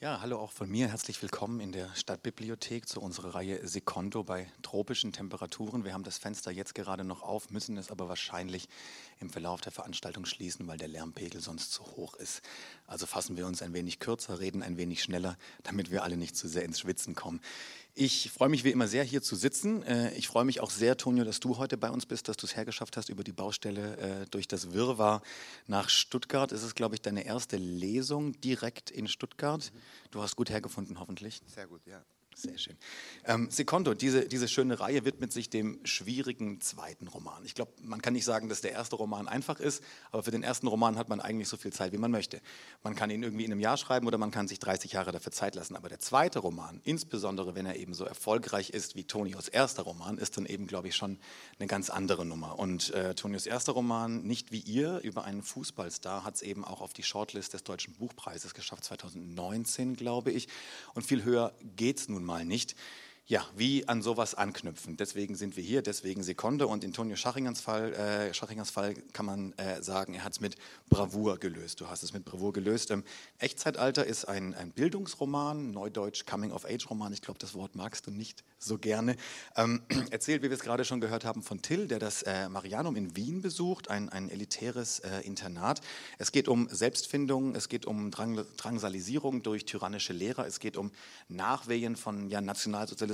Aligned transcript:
Ja, 0.00 0.20
hallo 0.20 0.38
auch 0.40 0.50
von 0.50 0.68
mir. 0.68 0.88
Herzlich 0.88 1.22
willkommen 1.22 1.60
in 1.60 1.70
der 1.70 1.88
Stadtbibliothek 1.94 2.88
zu 2.88 3.00
unserer 3.00 3.36
Reihe 3.36 3.66
Secondo 3.66 4.24
bei 4.24 4.50
tropischen 4.60 5.12
Temperaturen. 5.12 5.84
Wir 5.84 5.94
haben 5.94 6.02
das 6.02 6.18
Fenster 6.18 6.50
jetzt 6.50 6.74
gerade 6.74 7.04
noch 7.04 7.22
auf, 7.22 7.50
müssen 7.50 7.78
es 7.78 7.92
aber 7.92 8.08
wahrscheinlich 8.08 8.68
im 9.20 9.30
Verlauf 9.30 9.60
der 9.60 9.70
Veranstaltung 9.70 10.26
schließen, 10.26 10.66
weil 10.66 10.78
der 10.78 10.88
Lärmpegel 10.88 11.40
sonst 11.40 11.72
zu 11.72 11.84
hoch 11.84 12.14
ist. 12.16 12.42
Also 12.88 13.06
fassen 13.06 13.36
wir 13.36 13.46
uns 13.46 13.62
ein 13.62 13.72
wenig 13.72 14.00
kürzer, 14.00 14.40
reden 14.40 14.64
ein 14.64 14.76
wenig 14.76 15.00
schneller, 15.00 15.38
damit 15.62 15.92
wir 15.92 16.02
alle 16.02 16.16
nicht 16.16 16.36
zu 16.36 16.48
sehr 16.48 16.64
ins 16.64 16.80
Schwitzen 16.80 17.14
kommen. 17.14 17.40
Ich 17.96 18.32
freue 18.32 18.48
mich 18.48 18.64
wie 18.64 18.70
immer 18.70 18.88
sehr, 18.88 19.04
hier 19.04 19.22
zu 19.22 19.36
sitzen. 19.36 19.84
Äh, 19.84 20.12
ich 20.14 20.26
freue 20.26 20.44
mich 20.44 20.60
auch 20.60 20.70
sehr, 20.70 20.96
Tonio, 20.96 21.22
dass 21.22 21.38
du 21.38 21.58
heute 21.58 21.76
bei 21.76 21.90
uns 21.90 22.06
bist, 22.06 22.26
dass 22.26 22.36
du 22.36 22.44
es 22.46 22.56
hergeschafft 22.56 22.96
hast 22.96 23.08
über 23.08 23.22
die 23.22 23.32
Baustelle 23.32 23.96
äh, 23.98 24.26
durch 24.32 24.48
das 24.48 24.72
Wirrwarr 24.72 25.22
nach 25.68 25.88
Stuttgart. 25.88 26.50
Es 26.50 26.64
ist, 26.64 26.74
glaube 26.74 26.96
ich, 26.96 27.02
deine 27.02 27.24
erste 27.24 27.56
Lesung 27.56 28.32
direkt 28.40 28.90
in 28.90 29.06
Stuttgart. 29.06 29.70
Du 30.10 30.22
hast 30.22 30.34
gut 30.34 30.50
hergefunden, 30.50 30.98
hoffentlich. 30.98 31.40
Sehr 31.46 31.68
gut, 31.68 31.86
ja. 31.86 32.04
Sehr 32.34 32.58
schön. 32.58 32.76
Ähm, 33.26 33.48
Secondo, 33.50 33.94
diese, 33.94 34.28
diese 34.28 34.48
schöne 34.48 34.80
Reihe 34.80 35.04
widmet 35.04 35.32
sich 35.32 35.50
dem 35.50 35.78
schwierigen 35.84 36.60
zweiten 36.60 37.06
Roman. 37.06 37.44
Ich 37.44 37.54
glaube, 37.54 37.72
man 37.82 38.02
kann 38.02 38.12
nicht 38.12 38.24
sagen, 38.24 38.48
dass 38.48 38.60
der 38.60 38.72
erste 38.72 38.96
Roman 38.96 39.28
einfach 39.28 39.60
ist, 39.60 39.82
aber 40.10 40.24
für 40.24 40.32
den 40.32 40.42
ersten 40.42 40.66
Roman 40.66 40.98
hat 40.98 41.08
man 41.08 41.20
eigentlich 41.20 41.48
so 41.48 41.56
viel 41.56 41.72
Zeit, 41.72 41.92
wie 41.92 41.98
man 41.98 42.10
möchte. 42.10 42.40
Man 42.82 42.96
kann 42.96 43.10
ihn 43.10 43.22
irgendwie 43.22 43.44
in 43.44 43.52
einem 43.52 43.60
Jahr 43.60 43.76
schreiben 43.76 44.06
oder 44.08 44.18
man 44.18 44.32
kann 44.32 44.48
sich 44.48 44.58
30 44.58 44.92
Jahre 44.92 45.12
dafür 45.12 45.30
Zeit 45.32 45.54
lassen. 45.54 45.76
Aber 45.76 45.88
der 45.88 46.00
zweite 46.00 46.40
Roman, 46.40 46.80
insbesondere 46.82 47.54
wenn 47.54 47.66
er 47.66 47.76
eben 47.76 47.94
so 47.94 48.04
erfolgreich 48.04 48.70
ist 48.70 48.96
wie 48.96 49.04
Tonios 49.04 49.48
erster 49.48 49.84
Roman, 49.84 50.18
ist 50.18 50.36
dann 50.36 50.46
eben, 50.46 50.66
glaube 50.66 50.88
ich, 50.88 50.96
schon 50.96 51.18
eine 51.58 51.68
ganz 51.68 51.88
andere 51.88 52.26
Nummer. 52.26 52.58
Und 52.58 52.92
äh, 52.94 53.14
Tonios 53.14 53.46
erster 53.46 53.72
Roman, 53.72 54.22
nicht 54.22 54.50
wie 54.50 54.60
ihr, 54.60 55.00
über 55.04 55.24
einen 55.24 55.42
Fußballstar, 55.42 56.24
hat 56.24 56.34
es 56.34 56.42
eben 56.42 56.64
auch 56.64 56.80
auf 56.80 56.92
die 56.92 57.04
Shortlist 57.04 57.54
des 57.54 57.62
Deutschen 57.62 57.94
Buchpreises 57.94 58.54
geschafft, 58.54 58.84
2019, 58.84 59.94
glaube 59.94 60.32
ich. 60.32 60.48
Und 60.94 61.04
viel 61.06 61.22
höher 61.22 61.54
geht 61.76 61.98
es 61.98 62.08
nun 62.08 62.23
mal 62.24 62.44
nicht. 62.44 62.74
Ja, 63.26 63.42
wie 63.56 63.88
an 63.88 64.02
sowas 64.02 64.34
anknüpfen. 64.34 64.98
Deswegen 64.98 65.34
sind 65.34 65.56
wir 65.56 65.64
hier, 65.64 65.80
deswegen 65.80 66.22
Sekunde. 66.22 66.66
Und 66.66 66.84
in 66.84 66.92
Tonio 66.92 67.16
Schachingers 67.16 67.58
Fall, 67.58 67.94
äh, 67.94 68.34
Schachingers 68.34 68.68
Fall 68.68 68.92
kann 69.14 69.24
man 69.24 69.54
äh, 69.54 69.82
sagen, 69.82 70.12
er 70.12 70.24
hat 70.24 70.34
es 70.34 70.40
mit 70.40 70.56
Bravour 70.90 71.38
gelöst. 71.38 71.80
Du 71.80 71.88
hast 71.88 72.02
es 72.02 72.12
mit 72.12 72.26
Bravour 72.26 72.52
gelöst. 72.52 72.90
Ähm, 72.90 73.02
Echtzeitalter 73.38 74.04
ist 74.04 74.26
ein, 74.26 74.52
ein 74.52 74.72
Bildungsroman, 74.72 75.70
Neudeutsch 75.70 76.26
Coming-of-Age-Roman. 76.26 77.14
Ich 77.14 77.22
glaube, 77.22 77.38
das 77.38 77.54
Wort 77.54 77.74
magst 77.76 78.06
du 78.06 78.10
nicht 78.10 78.44
so 78.58 78.76
gerne. 78.76 79.16
Ähm, 79.56 79.80
erzählt, 80.10 80.42
wie 80.42 80.50
wir 80.50 80.56
es 80.56 80.62
gerade 80.62 80.84
schon 80.84 81.00
gehört 81.00 81.24
haben, 81.24 81.42
von 81.42 81.62
Till, 81.62 81.88
der 81.88 82.00
das 82.00 82.24
äh, 82.24 82.50
Marianum 82.50 82.94
in 82.94 83.16
Wien 83.16 83.40
besucht, 83.40 83.88
ein, 83.88 84.10
ein 84.10 84.28
elitäres 84.28 84.98
äh, 84.98 85.20
Internat. 85.20 85.80
Es 86.18 86.30
geht 86.30 86.46
um 86.46 86.68
Selbstfindung, 86.68 87.54
es 87.54 87.70
geht 87.70 87.86
um 87.86 88.10
Drang, 88.10 88.44
Drangsalisierung 88.58 89.42
durch 89.42 89.64
tyrannische 89.64 90.12
Lehrer, 90.12 90.46
es 90.46 90.60
geht 90.60 90.76
um 90.76 90.92
Nachwehen 91.28 91.96
von 91.96 92.28
ja, 92.28 92.42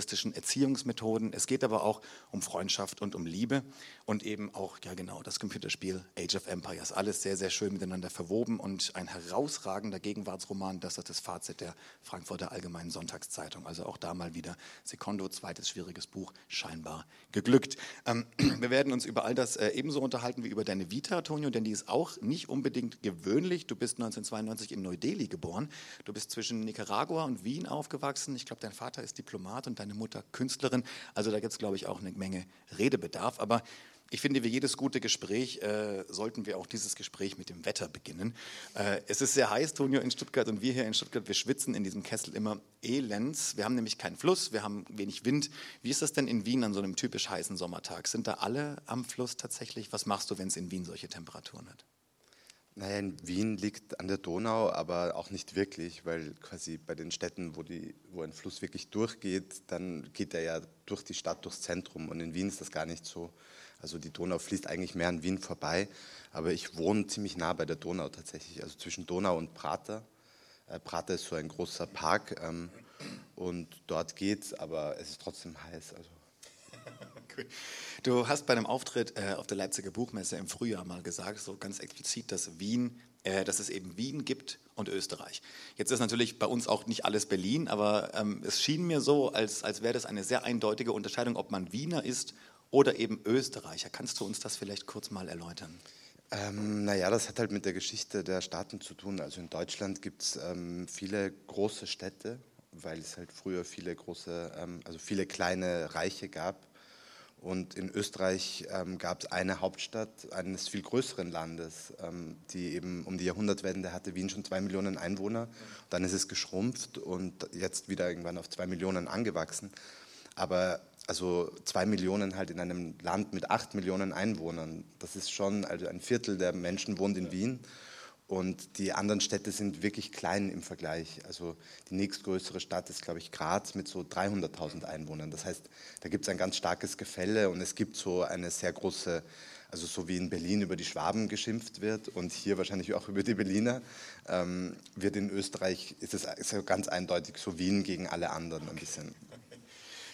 nationalsozialistischen 0.01 0.35
Erziehungsmethoden, 0.35 1.33
es 1.33 1.47
geht 1.47 1.65
aber 1.65 1.83
auch 1.83 2.01
um 2.31 2.43
Freundschaft 2.43 3.03
und 3.03 3.15
um 3.15 3.27
Liebe 3.27 3.63
und 4.07 4.23
eben 4.23 4.55
auch, 4.55 4.79
ja 4.85 4.95
genau, 4.95 5.23
das 5.23 5.39
Computerspiel 5.39 6.05
Age 6.19 6.37
of 6.37 6.47
Empires. 6.47 6.93
Alles 6.93 7.23
sehr, 7.23 7.37
sehr 7.37 7.51
schön 7.51 7.73
miteinander 7.73 8.11
verwoben 8.11 8.59
und 8.59 8.93
ein 8.95 9.09
herausragender 9.09 10.01
Gegenwartsroman, 10.01 10.81
das 10.81 10.99
ist 10.99 11.11
das 11.11 11.21
Fazit 11.21 11.61
der 11.61 11.75
Frankfurter 12.03 12.53
Allgemeinen 12.53 12.91
Sonntagszeitung. 12.91 13.67
Also 13.67 13.85
auch 13.85 13.97
da 13.97 14.15
mal 14.15 14.35
wieder 14.35 14.57
Secondo 14.85 15.29
zweites 15.29 15.69
schwieriges 15.69 16.07
Buch, 16.07 16.33
scheinbar 16.49 17.07
geglückt. 17.33 17.77
Ähm, 18.07 18.27
wir 18.59 18.71
werden 18.71 18.93
uns 18.93 19.05
über 19.05 19.25
all 19.25 19.35
das 19.35 19.57
äh, 19.57 19.69
ebenso 19.71 20.01
unterhalten 20.01 20.45
wie 20.45 20.49
über 20.49 20.65
deine 20.65 20.91
Vita, 20.91 21.23
Tonio, 21.23 21.51
denn 21.51 21.65
die 21.65 21.73
ist 21.73 21.89
auch 21.89 22.21
nicht 22.21 22.49
unbedingt 22.49 23.03
gewöhnlich. 23.03 23.67
Du 23.67 23.77
bist 23.77 23.99
1992 23.99 24.73
in 24.73 24.83
Neu-Delhi 24.83 25.29
geboren. 25.29 25.69
Du 26.05 26.13
bist 26.13 26.31
zwischen 26.31 26.61
Nicaragua 26.61 27.25
und 27.25 27.45
Wien 27.45 27.67
aufgewachsen. 27.67 28.35
Ich 28.35 28.47
glaube, 28.47 28.61
dein 28.61 28.73
Vater 28.73 29.03
ist 29.03 29.19
Diplomat 29.19 29.67
und 29.67 29.79
deine 29.79 29.90
Mutter 29.95 30.25
Künstlerin. 30.33 30.85
Also 31.15 31.31
da 31.31 31.41
gibt 31.41 31.53
es, 31.53 31.59
glaube 31.59 31.77
ich, 31.77 31.87
auch 31.87 32.01
eine 32.01 32.13
Menge 32.13 32.47
Redebedarf. 32.79 33.41
Aber 33.41 33.63
ich 34.13 34.21
finde, 34.21 34.43
wie 34.43 34.49
jedes 34.49 34.77
gute 34.77 35.01
Gespräch 35.01 35.63
äh, 35.63 36.05
sollten 36.09 36.45
wir 36.45 36.59
auch 36.59 36.67
dieses 36.67 36.97
Gespräch 36.97 37.39
mit 37.39 37.49
dem 37.49 37.65
Wetter 37.65 37.87
beginnen. 37.87 38.35
Äh, 38.75 39.03
es 39.07 39.21
ist 39.21 39.35
sehr 39.35 39.51
heiß, 39.51 39.73
Tonio, 39.75 40.01
in 40.01 40.11
Stuttgart 40.11 40.49
und 40.49 40.61
wir 40.63 40.73
hier 40.73 40.85
in 40.85 40.95
Stuttgart, 40.95 41.29
wir 41.29 41.35
schwitzen 41.35 41.77
in 41.77 41.85
diesem 41.85 42.03
Kessel 42.03 42.35
immer 42.35 42.61
elends. 42.83 43.57
Wir 43.57 43.65
haben 43.65 43.77
nämlich 43.77 43.99
keinen 43.99 44.17
Fluss, 44.17 44.53
wir 44.53 44.65
haben 44.65 44.85
wenig 44.89 45.25
Wind. 45.25 45.51
Wie 45.83 45.91
ist 45.91 46.03
das 46.03 46.13
denn 46.13 46.27
in 46.27 46.45
Wien 46.45 46.65
an 46.65 46.75
so 46.75 46.81
einem 46.81 46.97
typisch 46.97 47.29
heißen 47.31 47.57
Sommertag? 47.57 48.09
Sind 48.09 48.27
da 48.27 48.35
alle 48.35 48.83
am 48.87 49.05
Fluss 49.05 49.37
tatsächlich? 49.37 49.93
Was 49.93 50.07
machst 50.07 50.29
du, 50.33 50.39
wenn 50.39 50.49
es 50.49 50.57
in 50.57 50.73
Wien 50.73 50.85
solche 50.85 51.09
Temperaturen 51.09 51.69
hat? 51.69 51.85
Naja, 52.77 52.99
in 52.99 53.27
Wien 53.27 53.57
liegt 53.57 53.99
an 53.99 54.09
der 54.09 54.19
Donau, 54.19 54.71
aber 54.71 55.17
auch 55.17 55.31
nicht 55.31 55.57
wirklich, 55.57 56.07
weil 56.07 56.35
quasi 56.41 56.79
bei 56.79 56.95
den 56.95 57.11
Städten, 57.11 57.57
wo, 57.57 57.63
die, 57.63 57.95
wo 58.13 58.23
ein 58.23 58.33
Fluss 58.33 58.63
wirklich 58.63 58.91
durchgeht, 58.91 59.63
dann 59.67 60.11
geht 60.13 60.35
er 60.35 60.43
ja 60.43 60.61
durch 60.87 61.03
die 61.03 61.15
Stadt, 61.15 61.45
durchs 61.45 61.63
Zentrum. 61.63 62.09
Und 62.09 62.21
in 62.21 62.33
Wien 62.33 62.49
ist 62.49 62.61
das 62.61 62.71
gar 62.71 62.87
nicht 62.87 63.05
so. 63.05 63.33
Also 63.83 63.99
die 63.99 64.13
Donau 64.13 64.39
fließt 64.39 64.67
eigentlich 64.67 64.95
mehr 64.95 65.09
an 65.09 65.23
Wien 65.23 65.39
vorbei, 65.39 65.89
aber 66.33 66.53
ich 66.53 66.77
wohne 66.77 67.07
ziemlich 67.07 67.37
nah 67.37 67.53
bei 67.55 67.65
der 67.65 67.77
Donau 67.77 68.09
tatsächlich, 68.09 68.63
also 68.63 68.77
zwischen 68.77 69.07
Donau 69.07 69.37
und 69.37 69.55
Prater. 69.55 70.07
Äh, 70.67 70.79
Prater 70.79 71.15
ist 71.15 71.25
so 71.25 71.37
ein 71.37 71.49
großer 71.49 71.87
Park 71.87 72.41
ähm, 72.43 72.69
und 73.37 73.83
dort 73.87 74.17
geht's, 74.17 74.53
aber 74.55 74.97
es 75.01 75.11
ist 75.11 75.23
trotzdem 75.23 75.61
heiß. 75.65 75.95
Also. 75.95 76.20
Du 78.03 78.29
hast 78.29 78.47
bei 78.47 78.55
einem 78.55 78.67
Auftritt 78.67 79.17
äh, 79.17 79.35
auf 79.35 79.47
der 79.47 79.57
Leipziger 79.57 79.91
Buchmesse 79.91 80.37
im 80.37 80.49
Frühjahr 80.49 80.85
mal 80.85 81.03
gesagt, 81.03 81.39
so 81.41 81.57
ganz 81.57 81.79
explizit, 81.81 82.33
dass 82.33 82.59
Wien, 82.59 83.01
äh, 83.25 83.45
dass 83.45 83.59
es 83.59 83.69
eben 83.69 83.97
Wien 83.97 84.25
gibt 84.25 84.59
und 84.75 84.89
Österreich. 84.89 85.43
Jetzt 85.77 85.91
ist 85.91 86.01
natürlich 86.01 86.39
bei 86.39 86.47
uns 86.47 86.67
auch 86.67 86.87
nicht 86.87 87.05
alles 87.05 87.27
Berlin, 87.27 87.69
aber 87.69 88.13
ähm, 88.15 88.43
es 88.47 88.63
schien 88.63 88.87
mir 88.87 89.01
so, 89.01 89.33
als, 89.33 89.65
als 89.65 89.83
wäre 89.83 89.93
das 89.93 90.07
eine 90.07 90.25
sehr 90.25 90.45
eindeutige 90.45 90.93
Unterscheidung, 90.93 91.37
ob 91.37 91.51
man 91.51 91.73
Wiener 91.73 92.05
ist 92.05 92.35
oder 92.71 92.99
eben 92.99 93.21
Österreicher. 93.25 93.91
Kannst 93.91 94.21
du 94.21 94.25
uns 94.25 94.41
das 94.41 94.57
vielleicht 94.57 94.87
kurz 94.87 95.11
mal 95.11 95.29
erläutern? 95.29 95.79
Ähm, 96.33 96.85
naja, 96.85 97.11
das 97.11 97.29
hat 97.29 97.41
halt 97.41 97.51
mit 97.51 97.65
der 97.65 97.73
Geschichte 97.73 98.23
der 98.23 98.41
Staaten 98.41 98.81
zu 98.81 98.95
tun. 98.95 99.21
Also 99.21 99.41
in 99.41 99.51
Deutschland 99.51 100.01
gibt 100.01 100.23
es 100.23 100.37
ähm, 100.37 100.87
viele 100.87 101.33
große 101.49 101.89
Städte, 101.89 102.39
weil 102.71 103.01
es 103.01 103.17
halt 103.17 103.33
früher 103.33 103.65
viele 103.65 103.95
große, 103.95 104.53
ähm, 104.57 104.81
also 104.85 104.99
viele 104.99 105.27
kleine 105.27 105.93
Reiche 105.95 106.29
gab. 106.29 106.70
Und 107.41 107.75
in 107.75 107.89
Österreich 107.89 108.67
ähm, 108.71 108.99
gab 108.99 109.23
es 109.23 109.33
eine 109.33 109.61
Hauptstadt 109.61 110.31
eines 110.33 110.69
viel 110.69 110.83
größeren 110.83 111.31
Landes, 111.31 111.95
ähm, 112.03 112.37
die 112.51 112.75
eben 112.75 113.05
um 113.05 113.17
die 113.17 113.25
Jahrhundertwende 113.25 113.93
hatte 113.95 114.15
Wien 114.15 114.29
schon 114.29 114.45
zwei 114.45 114.61
Millionen 114.61 114.99
Einwohner. 114.99 115.49
Dann 115.89 116.05
ist 116.05 116.13
es 116.13 116.29
geschrumpft 116.29 116.99
und 116.99 117.49
jetzt 117.53 117.89
wieder 117.89 118.09
irgendwann 118.09 118.37
auf 118.37 118.51
zwei 118.51 118.67
Millionen 118.67 119.09
angewachsen. 119.09 119.71
Aber 120.35 120.83
also 121.07 121.51
zwei 121.65 121.87
Millionen 121.87 122.37
halt 122.37 122.51
in 122.51 122.61
einem 122.61 122.95
Land 123.03 123.33
mit 123.33 123.51
acht 123.51 123.75
Millionen 123.75 124.13
Einwohnern. 124.13 124.85
Das 124.99 125.17
ist 125.17 125.33
schon, 125.33 125.65
also 125.65 125.87
ein 125.87 126.01
Viertel 126.01 126.37
der 126.37 126.53
Menschen 126.53 126.99
wohnt 126.99 127.17
in 127.17 127.33
Wien 127.33 127.61
und 128.31 128.79
die 128.79 128.93
anderen 128.93 129.21
Städte 129.21 129.51
sind 129.51 129.83
wirklich 129.83 130.13
klein 130.13 130.51
im 130.51 130.63
Vergleich. 130.63 131.21
Also 131.27 131.57
die 131.89 131.95
nächstgrößere 131.95 132.61
Stadt 132.61 132.89
ist, 132.89 133.03
glaube 133.03 133.19
ich, 133.19 133.33
Graz 133.33 133.75
mit 133.75 133.89
so 133.89 134.03
300.000 134.03 134.85
Einwohnern. 134.85 135.33
Das 135.33 135.45
heißt, 135.45 135.69
da 136.03 136.09
gibt 136.09 136.27
es 136.27 136.29
ein 136.29 136.39
ganz 136.39 136.55
starkes 136.55 136.97
Gefälle 136.97 137.51
und 137.51 137.61
es 137.61 137.75
gibt 137.75 137.97
so 137.97 138.23
eine 138.23 138.53
sehr 138.53 138.73
große, 138.73 139.25
also 139.73 139.85
so 139.85 140.07
wie 140.07 140.17
in 140.17 140.31
Berlin 140.31 140.63
über 140.63 140.77
die 140.77 140.85
Schwaben 140.85 141.27
geschimpft 141.27 141.81
wird 141.81 142.07
und 142.07 142.31
hier 142.31 142.57
wahrscheinlich 142.57 142.95
auch 142.95 143.09
über 143.09 143.25
die 143.25 143.35
Berliner, 143.35 143.83
ähm, 144.29 144.77
wird 144.95 145.17
in 145.17 145.29
Österreich, 145.31 145.97
ist 145.99 146.15
es 146.15 146.25
ganz 146.67 146.87
eindeutig 146.87 147.37
so 147.37 147.59
Wien 147.59 147.83
gegen 147.83 148.07
alle 148.07 148.31
anderen 148.31 148.69
ein 148.69 148.77
bisschen. 148.77 149.13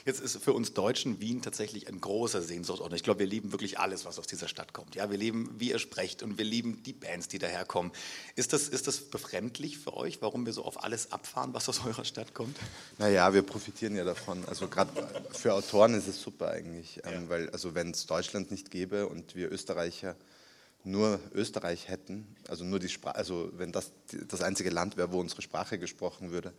Jetzt 0.06 0.20
ist 0.20 0.40
für 0.40 0.52
uns 0.52 0.72
Deutschen 0.72 1.20
Wien 1.20 1.42
tatsächlich 1.42 1.88
ein 1.88 2.00
großer 2.00 2.40
Sehnsuchtsort. 2.40 2.92
Ich 2.92 3.02
glaube, 3.02 3.18
wir 3.18 3.26
lieben 3.26 3.50
wirklich 3.50 3.80
alles, 3.80 4.04
was 4.04 4.20
aus 4.20 4.28
dieser 4.28 4.46
Stadt 4.46 4.72
kommt. 4.72 4.94
Ja, 4.94 5.10
wir 5.10 5.18
lieben, 5.18 5.52
wie 5.58 5.70
ihr 5.70 5.80
sprecht 5.80 6.22
und 6.22 6.38
wir 6.38 6.44
lieben 6.44 6.80
die 6.84 6.92
Bands, 6.92 7.26
die 7.26 7.40
daherkommen. 7.40 7.90
Ist 8.36 8.52
das, 8.52 8.68
ist 8.68 8.86
das 8.86 9.00
befremdlich 9.00 9.78
für 9.78 9.96
euch, 9.96 10.22
warum 10.22 10.46
wir 10.46 10.52
so 10.52 10.64
auf 10.64 10.84
alles 10.84 11.10
abfahren, 11.10 11.54
was 11.54 11.68
aus 11.68 11.80
eurer 11.84 12.04
Stadt 12.04 12.34
kommt? 12.34 12.56
Naja, 12.98 13.34
wir 13.34 13.42
profitieren 13.42 13.96
ja 13.96 14.04
davon. 14.04 14.44
Also 14.46 14.68
gerade 14.68 14.90
für 15.32 15.52
Autoren 15.54 15.94
ist 15.94 16.06
es 16.06 16.22
super 16.22 16.50
eigentlich, 16.50 17.00
ähm, 17.02 17.24
ja. 17.24 17.28
weil 17.28 17.50
also 17.50 17.74
wenn 17.74 17.90
es 17.90 18.06
Deutschland 18.06 18.52
nicht 18.52 18.70
gäbe 18.70 19.08
und 19.08 19.34
wir 19.34 19.50
Österreicher 19.50 20.14
nur 20.84 21.18
Österreich 21.34 21.88
hätten, 21.88 22.28
also 22.46 22.64
nur 22.64 22.78
die 22.78 22.88
Sprache, 22.88 23.16
also 23.16 23.50
wenn 23.56 23.72
das 23.72 23.90
das 24.28 24.40
einzige 24.40 24.70
Land 24.70 24.96
wäre, 24.96 25.10
wo 25.10 25.18
unsere 25.18 25.42
Sprache 25.42 25.80
gesprochen 25.80 26.30
würde, 26.30 26.52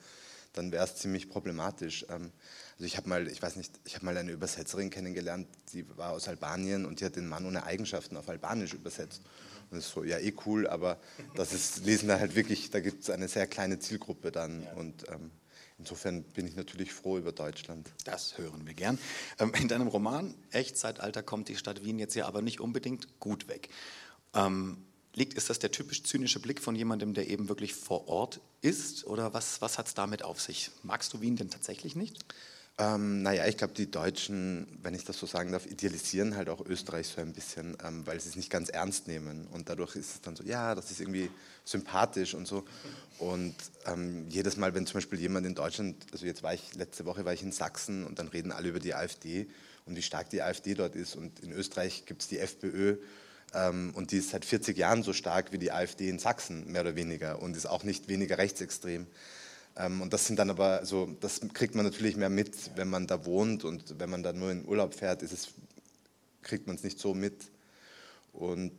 dann 0.54 0.72
wäre 0.72 0.86
es 0.86 0.96
ziemlich 0.96 1.30
problematisch. 1.30 2.06
Ähm, 2.10 2.32
also 2.74 2.86
ich 2.86 2.98
habe 2.98 3.10
mal, 3.10 3.28
ich 3.28 3.42
weiß 3.42 3.56
nicht, 3.56 3.80
ich 3.86 3.96
habe 3.96 4.06
mal 4.06 4.18
eine 4.18 4.32
Übersetzerin 4.32 4.90
kennengelernt, 4.90 5.48
die 5.74 5.86
war 5.98 6.12
aus 6.12 6.28
Albanien 6.28 6.86
und 6.86 7.02
die 7.02 7.06
hat 7.06 7.16
den 7.16 7.28
Mann 7.28 7.46
ohne 7.46 7.64
Eigenschaften 7.64 8.18
auf 8.18 8.30
Albanisch 8.30 8.74
übersetzt. 8.74 9.22
Und 9.70 9.78
das 9.78 9.88
ist 9.88 9.94
so, 9.94 10.04
ja 10.04 10.20
eh 10.20 10.34
cool, 10.46 10.68
aber 10.68 10.98
das 11.36 11.54
ist, 11.54 11.86
lesen 11.86 12.08
da 12.08 12.20
halt 12.20 12.36
wirklich, 12.36 12.70
da 12.70 12.80
gibt 12.80 13.04
es 13.04 13.10
eine 13.10 13.28
sehr 13.28 13.48
kleine 13.48 13.80
Zielgruppe 13.80 14.32
dann 14.32 14.66
und 14.76 15.10
ähm, 15.10 15.32
Insofern 15.80 16.24
bin 16.24 16.48
ich 16.48 16.56
natürlich 16.56 16.92
froh 16.92 17.20
über 17.20 17.32
Deutschland. 17.32 17.92
Das 18.04 18.40
hören 18.40 18.66
wir 18.66 18.74
gern. 18.74 18.98
Ähm, 19.38 19.54
in 19.54 19.68
deinem 19.68 19.88
Roman 19.88 20.34
Echtzeitalter 20.50 21.22
kommt 21.22 21.50
die 21.50 21.56
Stadt 21.56 21.84
Wien 21.84 22.00
jetzt 22.00 22.16
ja 22.16 22.26
aber 22.26 22.42
nicht 22.42 22.60
unbedingt 22.60 23.20
gut 23.20 23.48
weg. 23.48 23.70
Ähm, 24.34 24.87
liegt. 25.18 25.34
Ist 25.34 25.50
das 25.50 25.60
der 25.60 25.72
typisch 25.72 26.04
zynische 26.04 26.40
Blick 26.40 26.62
von 26.62 26.76
jemandem, 26.76 27.14
der 27.14 27.30
eben 27.30 27.50
wirklich 27.50 27.74
vor 27.74 28.08
Ort 28.08 28.40
ist? 28.62 29.06
Oder 29.06 29.34
was, 29.34 29.62
was 29.62 29.78
hat 29.78 29.88
es 29.88 29.94
damit 29.94 30.24
auf 30.24 30.40
sich? 30.40 30.72
Magst 30.84 31.14
du 31.14 31.22
Wien 31.22 31.36
denn 31.36 31.50
tatsächlich 31.50 31.96
nicht? 31.96 32.24
Ähm, 32.80 33.24
naja, 33.24 33.48
ich 33.48 33.58
glaube, 33.58 33.74
die 33.74 33.90
Deutschen, 33.90 34.68
wenn 34.84 34.94
ich 34.94 35.04
das 35.04 35.18
so 35.18 35.26
sagen 35.26 35.52
darf, 35.52 35.66
idealisieren 35.66 36.36
halt 36.36 36.48
auch 36.48 36.64
Österreich 36.64 37.08
so 37.08 37.20
ein 37.22 37.34
bisschen, 37.34 37.76
ähm, 37.84 38.06
weil 38.06 38.20
sie 38.20 38.30
es 38.30 38.36
nicht 38.36 38.52
ganz 38.52 38.70
ernst 38.70 39.08
nehmen. 39.08 39.48
Und 39.48 39.68
dadurch 39.68 39.96
ist 39.96 40.14
es 40.14 40.22
dann 40.22 40.36
so, 40.36 40.44
ja, 40.44 40.76
das 40.76 40.92
ist 40.92 41.00
irgendwie 41.00 41.32
sympathisch 41.66 42.36
und 42.36 42.48
so. 42.48 42.66
Und 43.18 43.56
ähm, 43.88 44.28
jedes 44.30 44.58
Mal, 44.58 44.76
wenn 44.76 44.86
zum 44.86 44.96
Beispiel 44.96 45.20
jemand 45.20 45.48
in 45.48 45.56
Deutschland, 45.56 46.06
also 46.12 46.28
jetzt 46.28 46.44
war 46.44 46.54
ich, 46.54 46.76
letzte 46.76 47.06
Woche 47.06 47.26
war 47.26 47.34
ich 47.34 47.42
in 47.42 47.52
Sachsen 47.52 48.06
und 48.06 48.20
dann 48.20 48.28
reden 48.28 48.52
alle 48.52 48.70
über 48.70 48.80
die 48.80 48.94
AfD 48.94 49.48
und 49.88 49.96
wie 49.96 50.04
stark 50.04 50.30
die 50.30 50.44
AfD 50.44 50.76
dort 50.76 50.96
ist. 50.96 51.16
Und 51.16 51.40
in 51.40 51.54
Österreich 51.54 52.06
gibt 52.06 52.22
es 52.22 52.28
die 52.28 52.38
FPÖ 52.38 52.98
und 53.54 54.12
die 54.12 54.18
ist 54.18 54.32
seit 54.32 54.46
40 54.46 54.78
Jahren 54.78 55.04
so 55.04 55.14
stark 55.14 55.52
wie 55.52 55.58
die 55.58 55.72
AfD 55.72 56.10
in 56.10 56.20
Sachsen, 56.20 56.70
mehr 56.72 56.82
oder 56.82 56.96
weniger, 56.96 57.42
und 57.42 57.56
ist 57.56 57.66
auch 57.66 57.84
nicht 57.84 58.10
weniger 58.10 58.38
rechtsextrem. 58.38 59.08
Ähm, 59.78 60.02
und 60.02 60.14
das 60.14 60.26
sind 60.26 60.38
dann 60.40 60.50
aber, 60.50 60.80
also 60.80 61.16
das 61.22 61.42
kriegt 61.54 61.76
man 61.76 61.86
natürlich 61.86 62.18
mehr 62.18 62.30
mit, 62.30 62.72
wenn 62.76 62.90
man 62.90 63.08
da 63.08 63.26
wohnt 63.26 63.64
und 63.64 64.00
wenn 64.00 64.10
man 64.10 64.24
da 64.24 64.34
nur 64.34 64.52
in 64.52 64.66
Urlaub 64.68 64.94
fährt, 64.94 65.24
es, 65.24 65.50
kriegt 66.42 66.68
man 66.68 66.76
es 66.76 66.84
nicht 66.84 67.00
so 67.00 67.14
mit. 67.14 67.52
Und 68.34 68.74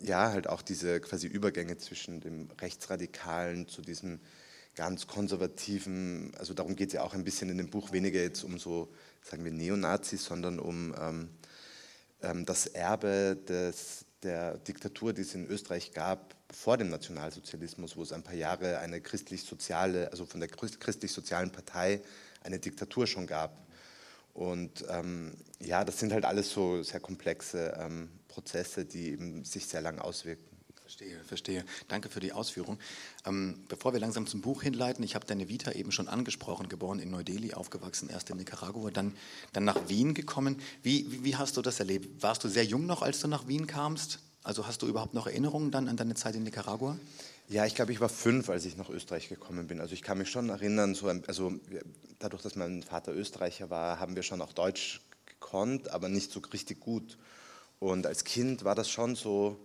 ja, 0.00 0.30
halt 0.30 0.48
auch 0.48 0.62
diese 0.62 1.00
quasi 1.00 1.26
Übergänge 1.26 1.78
zwischen 1.78 2.20
dem 2.20 2.48
Rechtsradikalen 2.60 3.68
zu 3.68 3.82
diesem 3.82 4.20
ganz 4.74 5.06
konservativen, 5.06 6.32
also 6.38 6.54
darum 6.54 6.76
geht 6.76 6.88
es 6.88 6.94
ja 6.94 7.02
auch 7.02 7.14
ein 7.14 7.24
bisschen 7.24 7.50
in 7.50 7.58
dem 7.58 7.68
Buch, 7.68 7.92
weniger 7.92 8.20
jetzt 8.20 8.42
um 8.42 8.58
so, 8.58 8.88
sagen 9.22 9.44
wir, 9.44 9.52
Neonazis, 9.52 10.24
sondern 10.24 10.58
um 10.58 10.94
ähm, 10.98 10.98
ähm, 10.98 11.28
das 12.44 12.66
Erbe 12.66 13.36
des, 13.48 14.04
der 14.22 14.58
Diktatur, 14.58 15.12
die 15.12 15.22
es 15.22 15.34
in 15.34 15.46
Österreich 15.46 15.92
gab, 15.92 16.34
vor 16.52 16.76
dem 16.76 16.90
Nationalsozialismus, 16.90 17.96
wo 17.96 18.02
es 18.02 18.12
ein 18.12 18.22
paar 18.22 18.34
Jahre 18.34 18.78
eine 18.78 19.00
christlich-soziale, 19.00 20.10
also 20.10 20.26
von 20.26 20.40
der 20.40 20.48
christlich-sozialen 20.48 21.50
Partei 21.50 22.02
eine 22.42 22.58
Diktatur 22.58 23.06
schon 23.06 23.26
gab. 23.26 23.66
Und 24.34 24.84
ähm, 24.88 25.34
ja, 25.60 25.84
das 25.84 25.98
sind 25.98 26.12
halt 26.12 26.24
alles 26.24 26.50
so 26.50 26.82
sehr 26.82 27.00
komplexe 27.00 27.76
ähm, 27.78 28.08
Prozesse, 28.28 28.84
die 28.84 29.10
eben 29.10 29.44
sich 29.44 29.66
sehr 29.66 29.82
lang 29.82 29.98
auswirken. 29.98 30.51
Verstehe, 30.92 31.24
verstehe. 31.24 31.64
Danke 31.88 32.10
für 32.10 32.20
die 32.20 32.32
Ausführung. 32.34 32.78
Ähm, 33.24 33.64
bevor 33.66 33.94
wir 33.94 34.00
langsam 34.00 34.26
zum 34.26 34.42
Buch 34.42 34.62
hinleiten, 34.62 35.02
ich 35.02 35.14
habe 35.14 35.24
deine 35.24 35.48
Vita 35.48 35.72
eben 35.72 35.90
schon 35.90 36.06
angesprochen, 36.06 36.68
geboren 36.68 36.98
in 36.98 37.10
Neu-Delhi, 37.10 37.54
aufgewachsen, 37.54 38.10
erst 38.10 38.28
in 38.28 38.36
Nicaragua, 38.36 38.90
dann, 38.90 39.16
dann 39.54 39.64
nach 39.64 39.88
Wien 39.88 40.12
gekommen. 40.12 40.60
Wie, 40.82 41.10
wie, 41.10 41.24
wie 41.24 41.36
hast 41.36 41.56
du 41.56 41.62
das 41.62 41.80
erlebt? 41.80 42.22
Warst 42.22 42.44
du 42.44 42.48
sehr 42.48 42.66
jung 42.66 42.84
noch, 42.84 43.00
als 43.00 43.20
du 43.20 43.28
nach 43.28 43.48
Wien 43.48 43.66
kamst? 43.66 44.18
Also 44.42 44.66
hast 44.66 44.82
du 44.82 44.86
überhaupt 44.86 45.14
noch 45.14 45.26
Erinnerungen 45.26 45.70
dann 45.70 45.88
an 45.88 45.96
deine 45.96 46.14
Zeit 46.14 46.34
in 46.34 46.42
Nicaragua? 46.42 46.98
Ja, 47.48 47.64
ich 47.64 47.74
glaube, 47.74 47.92
ich 47.92 48.00
war 48.00 48.10
fünf, 48.10 48.50
als 48.50 48.66
ich 48.66 48.76
nach 48.76 48.90
Österreich 48.90 49.30
gekommen 49.30 49.68
bin. 49.68 49.80
Also 49.80 49.94
ich 49.94 50.02
kann 50.02 50.18
mich 50.18 50.28
schon 50.28 50.50
erinnern, 50.50 50.94
so 50.94 51.08
also 51.26 51.54
dadurch, 52.18 52.42
dass 52.42 52.54
mein 52.54 52.82
Vater 52.82 53.14
Österreicher 53.14 53.70
war, 53.70 53.98
haben 53.98 54.14
wir 54.14 54.22
schon 54.22 54.42
auch 54.42 54.52
Deutsch 54.52 55.00
gekonnt, 55.24 55.88
aber 55.88 56.10
nicht 56.10 56.30
so 56.30 56.40
richtig 56.52 56.80
gut. 56.80 57.16
Und 57.78 58.06
als 58.06 58.24
Kind 58.24 58.64
war 58.64 58.74
das 58.74 58.90
schon 58.90 59.14
so, 59.14 59.58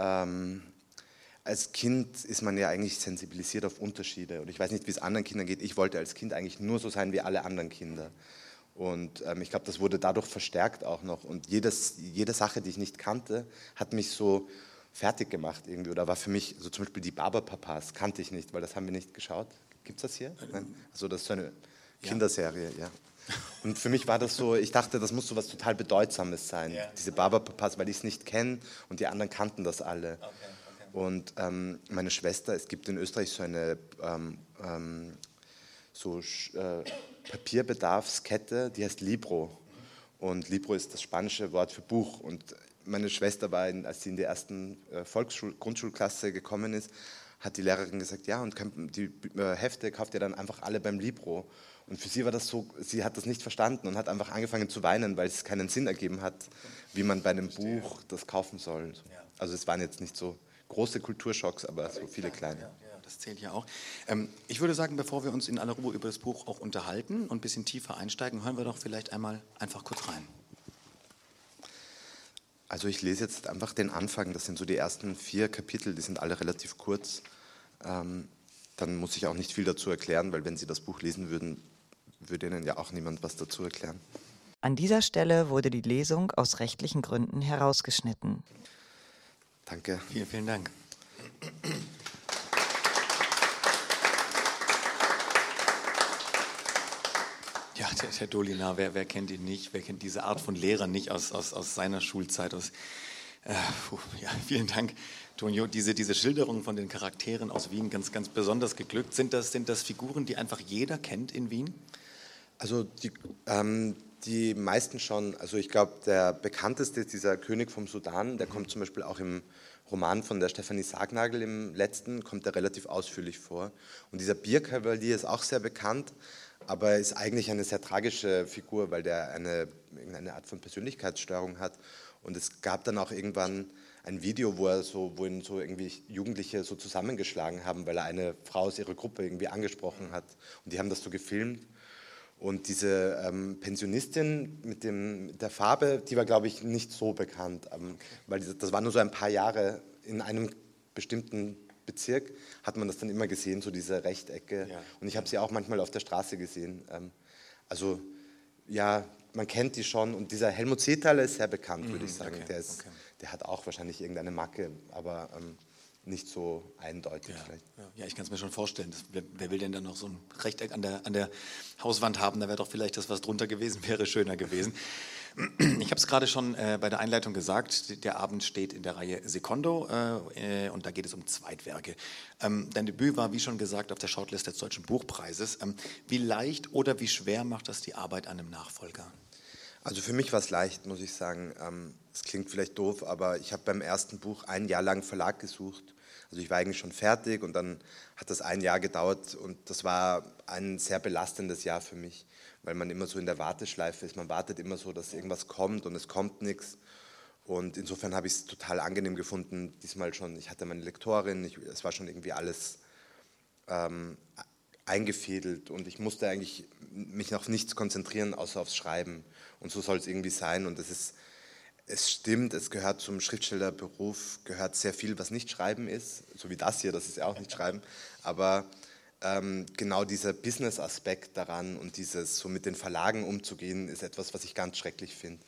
ähm, 0.00 0.62
als 1.44 1.72
Kind 1.72 2.24
ist 2.24 2.42
man 2.42 2.56
ja 2.58 2.68
eigentlich 2.68 2.98
sensibilisiert 2.98 3.64
auf 3.64 3.78
Unterschiede. 3.78 4.40
Und 4.40 4.48
ich 4.48 4.58
weiß 4.58 4.70
nicht, 4.70 4.86
wie 4.86 4.90
es 4.90 4.98
anderen 4.98 5.24
Kindern 5.24 5.46
geht. 5.46 5.62
Ich 5.62 5.76
wollte 5.76 5.98
als 5.98 6.14
Kind 6.14 6.32
eigentlich 6.32 6.60
nur 6.60 6.78
so 6.78 6.90
sein 6.90 7.12
wie 7.12 7.20
alle 7.20 7.44
anderen 7.44 7.68
Kinder. 7.68 8.10
Und 8.74 9.22
ähm, 9.26 9.42
ich 9.42 9.50
glaube, 9.50 9.66
das 9.66 9.80
wurde 9.80 9.98
dadurch 9.98 10.26
verstärkt 10.26 10.84
auch 10.84 11.02
noch. 11.02 11.24
Und 11.24 11.48
jedes, 11.48 11.94
jede 11.98 12.32
Sache, 12.32 12.60
die 12.60 12.70
ich 12.70 12.78
nicht 12.78 12.98
kannte, 12.98 13.46
hat 13.76 13.92
mich 13.92 14.10
so 14.10 14.48
fertig 14.92 15.30
gemacht 15.30 15.64
irgendwie. 15.66 15.90
Oder 15.90 16.08
war 16.08 16.16
für 16.16 16.30
mich, 16.30 16.56
so 16.58 16.70
zum 16.70 16.84
Beispiel 16.84 17.02
die 17.02 17.10
Barberpapas, 17.10 17.94
kannte 17.94 18.22
ich 18.22 18.32
nicht, 18.32 18.52
weil 18.52 18.60
das 18.60 18.76
haben 18.76 18.86
wir 18.86 18.92
nicht 18.92 19.14
geschaut. 19.14 19.48
Gibt 19.84 19.98
es 19.98 20.02
das 20.02 20.14
hier? 20.14 20.34
Nein? 20.52 20.74
Also 20.92 21.08
das 21.08 21.22
ist 21.22 21.26
so 21.26 21.32
eine 21.34 21.52
Kinderserie, 22.02 22.70
ja. 22.78 22.90
Und 23.62 23.78
für 23.78 23.88
mich 23.88 24.06
war 24.06 24.18
das 24.18 24.36
so, 24.36 24.54
ich 24.54 24.72
dachte, 24.72 24.98
das 24.98 25.12
muss 25.12 25.26
so 25.28 25.36
was 25.36 25.48
total 25.48 25.74
Bedeutsames 25.74 26.48
sein, 26.48 26.72
ja. 26.74 26.84
diese 26.96 27.12
Barberpapas, 27.12 27.78
weil 27.78 27.88
ich 27.88 27.98
es 27.98 28.04
nicht 28.04 28.26
kenne 28.26 28.58
und 28.88 29.00
die 29.00 29.06
anderen 29.06 29.30
kannten 29.30 29.64
das 29.64 29.82
alle. 29.82 30.14
Okay, 30.14 30.26
okay. 30.26 30.88
Und 30.92 31.34
ähm, 31.36 31.78
meine 31.88 32.10
Schwester, 32.10 32.54
es 32.54 32.68
gibt 32.68 32.88
in 32.88 32.96
Österreich 32.96 33.30
so 33.30 33.42
eine 33.42 33.78
ähm, 34.02 34.38
ähm, 34.64 35.18
so, 35.92 36.20
äh, 36.20 36.84
Papierbedarfskette, 37.30 38.70
die 38.70 38.84
heißt 38.84 39.00
Libro. 39.00 39.56
Und 40.18 40.48
Libro 40.48 40.74
ist 40.74 40.92
das 40.92 41.02
spanische 41.02 41.52
Wort 41.52 41.72
für 41.72 41.80
Buch. 41.80 42.20
Und 42.20 42.56
meine 42.84 43.08
Schwester 43.08 43.52
war, 43.52 43.68
in, 43.68 43.86
als 43.86 44.02
sie 44.02 44.10
in 44.10 44.16
die 44.16 44.22
ersten 44.22 44.78
äh, 44.90 45.04
Volksschul 45.04 45.54
Grundschulklasse 45.58 46.32
gekommen 46.32 46.74
ist, 46.74 46.90
hat 47.40 47.56
die 47.56 47.62
Lehrerin 47.62 47.98
gesagt, 47.98 48.26
ja, 48.26 48.42
und 48.42 48.54
die 48.96 49.10
äh, 49.36 49.54
Hefte 49.54 49.90
kauft 49.90 50.14
ihr 50.14 50.20
dann 50.20 50.34
einfach 50.34 50.62
alle 50.62 50.80
beim 50.80 50.98
Libro. 50.98 51.48
Und 51.90 52.00
für 52.00 52.08
sie 52.08 52.24
war 52.24 52.32
das 52.32 52.46
so, 52.46 52.66
sie 52.78 53.04
hat 53.04 53.16
das 53.16 53.26
nicht 53.26 53.42
verstanden 53.42 53.88
und 53.88 53.96
hat 53.96 54.08
einfach 54.08 54.30
angefangen 54.30 54.68
zu 54.68 54.82
weinen, 54.82 55.16
weil 55.16 55.26
es 55.26 55.44
keinen 55.44 55.68
Sinn 55.68 55.86
ergeben 55.86 56.22
hat, 56.22 56.34
wie 56.94 57.02
man 57.02 57.22
bei 57.22 57.30
einem 57.30 57.48
Buch 57.48 58.00
das 58.08 58.26
kaufen 58.26 58.58
soll. 58.58 58.94
Also 59.38 59.54
es 59.54 59.66
waren 59.66 59.80
jetzt 59.80 60.00
nicht 60.00 60.16
so 60.16 60.38
große 60.68 61.00
Kulturschocks, 61.00 61.66
aber 61.66 61.90
so 61.90 62.06
viele 62.06 62.30
kleine 62.30 62.70
das 63.10 63.18
zählt 63.18 63.40
ja 63.40 63.50
auch. 63.50 63.66
Ähm, 64.06 64.28
ich 64.46 64.60
würde 64.60 64.74
sagen, 64.74 64.96
bevor 64.96 65.24
wir 65.24 65.32
uns 65.32 65.48
in 65.48 65.58
aller 65.58 65.72
Ruhe 65.72 65.94
über 65.94 66.08
das 66.08 66.18
Buch 66.18 66.46
auch 66.46 66.60
unterhalten 66.60 67.26
und 67.26 67.38
ein 67.38 67.40
bisschen 67.40 67.64
tiefer 67.64 67.96
einsteigen, 67.96 68.44
hören 68.44 68.56
wir 68.56 68.64
doch 68.64 68.78
vielleicht 68.78 69.12
einmal 69.12 69.42
einfach 69.58 69.82
kurz 69.82 70.06
rein. 70.08 70.26
Also 72.68 72.86
ich 72.86 73.02
lese 73.02 73.24
jetzt 73.24 73.48
einfach 73.48 73.72
den 73.72 73.90
Anfang, 73.90 74.32
das 74.32 74.44
sind 74.44 74.56
so 74.56 74.64
die 74.64 74.76
ersten 74.76 75.16
vier 75.16 75.48
Kapitel, 75.48 75.94
die 75.94 76.02
sind 76.02 76.20
alle 76.20 76.38
relativ 76.38 76.78
kurz. 76.78 77.22
Ähm, 77.84 78.28
dann 78.76 78.96
muss 78.96 79.16
ich 79.16 79.26
auch 79.26 79.34
nicht 79.34 79.52
viel 79.52 79.64
dazu 79.64 79.90
erklären, 79.90 80.32
weil 80.32 80.44
wenn 80.44 80.56
Sie 80.56 80.66
das 80.66 80.78
Buch 80.78 81.02
lesen 81.02 81.30
würden, 81.30 81.60
würde 82.20 82.46
Ihnen 82.46 82.64
ja 82.64 82.76
auch 82.76 82.92
niemand 82.92 83.22
was 83.22 83.36
dazu 83.36 83.64
erklären. 83.64 83.98
An 84.60 84.76
dieser 84.76 85.00
Stelle 85.00 85.48
wurde 85.48 85.70
die 85.70 85.80
Lesung 85.80 86.30
aus 86.32 86.60
rechtlichen 86.60 87.00
Gründen 87.00 87.40
herausgeschnitten. 87.40 88.42
Danke. 89.64 90.00
Vielen, 90.10 90.26
vielen 90.26 90.46
Dank. 90.46 90.70
Ja, 97.76 97.88
der, 98.02 98.10
der 98.10 98.26
Dolinar, 98.26 98.76
wer, 98.76 98.92
wer, 98.92 99.06
kennt 99.06 99.30
ihn 99.30 99.44
nicht? 99.44 99.72
Wer 99.72 99.80
kennt 99.80 100.02
diese 100.02 100.24
Art 100.24 100.40
von 100.40 100.54
Lehrer 100.54 100.86
nicht 100.86 101.10
aus, 101.10 101.32
aus, 101.32 101.54
aus 101.54 101.74
seiner 101.74 102.02
Schulzeit? 102.02 102.52
Aus, 102.52 102.72
äh, 103.44 103.54
puh, 103.88 103.98
ja, 104.20 104.28
vielen 104.46 104.66
Dank, 104.66 104.92
Tonio. 105.38 105.66
Diese, 105.66 105.94
diese 105.94 106.14
Schilderung 106.14 106.62
von 106.62 106.76
den 106.76 106.90
Charakteren 106.90 107.50
aus 107.50 107.70
Wien, 107.70 107.88
ganz, 107.88 108.12
ganz 108.12 108.28
besonders 108.28 108.76
geglückt. 108.76 109.14
Sind 109.14 109.32
das, 109.32 109.52
sind 109.52 109.70
das 109.70 109.82
Figuren, 109.82 110.26
die 110.26 110.36
einfach 110.36 110.60
jeder 110.60 110.98
kennt 110.98 111.32
in 111.32 111.50
Wien? 111.50 111.72
Also 112.60 112.84
die, 112.84 113.10
ähm, 113.46 113.96
die 114.24 114.54
meisten 114.54 115.00
schon. 115.00 115.34
Also 115.36 115.56
ich 115.56 115.68
glaube, 115.68 115.94
der 116.06 116.32
bekannteste 116.32 117.00
ist 117.00 117.12
dieser 117.12 117.36
König 117.36 117.70
vom 117.70 117.86
Sudan. 117.86 118.38
Der 118.38 118.46
mhm. 118.46 118.50
kommt 118.50 118.70
zum 118.70 118.80
Beispiel 118.80 119.02
auch 119.02 119.18
im 119.18 119.42
Roman 119.90 120.22
von 120.22 120.38
der 120.38 120.48
Stefanie 120.48 120.84
Sargnagel 120.84 121.42
im 121.42 121.74
letzten, 121.74 122.22
kommt 122.22 122.46
er 122.46 122.54
relativ 122.54 122.86
ausführlich 122.86 123.40
vor. 123.40 123.72
Und 124.12 124.20
dieser 124.20 124.34
Bierkavalier 124.34 125.16
ist 125.16 125.24
auch 125.24 125.42
sehr 125.42 125.58
bekannt 125.58 126.12
aber 126.66 126.96
ist 126.96 127.14
eigentlich 127.14 127.50
eine 127.50 127.64
sehr 127.64 127.80
tragische 127.80 128.46
Figur, 128.46 128.90
weil 128.90 129.02
der 129.02 129.32
eine, 129.32 129.68
eine 130.14 130.34
Art 130.34 130.46
von 130.46 130.60
Persönlichkeitsstörung 130.60 131.58
hat. 131.58 131.78
Und 132.22 132.36
es 132.36 132.60
gab 132.60 132.84
dann 132.84 132.98
auch 132.98 133.10
irgendwann 133.10 133.70
ein 134.04 134.22
Video, 134.22 134.56
wo, 134.56 134.68
er 134.68 134.82
so, 134.82 135.12
wo 135.16 135.26
ihn 135.26 135.42
so 135.42 135.60
irgendwie 135.60 135.92
Jugendliche 136.08 136.64
so 136.64 136.74
zusammengeschlagen 136.74 137.64
haben, 137.64 137.86
weil 137.86 137.96
er 137.96 138.04
eine 138.04 138.34
Frau 138.44 138.60
aus 138.60 138.78
ihrer 138.78 138.94
Gruppe 138.94 139.24
irgendwie 139.24 139.48
angesprochen 139.48 140.12
hat. 140.12 140.24
Und 140.64 140.72
die 140.72 140.78
haben 140.78 140.90
das 140.90 141.02
so 141.02 141.10
gefilmt. 141.10 141.66
Und 142.40 142.68
diese 142.68 143.22
ähm, 143.24 143.58
Pensionistin 143.60 144.58
mit 144.64 144.82
dem, 144.82 145.36
der 145.38 145.50
Farbe, 145.50 146.02
die 146.08 146.16
war, 146.16 146.24
glaube 146.24 146.46
ich, 146.46 146.62
nicht 146.62 146.90
so 146.90 147.12
bekannt, 147.12 147.68
ähm, 147.72 147.96
weil 148.26 148.40
das 148.40 148.72
war 148.72 148.80
nur 148.80 148.92
so 148.92 148.98
ein 148.98 149.10
paar 149.10 149.28
Jahre 149.28 149.82
in 150.04 150.22
einem 150.22 150.50
bestimmten 150.94 151.56
Bezirk 151.86 152.32
hat 152.62 152.76
man 152.76 152.88
das 152.88 152.98
dann 152.98 153.10
immer 153.10 153.26
gesehen, 153.26 153.62
so 153.62 153.70
diese 153.70 154.04
Rechtecke. 154.04 154.68
Ja. 154.70 154.82
Und 155.00 155.08
ich 155.08 155.16
habe 155.16 155.28
sie 155.28 155.38
auch 155.38 155.50
manchmal 155.50 155.80
auf 155.80 155.90
der 155.90 156.00
Straße 156.00 156.36
gesehen. 156.36 156.82
Ähm, 156.90 157.10
also 157.68 158.00
ja, 158.68 159.04
man 159.34 159.46
kennt 159.46 159.76
die 159.76 159.84
schon. 159.84 160.14
Und 160.14 160.32
dieser 160.32 160.50
Helmut 160.50 160.80
Seethaler 160.80 161.24
ist 161.24 161.36
sehr 161.36 161.48
bekannt, 161.48 161.86
mhm, 161.86 161.92
würde 161.92 162.04
ich 162.04 162.14
sagen. 162.14 162.36
Okay, 162.36 162.44
der, 162.48 162.58
ist, 162.58 162.80
okay. 162.80 162.90
der 163.20 163.32
hat 163.32 163.44
auch 163.44 163.66
wahrscheinlich 163.66 164.00
irgendeine 164.00 164.30
Macke, 164.30 164.70
aber 164.92 165.30
ähm, 165.36 165.56
nicht 166.04 166.28
so 166.28 166.74
eindeutig 166.78 167.34
ja, 167.34 167.42
vielleicht. 167.44 167.64
Ja, 167.94 168.06
ich 168.06 168.14
kann 168.14 168.24
es 168.24 168.30
mir 168.30 168.38
schon 168.38 168.50
vorstellen. 168.50 168.90
Das, 168.90 169.04
wer, 169.12 169.22
wer, 169.34 169.50
will 169.50 169.58
denn 169.58 169.72
dann 169.72 169.84
noch 169.84 169.96
so 169.96 170.06
ein 170.06 170.18
Rechteck 170.42 170.72
an 170.72 170.82
der, 170.82 171.06
an 171.06 171.12
der 171.12 171.30
Hauswand 171.82 172.18
haben? 172.18 172.40
Da 172.40 172.48
wäre 172.48 172.56
doch 172.56 172.68
vielleicht 172.68 172.96
das, 172.96 173.10
was 173.10 173.20
drunter 173.20 173.46
gewesen 173.46 173.86
wäre, 173.86 174.06
schöner 174.06 174.36
gewesen. 174.36 174.74
Ich 175.58 175.90
habe 175.90 175.96
es 175.96 176.06
gerade 176.06 176.26
schon 176.26 176.54
äh, 176.56 176.76
bei 176.80 176.90
der 176.90 176.98
Einleitung 176.98 177.32
gesagt, 177.32 178.04
der 178.04 178.18
Abend 178.18 178.42
steht 178.42 178.72
in 178.72 178.82
der 178.82 178.96
Reihe 178.96 179.26
Secondo 179.28 179.88
äh, 180.34 180.68
und 180.70 180.86
da 180.86 180.90
geht 180.90 181.06
es 181.06 181.14
um 181.14 181.24
Zweitwerke. 181.26 181.94
Ähm, 182.40 182.68
dein 182.74 182.86
Debüt 182.86 183.16
war, 183.16 183.32
wie 183.32 183.38
schon 183.38 183.56
gesagt, 183.56 183.92
auf 183.92 183.98
der 183.98 184.08
Shortlist 184.08 184.48
des 184.48 184.58
Deutschen 184.58 184.82
Buchpreises. 184.82 185.58
Ähm, 185.62 185.76
wie 186.08 186.18
leicht 186.18 186.72
oder 186.72 186.98
wie 186.98 187.08
schwer 187.08 187.44
macht 187.44 187.68
das 187.68 187.80
die 187.80 187.94
Arbeit 187.94 188.26
an 188.26 188.40
einem 188.40 188.50
Nachfolger? 188.50 189.10
Also 189.82 190.02
für 190.02 190.12
mich 190.12 190.32
war 190.32 190.40
es 190.40 190.50
leicht, 190.50 190.86
muss 190.86 191.00
ich 191.00 191.14
sagen. 191.14 191.54
Ähm, 191.60 191.94
es 192.22 192.28
klingt 192.28 192.50
vielleicht 192.50 192.78
doof, 192.78 193.02
aber 193.02 193.38
ich 193.38 193.52
habe 193.52 193.62
beim 193.64 193.80
ersten 193.80 194.18
Buch 194.18 194.44
ein 194.44 194.68
Jahr 194.68 194.82
lang 194.82 195.02
Verlag 195.02 195.38
gesucht. 195.38 195.94
Also 196.30 196.42
ich 196.42 196.50
war 196.50 196.58
eigentlich 196.58 196.78
schon 196.78 196.92
fertig 196.92 197.42
und 197.42 197.54
dann 197.54 197.80
hat 198.16 198.28
das 198.28 198.42
ein 198.42 198.60
Jahr 198.60 198.78
gedauert 198.78 199.34
und 199.34 199.58
das 199.70 199.84
war 199.84 200.24
ein 200.46 200.78
sehr 200.78 200.98
belastendes 200.98 201.64
Jahr 201.64 201.80
für 201.80 201.96
mich, 201.96 202.26
weil 202.62 202.74
man 202.74 202.90
immer 202.90 203.06
so 203.06 203.18
in 203.18 203.26
der 203.26 203.38
Warteschleife 203.38 204.04
ist. 204.04 204.16
Man 204.16 204.28
wartet 204.28 204.58
immer 204.58 204.76
so, 204.76 204.92
dass 204.92 205.14
irgendwas 205.14 205.48
kommt 205.48 205.86
und 205.86 205.94
es 205.94 206.08
kommt 206.08 206.42
nichts. 206.42 206.78
Und 207.44 207.78
insofern 207.78 208.14
habe 208.14 208.26
ich 208.26 208.34
es 208.34 208.44
total 208.44 208.80
angenehm 208.80 209.16
gefunden, 209.16 209.76
diesmal 209.82 210.12
schon. 210.14 210.36
Ich 210.36 210.50
hatte 210.50 210.66
meine 210.66 210.82
Lektorin, 210.82 211.44
ich, 211.44 211.56
es 211.56 211.82
war 211.82 211.90
schon 211.90 212.06
irgendwie 212.06 212.32
alles 212.32 212.78
ähm, 213.66 214.18
eingefädelt 214.84 215.70
und 215.70 215.88
ich 215.88 215.98
musste 215.98 216.28
eigentlich 216.28 216.68
mich 216.90 217.34
auf 217.34 217.48
nichts 217.48 217.74
konzentrieren, 217.74 218.34
außer 218.34 218.60
aufs 218.60 218.76
Schreiben. 218.76 219.24
Und 219.58 219.72
so 219.72 219.80
soll 219.80 219.96
es 219.96 220.06
irgendwie 220.06 220.30
sein. 220.30 220.66
Und 220.66 220.78
es 220.78 220.90
ist, 220.90 221.14
es 221.86 222.10
stimmt, 222.10 222.54
es 222.54 222.70
gehört 222.70 223.00
zum 223.00 223.20
Schriftstellerberuf, 223.20 224.40
gehört 224.44 224.76
sehr 224.76 224.94
viel, 224.94 225.18
was 225.18 225.30
nicht 225.30 225.50
Schreiben 225.50 225.88
ist, 225.88 226.24
so 226.36 226.50
wie 226.50 226.56
das 226.56 226.80
hier, 226.80 226.92
das 226.92 227.08
ist 227.08 227.16
ja 227.16 227.26
auch 227.26 227.38
nicht 227.38 227.52
Schreiben. 227.52 227.82
Aber 228.22 228.66
ähm, 229.22 229.66
genau 229.76 230.04
dieser 230.04 230.32
Business-Aspekt 230.32 231.36
daran 231.36 231.76
und 231.76 231.96
dieses 231.96 232.38
so 232.38 232.48
mit 232.48 232.66
den 232.66 232.74
Verlagen 232.74 233.26
umzugehen, 233.26 233.88
ist 233.88 234.02
etwas, 234.02 234.32
was 234.34 234.44
ich 234.44 234.54
ganz 234.54 234.78
schrecklich 234.78 235.14
finde. 235.14 235.44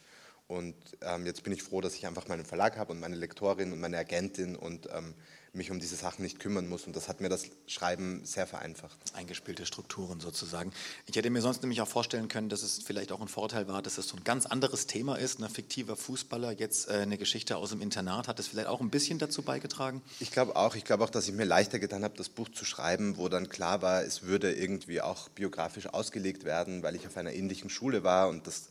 Und 0.48 0.74
ähm, 1.00 1.24
jetzt 1.24 1.44
bin 1.44 1.52
ich 1.52 1.62
froh, 1.62 1.80
dass 1.80 1.94
ich 1.94 2.06
einfach 2.06 2.28
meinen 2.28 2.44
Verlag 2.44 2.76
habe 2.76 2.92
und 2.92 3.00
meine 3.00 3.16
Lektorin 3.16 3.72
und 3.72 3.80
meine 3.80 3.96
Agentin 3.98 4.56
und 4.56 4.88
ähm, 4.92 5.14
mich 5.54 5.70
um 5.70 5.78
diese 5.78 5.96
Sachen 5.96 6.22
nicht 6.22 6.38
kümmern 6.38 6.66
muss. 6.66 6.86
Und 6.86 6.96
das 6.96 7.08
hat 7.08 7.20
mir 7.20 7.28
das 7.28 7.44
Schreiben 7.66 8.24
sehr 8.24 8.46
vereinfacht. 8.46 8.96
Eingespielte 9.12 9.66
Strukturen 9.66 10.18
sozusagen. 10.18 10.72
Ich 11.06 11.14
hätte 11.14 11.28
mir 11.28 11.42
sonst 11.42 11.60
nämlich 11.62 11.82
auch 11.82 11.88
vorstellen 11.88 12.28
können, 12.28 12.48
dass 12.48 12.62
es 12.62 12.82
vielleicht 12.82 13.12
auch 13.12 13.20
ein 13.20 13.28
Vorteil 13.28 13.68
war, 13.68 13.82
dass 13.82 13.98
es 13.98 14.08
so 14.08 14.16
ein 14.16 14.24
ganz 14.24 14.46
anderes 14.46 14.86
Thema 14.86 15.16
ist. 15.16 15.42
Ein 15.42 15.50
fiktiver 15.50 15.94
Fußballer, 15.96 16.52
jetzt 16.52 16.88
äh, 16.88 16.94
eine 16.94 17.18
Geschichte 17.18 17.58
aus 17.58 17.70
dem 17.70 17.82
Internat. 17.82 18.28
Hat 18.28 18.38
das 18.38 18.46
vielleicht 18.46 18.68
auch 18.68 18.80
ein 18.80 18.88
bisschen 18.88 19.18
dazu 19.18 19.42
beigetragen? 19.42 20.00
Ich 20.20 20.30
glaube 20.30 20.56
auch. 20.56 20.74
Ich 20.74 20.84
glaube 20.84 21.04
auch, 21.04 21.10
dass 21.10 21.28
ich 21.28 21.34
mir 21.34 21.44
leichter 21.44 21.78
getan 21.78 22.02
habe, 22.02 22.16
das 22.16 22.30
Buch 22.30 22.48
zu 22.48 22.64
schreiben, 22.64 23.18
wo 23.18 23.28
dann 23.28 23.50
klar 23.50 23.82
war, 23.82 24.02
es 24.02 24.22
würde 24.22 24.52
irgendwie 24.54 25.02
auch 25.02 25.28
biografisch 25.28 25.86
ausgelegt 25.86 26.44
werden, 26.44 26.82
weil 26.82 26.96
ich 26.96 27.06
auf 27.06 27.16
einer 27.18 27.32
ähnlichen 27.32 27.68
Schule 27.68 28.04
war 28.04 28.30
und 28.30 28.46
das. 28.46 28.68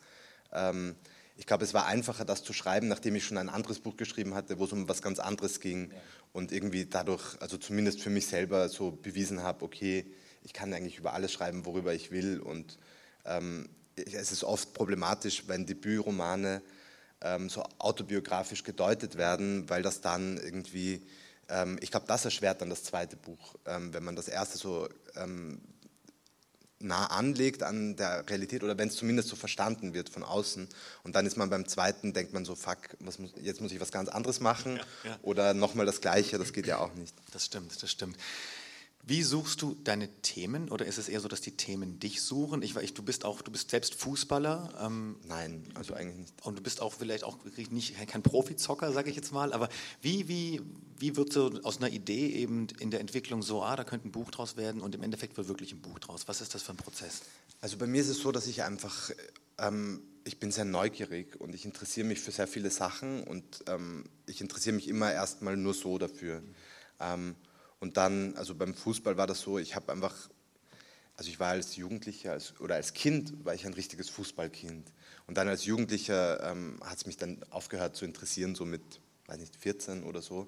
Ähm, 0.51 0.95
ich 1.41 1.47
glaube, 1.47 1.63
es 1.63 1.73
war 1.73 1.87
einfacher, 1.87 2.23
das 2.23 2.43
zu 2.43 2.53
schreiben, 2.53 2.87
nachdem 2.87 3.15
ich 3.15 3.25
schon 3.25 3.39
ein 3.39 3.49
anderes 3.49 3.79
Buch 3.79 3.97
geschrieben 3.97 4.35
hatte, 4.35 4.59
wo 4.59 4.65
es 4.65 4.73
um 4.73 4.87
was 4.87 5.01
ganz 5.01 5.17
anderes 5.17 5.59
ging 5.59 5.89
ja. 5.89 5.97
und 6.33 6.51
irgendwie 6.51 6.85
dadurch, 6.85 7.35
also 7.39 7.57
zumindest 7.57 7.99
für 7.99 8.11
mich 8.11 8.27
selber 8.27 8.69
so 8.69 8.91
bewiesen 8.91 9.41
habe, 9.41 9.65
okay, 9.65 10.05
ich 10.43 10.53
kann 10.53 10.71
eigentlich 10.71 10.99
über 10.99 11.13
alles 11.13 11.33
schreiben, 11.33 11.65
worüber 11.65 11.95
ich 11.95 12.11
will 12.11 12.39
und 12.39 12.77
ähm, 13.25 13.69
es 13.95 14.31
ist 14.31 14.43
oft 14.43 14.75
problematisch, 14.75 15.45
wenn 15.47 15.65
Debütromane 15.65 16.61
ähm, 17.21 17.49
so 17.49 17.63
autobiografisch 17.79 18.63
gedeutet 18.63 19.17
werden, 19.17 19.67
weil 19.67 19.81
das 19.81 19.99
dann 19.99 20.37
irgendwie, 20.37 21.01
ähm, 21.49 21.79
ich 21.81 21.89
glaube, 21.89 22.05
das 22.05 22.23
erschwert 22.23 22.61
dann 22.61 22.69
das 22.69 22.83
zweite 22.83 23.17
Buch, 23.17 23.55
ähm, 23.65 23.95
wenn 23.95 24.03
man 24.03 24.15
das 24.15 24.27
erste 24.27 24.59
so 24.59 24.87
ähm, 25.15 25.59
nah 26.83 27.07
anlegt 27.07 27.63
an 27.63 27.95
der 27.95 28.29
Realität 28.29 28.63
oder 28.63 28.77
wenn 28.77 28.89
es 28.89 28.95
zumindest 28.95 29.29
so 29.29 29.35
verstanden 29.35 29.93
wird 29.93 30.09
von 30.09 30.23
außen. 30.23 30.67
Und 31.03 31.15
dann 31.15 31.25
ist 31.25 31.37
man 31.37 31.49
beim 31.49 31.67
zweiten, 31.67 32.13
denkt 32.13 32.33
man 32.33 32.45
so, 32.45 32.55
fuck, 32.55 32.99
muss, 32.99 33.17
jetzt 33.41 33.61
muss 33.61 33.71
ich 33.71 33.79
was 33.79 33.91
ganz 33.91 34.09
anderes 34.09 34.39
machen 34.39 34.77
ja, 34.77 35.11
ja. 35.11 35.19
oder 35.21 35.53
nochmal 35.53 35.85
das 35.85 36.01
Gleiche, 36.01 36.37
das 36.37 36.53
geht 36.53 36.67
ja 36.67 36.79
auch 36.79 36.93
nicht. 36.93 37.15
Das 37.31 37.45
stimmt, 37.45 37.81
das 37.81 37.91
stimmt. 37.91 38.17
Wie 39.03 39.23
suchst 39.23 39.61
du 39.61 39.75
deine 39.83 40.09
Themen 40.21 40.69
oder 40.69 40.85
ist 40.85 40.97
es 40.97 41.09
eher 41.09 41.19
so, 41.19 41.27
dass 41.27 41.41
die 41.41 41.57
Themen 41.57 41.99
dich 41.99 42.21
suchen? 42.21 42.61
Ich, 42.61 42.75
ich, 42.75 42.93
du 42.93 43.01
bist 43.01 43.25
auch, 43.25 43.41
du 43.41 43.51
bist 43.51 43.71
selbst 43.71 43.95
Fußballer. 43.95 44.73
Ähm, 44.79 45.17
Nein, 45.27 45.63
also 45.73 45.95
eigentlich 45.95 46.17
nicht. 46.17 46.33
Und 46.43 46.59
du 46.59 46.61
bist 46.61 46.81
auch 46.81 46.93
vielleicht 46.93 47.23
auch 47.23 47.39
nicht 47.71 47.95
kein 48.07 48.21
Profizocker, 48.21 48.91
sage 48.91 49.09
ich 49.09 49.15
jetzt 49.15 49.31
mal. 49.31 49.53
Aber 49.53 49.69
wie, 50.01 50.27
wie, 50.27 50.61
wie 50.99 51.15
wird 51.15 51.33
so 51.33 51.51
aus 51.63 51.77
einer 51.77 51.89
Idee 51.89 52.27
eben 52.27 52.67
in 52.79 52.91
der 52.91 52.99
Entwicklung 52.99 53.41
so, 53.41 53.63
ah, 53.63 53.75
da 53.75 53.83
könnte 53.83 54.07
ein 54.07 54.11
Buch 54.11 54.29
draus 54.29 54.55
werden 54.55 54.81
und 54.81 54.93
im 54.93 55.01
Endeffekt 55.01 55.35
wird 55.35 55.47
wirklich 55.47 55.73
ein 55.73 55.81
Buch 55.81 55.97
draus? 55.97 56.27
Was 56.27 56.41
ist 56.41 56.53
das 56.53 56.61
für 56.61 56.73
ein 56.73 56.77
Prozess? 56.77 57.21
Also 57.59 57.77
bei 57.77 57.87
mir 57.87 58.01
ist 58.01 58.09
es 58.09 58.19
so, 58.19 58.31
dass 58.31 58.45
ich 58.45 58.61
einfach, 58.63 59.09
ähm, 59.57 60.03
ich 60.25 60.39
bin 60.39 60.51
sehr 60.51 60.65
neugierig 60.65 61.41
und 61.41 61.55
ich 61.55 61.65
interessiere 61.65 62.05
mich 62.05 62.19
für 62.19 62.31
sehr 62.31 62.47
viele 62.47 62.69
Sachen 62.69 63.23
und 63.23 63.63
ähm, 63.67 64.03
ich 64.27 64.41
interessiere 64.41 64.75
mich 64.75 64.87
immer 64.87 65.11
erstmal 65.11 65.57
nur 65.57 65.73
so 65.73 65.97
dafür. 65.97 66.41
Mhm. 66.41 67.35
Und 67.81 67.97
dann, 67.97 68.35
also 68.37 68.53
beim 68.53 68.75
Fußball 68.75 69.17
war 69.17 69.25
das 69.25 69.41
so, 69.41 69.57
ich 69.57 69.75
habe 69.75 69.91
einfach, 69.91 70.15
also 71.17 71.29
ich 71.29 71.39
war 71.39 71.49
als 71.49 71.75
Jugendlicher 71.75 72.31
als, 72.31 72.59
oder 72.59 72.75
als 72.75 72.93
Kind 72.93 73.43
war 73.43 73.55
ich 73.55 73.65
ein 73.65 73.73
richtiges 73.73 74.07
Fußballkind. 74.11 74.87
Und 75.25 75.35
dann 75.35 75.47
als 75.47 75.65
Jugendlicher 75.65 76.51
ähm, 76.51 76.79
hat 76.85 76.99
es 76.99 77.05
mich 77.07 77.17
dann 77.17 77.43
aufgehört 77.49 77.95
zu 77.95 78.05
interessieren, 78.05 78.53
so 78.53 78.65
mit, 78.65 78.83
weiß 79.25 79.39
nicht, 79.39 79.55
14 79.55 80.03
oder 80.03 80.21
so. 80.21 80.47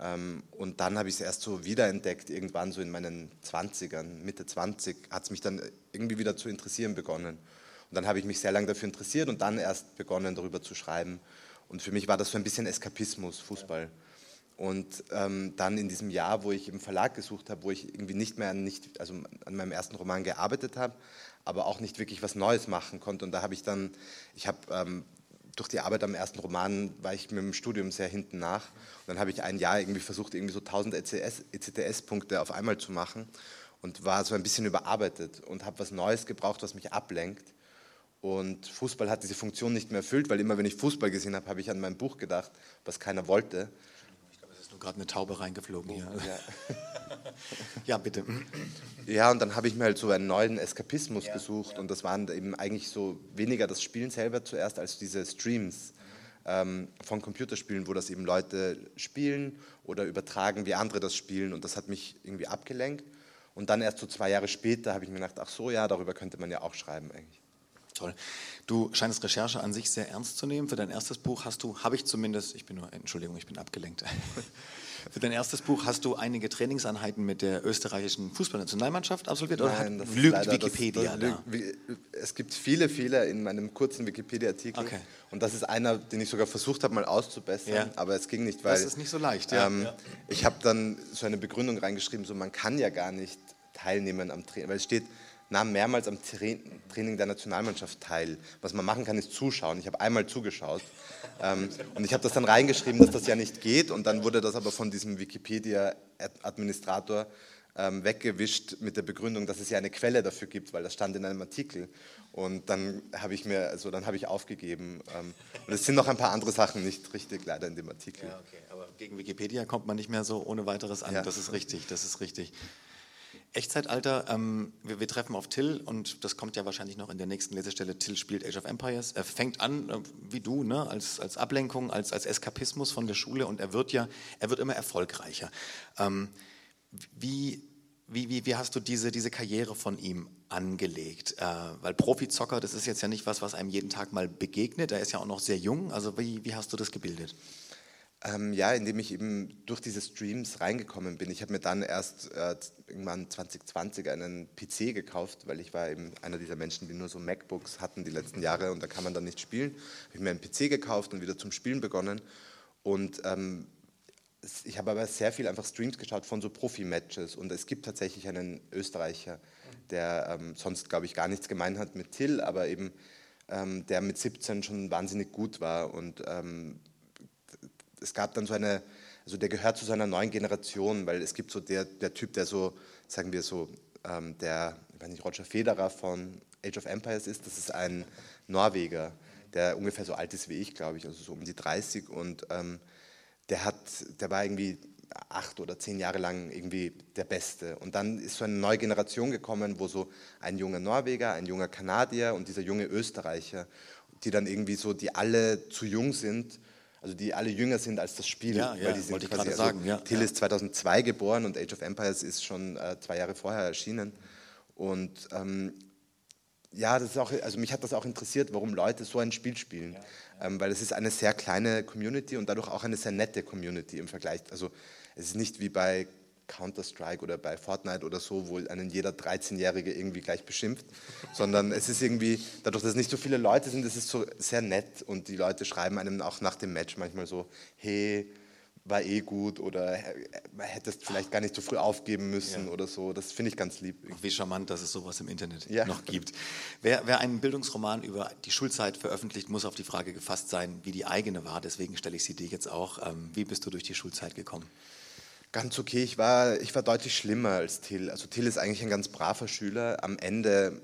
Ähm, 0.00 0.42
und 0.52 0.80
dann 0.80 0.96
habe 0.96 1.10
ich 1.10 1.16
es 1.16 1.20
erst 1.20 1.42
so 1.42 1.66
wiederentdeckt, 1.66 2.30
irgendwann 2.30 2.72
so 2.72 2.80
in 2.80 2.90
meinen 2.90 3.30
20ern, 3.44 4.24
Mitte 4.24 4.46
20, 4.46 5.10
hat 5.10 5.24
es 5.24 5.30
mich 5.30 5.42
dann 5.42 5.60
irgendwie 5.92 6.16
wieder 6.16 6.34
zu 6.34 6.48
interessieren 6.48 6.94
begonnen. 6.94 7.36
Und 7.36 7.94
dann 7.94 8.06
habe 8.06 8.18
ich 8.18 8.24
mich 8.24 8.40
sehr 8.40 8.52
lange 8.52 8.68
dafür 8.68 8.86
interessiert 8.86 9.28
und 9.28 9.42
dann 9.42 9.58
erst 9.58 9.96
begonnen, 9.96 10.34
darüber 10.34 10.62
zu 10.62 10.74
schreiben. 10.74 11.20
Und 11.68 11.82
für 11.82 11.92
mich 11.92 12.08
war 12.08 12.16
das 12.16 12.30
so 12.30 12.38
ein 12.38 12.42
bisschen 12.42 12.66
Eskapismus, 12.66 13.38
Fußball. 13.40 13.82
Ja. 13.82 14.03
Und 14.56 15.02
ähm, 15.10 15.54
dann 15.56 15.78
in 15.78 15.88
diesem 15.88 16.10
Jahr, 16.10 16.44
wo 16.44 16.52
ich 16.52 16.68
im 16.68 16.78
Verlag 16.78 17.14
gesucht 17.14 17.50
habe, 17.50 17.64
wo 17.64 17.70
ich 17.72 17.92
irgendwie 17.92 18.14
nicht 18.14 18.38
mehr 18.38 18.50
an, 18.50 18.62
nicht, 18.62 19.00
also 19.00 19.14
an 19.44 19.56
meinem 19.56 19.72
ersten 19.72 19.96
Roman 19.96 20.22
gearbeitet 20.22 20.76
habe, 20.76 20.94
aber 21.44 21.66
auch 21.66 21.80
nicht 21.80 21.98
wirklich 21.98 22.22
was 22.22 22.36
Neues 22.36 22.68
machen 22.68 23.00
konnte. 23.00 23.24
Und 23.24 23.32
da 23.32 23.42
habe 23.42 23.54
ich 23.54 23.64
dann, 23.64 23.90
ich 24.34 24.46
habe 24.46 24.58
ähm, 24.70 25.04
durch 25.56 25.68
die 25.68 25.80
Arbeit 25.80 26.04
am 26.04 26.14
ersten 26.14 26.38
Roman 26.38 26.94
war 27.02 27.14
ich 27.14 27.30
mit 27.30 27.42
dem 27.42 27.52
Studium 27.52 27.90
sehr 27.90 28.08
hinten 28.08 28.38
nach. 28.38 28.70
Und 28.70 29.08
dann 29.08 29.18
habe 29.18 29.30
ich 29.30 29.42
ein 29.42 29.58
Jahr 29.58 29.80
irgendwie 29.80 30.00
versucht, 30.00 30.34
irgendwie 30.34 30.54
so 30.54 30.60
1000 30.60 30.94
ECTS-Punkte 30.94 32.40
auf 32.40 32.52
einmal 32.52 32.78
zu 32.78 32.92
machen 32.92 33.28
und 33.82 34.04
war 34.04 34.24
so 34.24 34.36
ein 34.36 34.42
bisschen 34.42 34.66
überarbeitet 34.66 35.40
und 35.40 35.64
habe 35.64 35.80
was 35.80 35.90
Neues 35.90 36.26
gebraucht, 36.26 36.62
was 36.62 36.74
mich 36.74 36.92
ablenkt. 36.92 37.54
Und 38.20 38.66
Fußball 38.66 39.10
hat 39.10 39.22
diese 39.22 39.34
Funktion 39.34 39.72
nicht 39.72 39.90
mehr 39.90 39.98
erfüllt, 39.98 40.30
weil 40.30 40.40
immer 40.40 40.56
wenn 40.56 40.64
ich 40.64 40.76
Fußball 40.76 41.10
gesehen 41.10 41.34
habe, 41.34 41.48
habe 41.48 41.60
ich 41.60 41.70
an 41.70 41.80
mein 41.80 41.98
Buch 41.98 42.16
gedacht, 42.16 42.52
was 42.84 43.00
keiner 43.00 43.26
wollte 43.28 43.68
gerade 44.84 44.96
eine 44.96 45.06
Taube 45.06 45.40
reingeflogen 45.40 45.90
hier. 45.90 46.04
Ja. 46.04 46.74
ja, 47.86 47.98
bitte. 47.98 48.24
Ja, 49.06 49.30
und 49.30 49.40
dann 49.40 49.56
habe 49.56 49.66
ich 49.68 49.74
mir 49.74 49.84
halt 49.84 49.98
so 49.98 50.10
einen 50.10 50.26
neuen 50.26 50.58
Eskapismus 50.58 51.26
ja, 51.26 51.32
gesucht 51.32 51.74
ja. 51.74 51.80
und 51.80 51.90
das 51.90 52.04
waren 52.04 52.28
eben 52.28 52.54
eigentlich 52.54 52.88
so 52.88 53.18
weniger 53.34 53.66
das 53.66 53.82
Spielen 53.82 54.10
selber 54.10 54.44
zuerst 54.44 54.78
als 54.78 54.98
diese 54.98 55.24
Streams 55.26 55.94
ähm, 56.44 56.88
von 57.02 57.20
Computerspielen, 57.20 57.86
wo 57.86 57.94
das 57.94 58.10
eben 58.10 58.24
Leute 58.24 58.78
spielen 58.96 59.58
oder 59.84 60.04
übertragen, 60.04 60.66
wie 60.66 60.74
andere 60.74 61.00
das 61.00 61.14
spielen 61.14 61.52
und 61.52 61.64
das 61.64 61.76
hat 61.76 61.88
mich 61.88 62.16
irgendwie 62.22 62.46
abgelenkt. 62.46 63.04
Und 63.54 63.70
dann 63.70 63.82
erst 63.82 63.98
so 63.98 64.06
zwei 64.06 64.30
Jahre 64.30 64.48
später 64.48 64.94
habe 64.94 65.04
ich 65.04 65.10
mir 65.10 65.16
gedacht, 65.16 65.38
ach 65.38 65.48
so, 65.48 65.70
ja, 65.70 65.86
darüber 65.86 66.12
könnte 66.12 66.38
man 66.38 66.50
ja 66.50 66.60
auch 66.62 66.74
schreiben 66.74 67.10
eigentlich. 67.12 67.43
Toll. 67.94 68.14
Du 68.66 68.90
scheinst 68.92 69.22
Recherche 69.22 69.60
an 69.60 69.72
sich 69.72 69.88
sehr 69.88 70.08
ernst 70.08 70.36
zu 70.36 70.46
nehmen. 70.46 70.68
Für 70.68 70.76
dein 70.76 70.90
erstes 70.90 71.16
Buch 71.16 71.44
hast 71.44 71.62
du, 71.62 71.78
habe 71.78 71.94
ich 71.94 72.04
zumindest, 72.04 72.56
ich 72.56 72.66
bin 72.66 72.76
nur, 72.76 72.92
Entschuldigung, 72.92 73.36
ich 73.36 73.46
bin 73.46 73.56
abgelenkt. 73.56 74.04
Für 75.10 75.20
dein 75.20 75.32
erstes 75.32 75.60
Buch 75.60 75.84
hast 75.84 76.04
du 76.06 76.14
einige 76.14 76.48
Trainingseinheiten 76.48 77.24
mit 77.24 77.42
der 77.42 77.64
österreichischen 77.64 78.32
Fußballnationalmannschaft 78.32 79.28
absolviert 79.28 79.60
oder 79.60 79.72
Nein, 79.72 80.00
hat, 80.00 80.14
lügt 80.14 80.50
Wikipedia 80.50 81.16
das, 81.16 81.34
das, 81.46 81.60
Es 82.12 82.34
gibt 82.34 82.54
viele 82.54 82.88
Fehler 82.88 83.26
in 83.26 83.42
meinem 83.42 83.74
kurzen 83.74 84.06
Wikipedia-Artikel 84.06 84.82
okay. 84.82 85.00
und 85.30 85.42
das 85.42 85.52
ist 85.52 85.64
einer, 85.64 85.98
den 85.98 86.22
ich 86.22 86.30
sogar 86.30 86.46
versucht 86.46 86.84
habe 86.84 86.94
mal 86.94 87.04
auszubessern, 87.04 87.74
ja. 87.74 87.90
aber 87.96 88.16
es 88.16 88.28
ging 88.28 88.44
nicht, 88.44 88.64
weil... 88.64 88.72
Das 88.72 88.84
ist 88.84 88.96
nicht 88.96 89.10
so 89.10 89.18
leicht, 89.18 89.52
ja. 89.52 89.66
Ähm, 89.66 89.82
ja. 89.82 89.94
Ich 90.28 90.46
habe 90.46 90.56
dann 90.62 90.96
so 91.12 91.26
eine 91.26 91.36
Begründung 91.36 91.76
reingeschrieben, 91.76 92.24
so 92.24 92.34
man 92.34 92.50
kann 92.50 92.78
ja 92.78 92.88
gar 92.88 93.12
nicht 93.12 93.38
teilnehmen 93.74 94.30
am 94.30 94.46
Training, 94.46 94.70
weil 94.70 94.76
es 94.76 94.84
steht 94.84 95.04
nahm 95.54 95.72
mehrmals 95.72 96.06
am 96.08 96.18
Training 96.20 97.16
der 97.16 97.24
Nationalmannschaft 97.26 98.00
teil. 98.00 98.38
Was 98.60 98.74
man 98.74 98.84
machen 98.84 99.04
kann, 99.04 99.16
ist 99.16 99.32
zuschauen. 99.32 99.78
Ich 99.78 99.86
habe 99.86 100.00
einmal 100.00 100.26
zugeschaut 100.26 100.82
ähm, 101.40 101.68
und 101.94 102.04
ich 102.04 102.12
habe 102.12 102.24
das 102.24 102.32
dann 102.32 102.44
reingeschrieben, 102.44 102.98
dass 103.00 103.10
das 103.10 103.28
ja 103.28 103.36
nicht 103.36 103.60
geht 103.60 103.92
und 103.92 104.04
dann 104.06 104.24
wurde 104.24 104.40
das 104.40 104.56
aber 104.56 104.72
von 104.72 104.90
diesem 104.90 105.18
Wikipedia-Administrator 105.18 107.28
ähm, 107.76 108.04
weggewischt 108.04 108.78
mit 108.80 108.96
der 108.96 109.02
Begründung, 109.02 109.46
dass 109.46 109.60
es 109.60 109.70
ja 109.70 109.78
eine 109.78 109.90
Quelle 109.90 110.24
dafür 110.24 110.48
gibt, 110.48 110.72
weil 110.72 110.82
das 110.82 110.92
stand 110.92 111.14
in 111.16 111.24
einem 111.24 111.40
Artikel. 111.40 111.88
Und 112.32 112.68
dann 112.68 113.02
habe 113.16 113.34
ich 113.34 113.44
mir, 113.44 113.68
also 113.68 113.92
dann 113.92 114.06
habe 114.06 114.16
ich 114.16 114.26
aufgegeben. 114.26 115.02
Ähm, 115.16 115.34
und 115.66 115.72
es 115.72 115.84
sind 115.84 115.94
noch 115.94 116.08
ein 116.08 116.16
paar 116.16 116.32
andere 116.32 116.50
Sachen 116.50 116.84
nicht 116.84 117.14
richtig 117.14 117.46
leider 117.46 117.68
in 117.68 117.76
dem 117.76 117.88
Artikel. 117.88 118.28
Ja, 118.28 118.40
okay. 118.40 118.58
Aber 118.70 118.88
gegen 118.98 119.16
Wikipedia 119.18 119.64
kommt 119.64 119.86
man 119.86 119.94
nicht 119.96 120.08
mehr 120.08 120.24
so 120.24 120.44
ohne 120.44 120.66
weiteres 120.66 121.04
an. 121.04 121.14
Ja. 121.14 121.22
Das 121.22 121.36
ist 121.36 121.52
richtig, 121.52 121.86
das 121.88 122.04
ist 122.04 122.20
richtig. 122.20 122.52
Echtzeitalter, 123.54 124.26
ähm, 124.28 124.72
wir, 124.82 125.00
wir, 125.00 125.08
treffen 125.08 125.34
auf 125.34 125.48
Till 125.48 125.80
und 125.84 126.24
das 126.24 126.36
kommt 126.36 126.56
ja 126.56 126.64
wahrscheinlich 126.64 126.96
noch 126.96 127.08
in 127.08 127.18
der 127.18 127.26
nächsten 127.26 127.54
Lesestelle. 127.54 127.98
Till 127.98 128.16
spielt 128.16 128.44
Age 128.44 128.56
of 128.56 128.64
Empires. 128.64 129.12
Er 129.12 129.24
fängt 129.24 129.60
an, 129.60 129.88
äh, 129.88 129.98
wie 130.28 130.40
du, 130.40 130.64
ne, 130.64 130.88
als, 130.88 131.20
als 131.20 131.36
Ablenkung, 131.36 131.90
als, 131.90 132.12
als 132.12 132.26
Eskapismus 132.26 132.90
von 132.90 133.06
der 133.06 133.14
Schule 133.14 133.46
und 133.46 133.60
er 133.60 133.72
wird 133.72 133.92
ja, 133.92 134.08
er 134.40 134.50
wird 134.50 134.60
immer 134.60 134.74
erfolgreicher. 134.74 135.50
Ähm, 135.98 136.28
wie 137.18 137.62
Wie, 138.06 138.28
wie, 138.28 138.44
wie 138.44 138.54
hast 138.54 138.76
du 138.76 138.80
diese, 138.80 139.10
diese 139.10 139.30
Karriere 139.30 139.74
von 139.74 139.98
ihm 139.98 140.28
angelegt? 140.50 141.36
Äh, 141.38 141.44
weil 141.80 141.94
Profizocker, 141.94 142.60
das 142.60 142.74
ist 142.74 142.86
jetzt 142.86 143.00
ja 143.00 143.08
nicht 143.08 143.24
was, 143.24 143.40
was 143.40 143.54
einem 143.54 143.70
jeden 143.70 143.88
Tag 143.88 144.12
mal 144.12 144.28
begegnet. 144.28 144.92
Er 144.92 145.00
ist 145.00 145.12
ja 145.12 145.20
auch 145.20 145.26
noch 145.26 145.40
sehr 145.40 145.56
jung. 145.56 145.90
Also 145.90 146.18
wie, 146.18 146.44
wie 146.44 146.54
hast 146.54 146.70
du 146.72 146.76
das 146.76 146.90
gebildet? 146.90 147.34
Ähm, 148.26 148.54
ja, 148.54 148.72
indem 148.72 148.98
ich 148.98 149.12
eben 149.12 149.62
durch 149.66 149.80
diese 149.80 150.00
Streams 150.00 150.62
reingekommen 150.62 151.18
bin. 151.18 151.30
Ich 151.30 151.42
habe 151.42 151.52
mir 151.52 151.58
dann 151.58 151.82
erst 151.82 152.32
äh, 152.32 152.56
irgendwann 152.86 153.28
2020 153.28 154.08
einen 154.08 154.48
PC 154.56 154.94
gekauft, 154.94 155.46
weil 155.46 155.60
ich 155.60 155.74
war 155.74 155.90
eben 155.90 156.12
einer 156.22 156.38
dieser 156.38 156.56
Menschen, 156.56 156.88
die 156.88 156.94
nur 156.94 157.10
so 157.10 157.18
MacBooks 157.18 157.80
hatten 157.80 158.02
die 158.02 158.10
letzten 158.10 158.40
Jahre 158.40 158.72
und 158.72 158.82
da 158.82 158.86
kann 158.86 159.04
man 159.04 159.12
dann 159.12 159.24
nicht 159.24 159.40
spielen. 159.40 159.76
Habe 160.14 160.24
mir 160.24 160.30
einen 160.30 160.40
PC 160.40 160.70
gekauft 160.70 161.12
und 161.12 161.20
wieder 161.20 161.36
zum 161.36 161.52
Spielen 161.52 161.82
begonnen. 161.82 162.22
Und 162.82 163.20
ähm, 163.26 163.66
ich 164.64 164.78
habe 164.78 164.90
aber 164.90 165.06
sehr 165.06 165.32
viel 165.32 165.46
einfach 165.46 165.64
Streams 165.66 165.98
geschaut 165.98 166.24
von 166.24 166.40
so 166.40 166.48
Profi-Matches 166.48 167.36
und 167.36 167.52
es 167.52 167.66
gibt 167.66 167.84
tatsächlich 167.84 168.26
einen 168.28 168.60
Österreicher, 168.72 169.38
der 169.90 170.38
ähm, 170.40 170.54
sonst, 170.56 170.88
glaube 170.88 171.04
ich, 171.06 171.14
gar 171.14 171.28
nichts 171.28 171.48
gemein 171.48 171.78
hat 171.78 171.94
mit 171.94 172.12
Till, 172.12 172.40
aber 172.40 172.68
eben 172.68 172.92
ähm, 173.48 173.84
der 173.86 174.00
mit 174.00 174.16
17 174.16 174.62
schon 174.62 174.90
wahnsinnig 174.90 175.32
gut 175.32 175.60
war 175.60 175.92
und 175.92 176.22
ähm, 176.26 176.80
es 178.04 178.14
gab 178.14 178.34
dann 178.34 178.46
so 178.46 178.54
eine, 178.54 178.82
also 179.24 179.36
der 179.36 179.48
gehört 179.48 179.78
zu 179.78 179.84
seiner 179.84 180.06
neuen 180.06 180.30
Generation, 180.30 181.06
weil 181.06 181.22
es 181.22 181.34
gibt 181.34 181.50
so 181.50 181.58
der, 181.58 181.86
der 181.86 182.12
Typ, 182.12 182.34
der 182.34 182.46
so, 182.46 182.74
sagen 183.08 183.32
wir 183.32 183.42
so, 183.42 183.68
ähm, 184.04 184.36
der, 184.38 184.76
ich 184.94 185.00
weiß 185.00 185.08
nicht, 185.08 185.24
Roger 185.24 185.44
Federer 185.44 185.90
von 185.90 186.40
Age 186.64 186.76
of 186.76 186.84
Empires 186.84 187.26
ist, 187.26 187.46
das 187.46 187.58
ist 187.58 187.74
ein 187.74 188.04
Norweger, 188.46 189.12
der 189.54 189.78
ungefähr 189.78 190.04
so 190.04 190.14
alt 190.14 190.34
ist 190.34 190.48
wie 190.48 190.58
ich, 190.58 190.74
glaube 190.74 190.98
ich, 190.98 191.06
also 191.06 191.22
so 191.22 191.32
um 191.32 191.44
die 191.44 191.54
30 191.54 192.10
und 192.10 192.46
ähm, 192.50 192.78
der, 193.48 193.64
hat, 193.64 193.76
der 194.20 194.30
war 194.30 194.44
irgendwie 194.44 194.78
acht 195.30 195.60
oder 195.60 195.78
zehn 195.78 195.98
Jahre 195.98 196.18
lang 196.18 196.50
irgendwie 196.50 196.92
der 197.16 197.24
Beste. 197.24 197.78
Und 197.78 197.94
dann 197.94 198.18
ist 198.18 198.36
so 198.36 198.44
eine 198.44 198.54
neue 198.54 198.78
Generation 198.78 199.30
gekommen, 199.30 199.78
wo 199.78 199.88
so 199.88 200.10
ein 200.40 200.58
junger 200.58 200.80
Norweger, 200.80 201.32
ein 201.32 201.46
junger 201.46 201.68
Kanadier 201.68 202.34
und 202.34 202.48
dieser 202.48 202.62
junge 202.62 202.84
Österreicher, 202.84 203.66
die 204.24 204.30
dann 204.30 204.46
irgendwie 204.46 204.74
so, 204.74 204.92
die 204.92 205.14
alle 205.14 205.68
zu 205.68 205.86
jung 205.86 206.12
sind, 206.12 206.58
also 207.04 207.14
die 207.14 207.34
alle 207.34 207.50
jünger 207.50 207.78
sind 207.78 208.00
als 208.00 208.14
das 208.14 208.26
Spiel. 208.26 208.56
Ja, 208.56 208.74
ja, 208.74 208.86
weil 208.86 208.94
die 208.94 209.00
sind 209.00 209.12
wollte 209.12 209.26
ich 209.26 209.30
quasi, 209.30 209.42
gerade 209.42 209.50
also 209.50 209.62
sagen. 209.62 209.84
Ja, 209.84 209.98
Till 209.98 210.22
ist 210.22 210.36
2002 210.36 211.02
geboren 211.02 211.44
und 211.44 211.58
Age 211.58 211.74
of 211.74 211.82
Empires 211.82 212.22
ist 212.22 212.42
schon 212.42 212.78
äh, 212.78 212.98
zwei 212.98 213.18
Jahre 213.18 213.34
vorher 213.34 213.60
erschienen. 213.60 214.12
Und 214.74 215.28
ähm, 215.32 215.74
ja, 216.72 216.98
das 216.98 217.10
ist 217.10 217.18
auch, 217.18 217.30
also 217.30 217.58
mich 217.58 217.74
hat 217.74 217.84
das 217.84 217.92
auch 217.92 218.06
interessiert, 218.06 218.54
warum 218.54 218.72
Leute 218.72 219.04
so 219.04 219.18
ein 219.18 219.32
Spiel 219.32 219.54
spielen. 219.58 219.98
Ähm, 220.40 220.58
weil 220.58 220.72
es 220.72 220.80
ist 220.80 220.94
eine 220.94 221.10
sehr 221.10 221.34
kleine 221.34 221.84
Community 221.84 222.38
und 222.38 222.48
dadurch 222.48 222.68
auch 222.68 222.84
eine 222.84 222.96
sehr 222.96 223.12
nette 223.12 223.42
Community 223.42 223.98
im 223.98 224.08
Vergleich. 224.08 224.40
Also 224.50 224.70
es 225.14 225.26
ist 225.26 225.36
nicht 225.36 225.60
wie 225.60 225.68
bei 225.68 226.06
Counter-Strike 226.46 227.22
oder 227.22 227.38
bei 227.38 227.56
Fortnite 227.56 228.04
oder 228.04 228.20
so, 228.20 228.48
wo 228.48 228.58
einen 228.58 228.90
jeder 228.90 229.10
13-Jährige 229.10 229.92
irgendwie 229.92 230.20
gleich 230.20 230.44
beschimpft, 230.44 230.86
sondern 231.32 231.72
es 231.72 231.88
ist 231.88 232.02
irgendwie, 232.02 232.40
dadurch, 232.62 232.82
dass 232.82 232.90
es 232.90 232.96
nicht 232.96 233.10
so 233.10 233.16
viele 233.16 233.36
Leute 233.36 233.70
sind, 233.70 233.84
es 233.84 233.96
ist 233.96 234.08
so 234.08 234.24
sehr 234.38 234.62
nett 234.62 235.02
und 235.02 235.28
die 235.28 235.36
Leute 235.36 235.64
schreiben 235.64 235.98
einem 235.98 236.20
auch 236.22 236.40
nach 236.40 236.56
dem 236.56 236.72
Match 236.72 236.96
manchmal 236.96 237.26
so, 237.26 237.46
hey, 237.76 238.30
war 238.86 239.00
eh 239.02 239.20
gut 239.20 239.60
oder 239.60 239.98
hättest 240.58 241.06
vielleicht 241.06 241.30
gar 241.30 241.40
nicht 241.40 241.54
so 241.54 241.62
früh 241.62 241.78
aufgeben 241.78 242.28
müssen 242.28 242.66
Ja. 242.66 242.70
oder 242.70 242.86
so. 242.86 243.14
Das 243.14 243.32
finde 243.32 243.48
ich 243.48 243.56
ganz 243.56 243.80
lieb. 243.80 243.96
Wie 244.20 244.30
charmant, 244.30 244.68
dass 244.68 244.82
es 244.82 244.92
sowas 244.92 245.20
im 245.20 245.28
Internet 245.28 245.70
Ja. 245.70 245.86
noch 245.86 246.04
gibt. 246.04 246.32
Wer, 246.82 247.00
wer 247.06 247.20
einen 247.20 247.40
Bildungsroman 247.40 248.02
über 248.02 248.30
die 248.44 248.50
Schulzeit 248.50 248.98
veröffentlicht, 248.98 249.48
muss 249.48 249.64
auf 249.64 249.74
die 249.74 249.84
Frage 249.84 250.12
gefasst 250.12 250.50
sein, 250.50 250.80
wie 250.82 250.92
die 250.92 251.06
eigene 251.06 251.46
war. 251.46 251.62
Deswegen 251.62 251.96
stelle 251.96 252.16
ich 252.16 252.24
sie 252.24 252.34
dir 252.34 252.46
jetzt 252.46 252.66
auch. 252.70 253.06
Ähm, 253.08 253.30
wie 253.32 253.46
bist 253.46 253.64
du 253.64 253.70
durch 253.70 253.84
die 253.84 253.94
Schulzeit 253.94 254.34
gekommen? 254.34 254.66
Ganz 255.54 255.78
okay, 255.78 256.02
ich 256.02 256.18
war, 256.18 256.60
ich 256.60 256.74
war 256.74 256.82
deutlich 256.82 257.16
schlimmer 257.16 257.50
als 257.50 257.80
Till. 257.80 258.10
Also 258.10 258.26
Till 258.26 258.48
ist 258.48 258.58
eigentlich 258.58 258.82
ein 258.82 258.90
ganz 258.90 259.06
braver 259.06 259.46
Schüler. 259.46 260.02
Am 260.02 260.18
Ende 260.18 260.82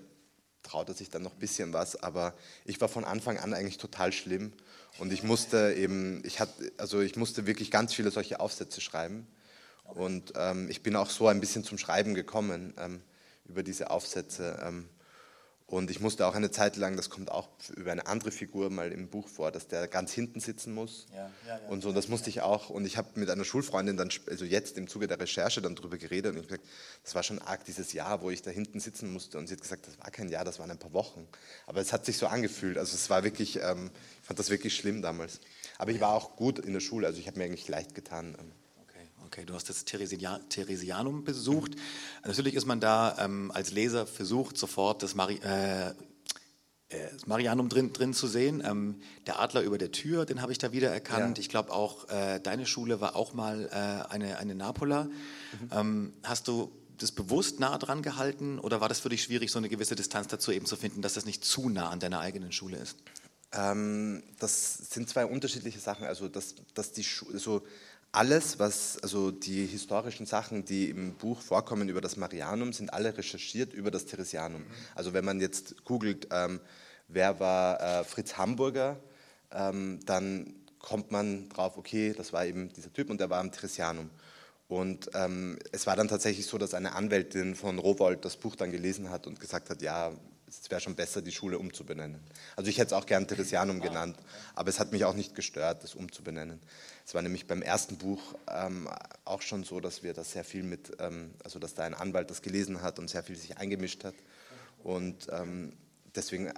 traut 0.62 0.88
er 0.88 0.94
sich 0.94 1.10
dann 1.10 1.22
noch 1.22 1.32
ein 1.32 1.40
bisschen 1.40 1.72
was, 1.72 2.00
aber 2.00 2.34
ich 2.64 2.80
war 2.80 2.88
von 2.88 3.04
Anfang 3.04 3.36
an 3.36 3.52
eigentlich 3.52 3.78
total 3.78 4.12
schlimm. 4.12 4.52
Und 5.00 5.12
ich 5.12 5.24
musste 5.24 5.74
eben, 5.76 6.22
ich 6.24 6.38
hatte, 6.38 6.70
also 6.76 7.00
ich 7.00 7.16
musste 7.16 7.48
wirklich 7.48 7.72
ganz 7.72 7.94
viele 7.94 8.12
solche 8.12 8.38
Aufsätze 8.38 8.80
schreiben. 8.80 9.26
Und 9.86 10.34
ähm, 10.36 10.70
ich 10.70 10.84
bin 10.84 10.94
auch 10.94 11.10
so 11.10 11.26
ein 11.26 11.40
bisschen 11.40 11.64
zum 11.64 11.76
Schreiben 11.76 12.14
gekommen 12.14 12.72
ähm, 12.78 13.02
über 13.46 13.64
diese 13.64 13.90
Aufsätze. 13.90 14.62
Ähm, 14.64 14.88
und 15.70 15.88
ich 15.88 16.00
musste 16.00 16.26
auch 16.26 16.34
eine 16.34 16.50
Zeit 16.50 16.76
lang, 16.76 16.96
das 16.96 17.10
kommt 17.10 17.30
auch 17.30 17.48
über 17.76 17.92
eine 17.92 18.08
andere 18.08 18.32
Figur 18.32 18.70
mal 18.70 18.90
im 18.90 19.06
Buch 19.06 19.28
vor, 19.28 19.52
dass 19.52 19.68
der 19.68 19.86
ganz 19.86 20.12
hinten 20.12 20.40
sitzen 20.40 20.74
muss. 20.74 21.06
Ja, 21.12 21.30
ja, 21.46 21.60
ja. 21.62 21.68
Und 21.68 21.82
so, 21.82 21.92
das 21.92 22.08
musste 22.08 22.28
ich 22.28 22.40
auch. 22.40 22.70
Und 22.70 22.84
ich 22.86 22.96
habe 22.96 23.08
mit 23.14 23.30
einer 23.30 23.44
Schulfreundin 23.44 23.96
dann, 23.96 24.10
also 24.28 24.44
jetzt 24.44 24.76
im 24.76 24.88
Zuge 24.88 25.06
der 25.06 25.20
Recherche 25.20 25.62
dann 25.62 25.76
drüber 25.76 25.96
geredet 25.96 26.32
und 26.32 26.38
ich 26.38 26.50
habe 26.50 26.58
gesagt, 26.58 26.68
das 27.04 27.14
war 27.14 27.22
schon 27.22 27.38
arg 27.38 27.64
dieses 27.66 27.92
Jahr, 27.92 28.20
wo 28.20 28.30
ich 28.30 28.42
da 28.42 28.50
hinten 28.50 28.80
sitzen 28.80 29.12
musste. 29.12 29.38
Und 29.38 29.46
sie 29.46 29.54
hat 29.54 29.62
gesagt, 29.62 29.86
das 29.86 29.96
war 30.00 30.10
kein 30.10 30.28
Jahr, 30.28 30.44
das 30.44 30.58
waren 30.58 30.72
ein 30.72 30.78
paar 30.78 30.92
Wochen. 30.92 31.28
Aber 31.68 31.80
es 31.80 31.92
hat 31.92 32.04
sich 32.04 32.18
so 32.18 32.26
angefühlt. 32.26 32.76
Also 32.76 32.96
es 32.96 33.08
war 33.08 33.22
wirklich, 33.22 33.60
ähm, 33.62 33.92
ich 34.22 34.26
fand 34.26 34.40
das 34.40 34.50
wirklich 34.50 34.74
schlimm 34.74 35.02
damals. 35.02 35.38
Aber 35.78 35.92
ich 35.92 36.00
war 36.00 36.14
auch 36.14 36.34
gut 36.34 36.58
in 36.58 36.72
der 36.72 36.80
Schule, 36.80 37.06
also 37.06 37.20
ich 37.20 37.28
habe 37.28 37.38
mir 37.38 37.44
eigentlich 37.44 37.68
leicht 37.68 37.94
getan. 37.94 38.36
Okay, 39.32 39.44
du 39.44 39.54
hast 39.54 39.68
das 39.68 39.84
Theresia 39.84 40.40
Theresianum 40.48 41.22
besucht. 41.22 41.76
Natürlich 42.24 42.54
ist 42.54 42.66
man 42.66 42.80
da 42.80 43.16
ähm, 43.20 43.52
als 43.54 43.70
Leser 43.70 44.04
versucht, 44.04 44.58
sofort 44.58 45.04
das, 45.04 45.14
Mari 45.14 45.38
äh, 45.44 45.90
äh, 45.90 45.92
das 47.12 47.28
Marianum 47.28 47.68
drin, 47.68 47.92
drin 47.92 48.12
zu 48.12 48.26
sehen. 48.26 48.60
Ähm, 48.66 49.00
der 49.28 49.38
Adler 49.38 49.62
über 49.62 49.78
der 49.78 49.92
Tür, 49.92 50.26
den 50.26 50.42
habe 50.42 50.50
ich 50.50 50.58
da 50.58 50.72
wieder 50.72 50.90
erkannt. 50.90 51.38
Ja. 51.38 51.42
Ich 51.42 51.48
glaube 51.48 51.72
auch, 51.72 52.08
äh, 52.08 52.40
deine 52.40 52.66
Schule 52.66 53.00
war 53.00 53.14
auch 53.14 53.32
mal 53.32 53.66
äh, 53.66 54.12
eine, 54.12 54.38
eine 54.38 54.56
Napola. 54.56 55.08
Ähm, 55.70 56.12
hast 56.24 56.48
du 56.48 56.72
das 56.98 57.12
bewusst 57.12 57.60
nah 57.60 57.78
dran 57.78 58.02
gehalten 58.02 58.58
oder 58.58 58.80
war 58.80 58.88
das 58.88 58.98
für 58.98 59.10
dich 59.10 59.22
schwierig, 59.22 59.52
so 59.52 59.58
eine 59.58 59.68
gewisse 59.68 59.94
Distanz 59.94 60.26
dazu 60.26 60.50
eben 60.50 60.66
zu 60.66 60.74
finden, 60.74 61.02
dass 61.02 61.14
das 61.14 61.24
nicht 61.24 61.44
zu 61.44 61.68
nah 61.68 61.88
an 61.90 62.00
deiner 62.00 62.18
eigenen 62.18 62.50
Schule 62.50 62.78
ist? 62.78 62.96
Ähm, 63.52 64.22
das 64.38 64.74
sind 64.90 65.08
zwei 65.08 65.24
unterschiedliche 65.24 65.78
Sachen. 65.78 66.06
Also, 66.06 66.28
dass, 66.28 66.54
dass 66.74 66.92
die 66.92 67.04
Schu 67.04 67.26
also 67.32 67.62
alles, 68.12 68.58
was, 68.58 68.98
also 69.02 69.30
die 69.30 69.66
historischen 69.66 70.26
Sachen, 70.26 70.64
die 70.64 70.90
im 70.90 71.14
Buch 71.14 71.40
vorkommen 71.40 71.88
über 71.88 72.00
das 72.00 72.16
Marianum, 72.16 72.72
sind 72.72 72.92
alle 72.92 73.16
recherchiert 73.16 73.72
über 73.72 73.90
das 73.90 74.06
Theresianum. 74.06 74.64
Also, 74.94 75.12
wenn 75.12 75.24
man 75.24 75.40
jetzt 75.40 75.84
googelt, 75.84 76.28
ähm, 76.32 76.60
wer 77.08 77.38
war 77.38 77.80
äh, 77.80 78.04
Fritz 78.04 78.36
Hamburger, 78.36 78.98
ähm, 79.52 80.00
dann 80.06 80.54
kommt 80.78 81.12
man 81.12 81.48
drauf, 81.50 81.76
okay, 81.76 82.12
das 82.16 82.32
war 82.32 82.46
eben 82.46 82.72
dieser 82.72 82.92
Typ 82.92 83.10
und 83.10 83.20
der 83.20 83.30
war 83.30 83.40
am 83.40 83.52
Theresianum. 83.52 84.10
Und 84.66 85.10
ähm, 85.14 85.58
es 85.72 85.86
war 85.86 85.96
dann 85.96 86.08
tatsächlich 86.08 86.46
so, 86.46 86.56
dass 86.56 86.74
eine 86.74 86.94
Anwältin 86.94 87.54
von 87.54 87.78
Rowold 87.78 88.24
das 88.24 88.36
Buch 88.36 88.54
dann 88.54 88.70
gelesen 88.70 89.10
hat 89.10 89.26
und 89.26 89.40
gesagt 89.40 89.68
hat, 89.68 89.82
ja, 89.82 90.12
es 90.50 90.70
wäre 90.70 90.80
schon 90.80 90.96
besser, 90.96 91.22
die 91.22 91.32
Schule 91.32 91.58
umzubenennen. 91.58 92.20
Also 92.56 92.70
ich 92.70 92.78
hätte 92.78 92.88
es 92.88 92.92
auch 92.92 93.06
gern 93.06 93.28
Theresianum 93.28 93.80
genannt, 93.80 94.16
aber 94.54 94.68
es 94.68 94.80
hat 94.80 94.92
mich 94.92 95.04
auch 95.04 95.14
nicht 95.14 95.34
gestört, 95.34 95.84
das 95.84 95.94
umzubenennen. 95.94 96.60
Es 97.06 97.14
war 97.14 97.22
nämlich 97.22 97.46
beim 97.46 97.62
ersten 97.62 97.98
Buch 97.98 98.34
ähm, 98.48 98.88
auch 99.24 99.42
schon 99.42 99.64
so, 99.64 99.80
dass 99.80 100.02
wir 100.02 100.12
das 100.12 100.32
sehr 100.32 100.44
viel 100.44 100.62
mit, 100.62 100.92
ähm, 100.98 101.30
also 101.44 101.58
dass 101.58 101.74
da 101.74 101.84
ein 101.84 101.94
Anwalt 101.94 102.30
das 102.30 102.42
gelesen 102.42 102.82
hat 102.82 102.98
und 102.98 103.08
sehr 103.08 103.22
viel 103.22 103.36
sich 103.36 103.58
eingemischt 103.58 104.04
hat. 104.04 104.14
Und 104.82 105.28
ähm, 105.30 105.72
deswegen 106.14 106.52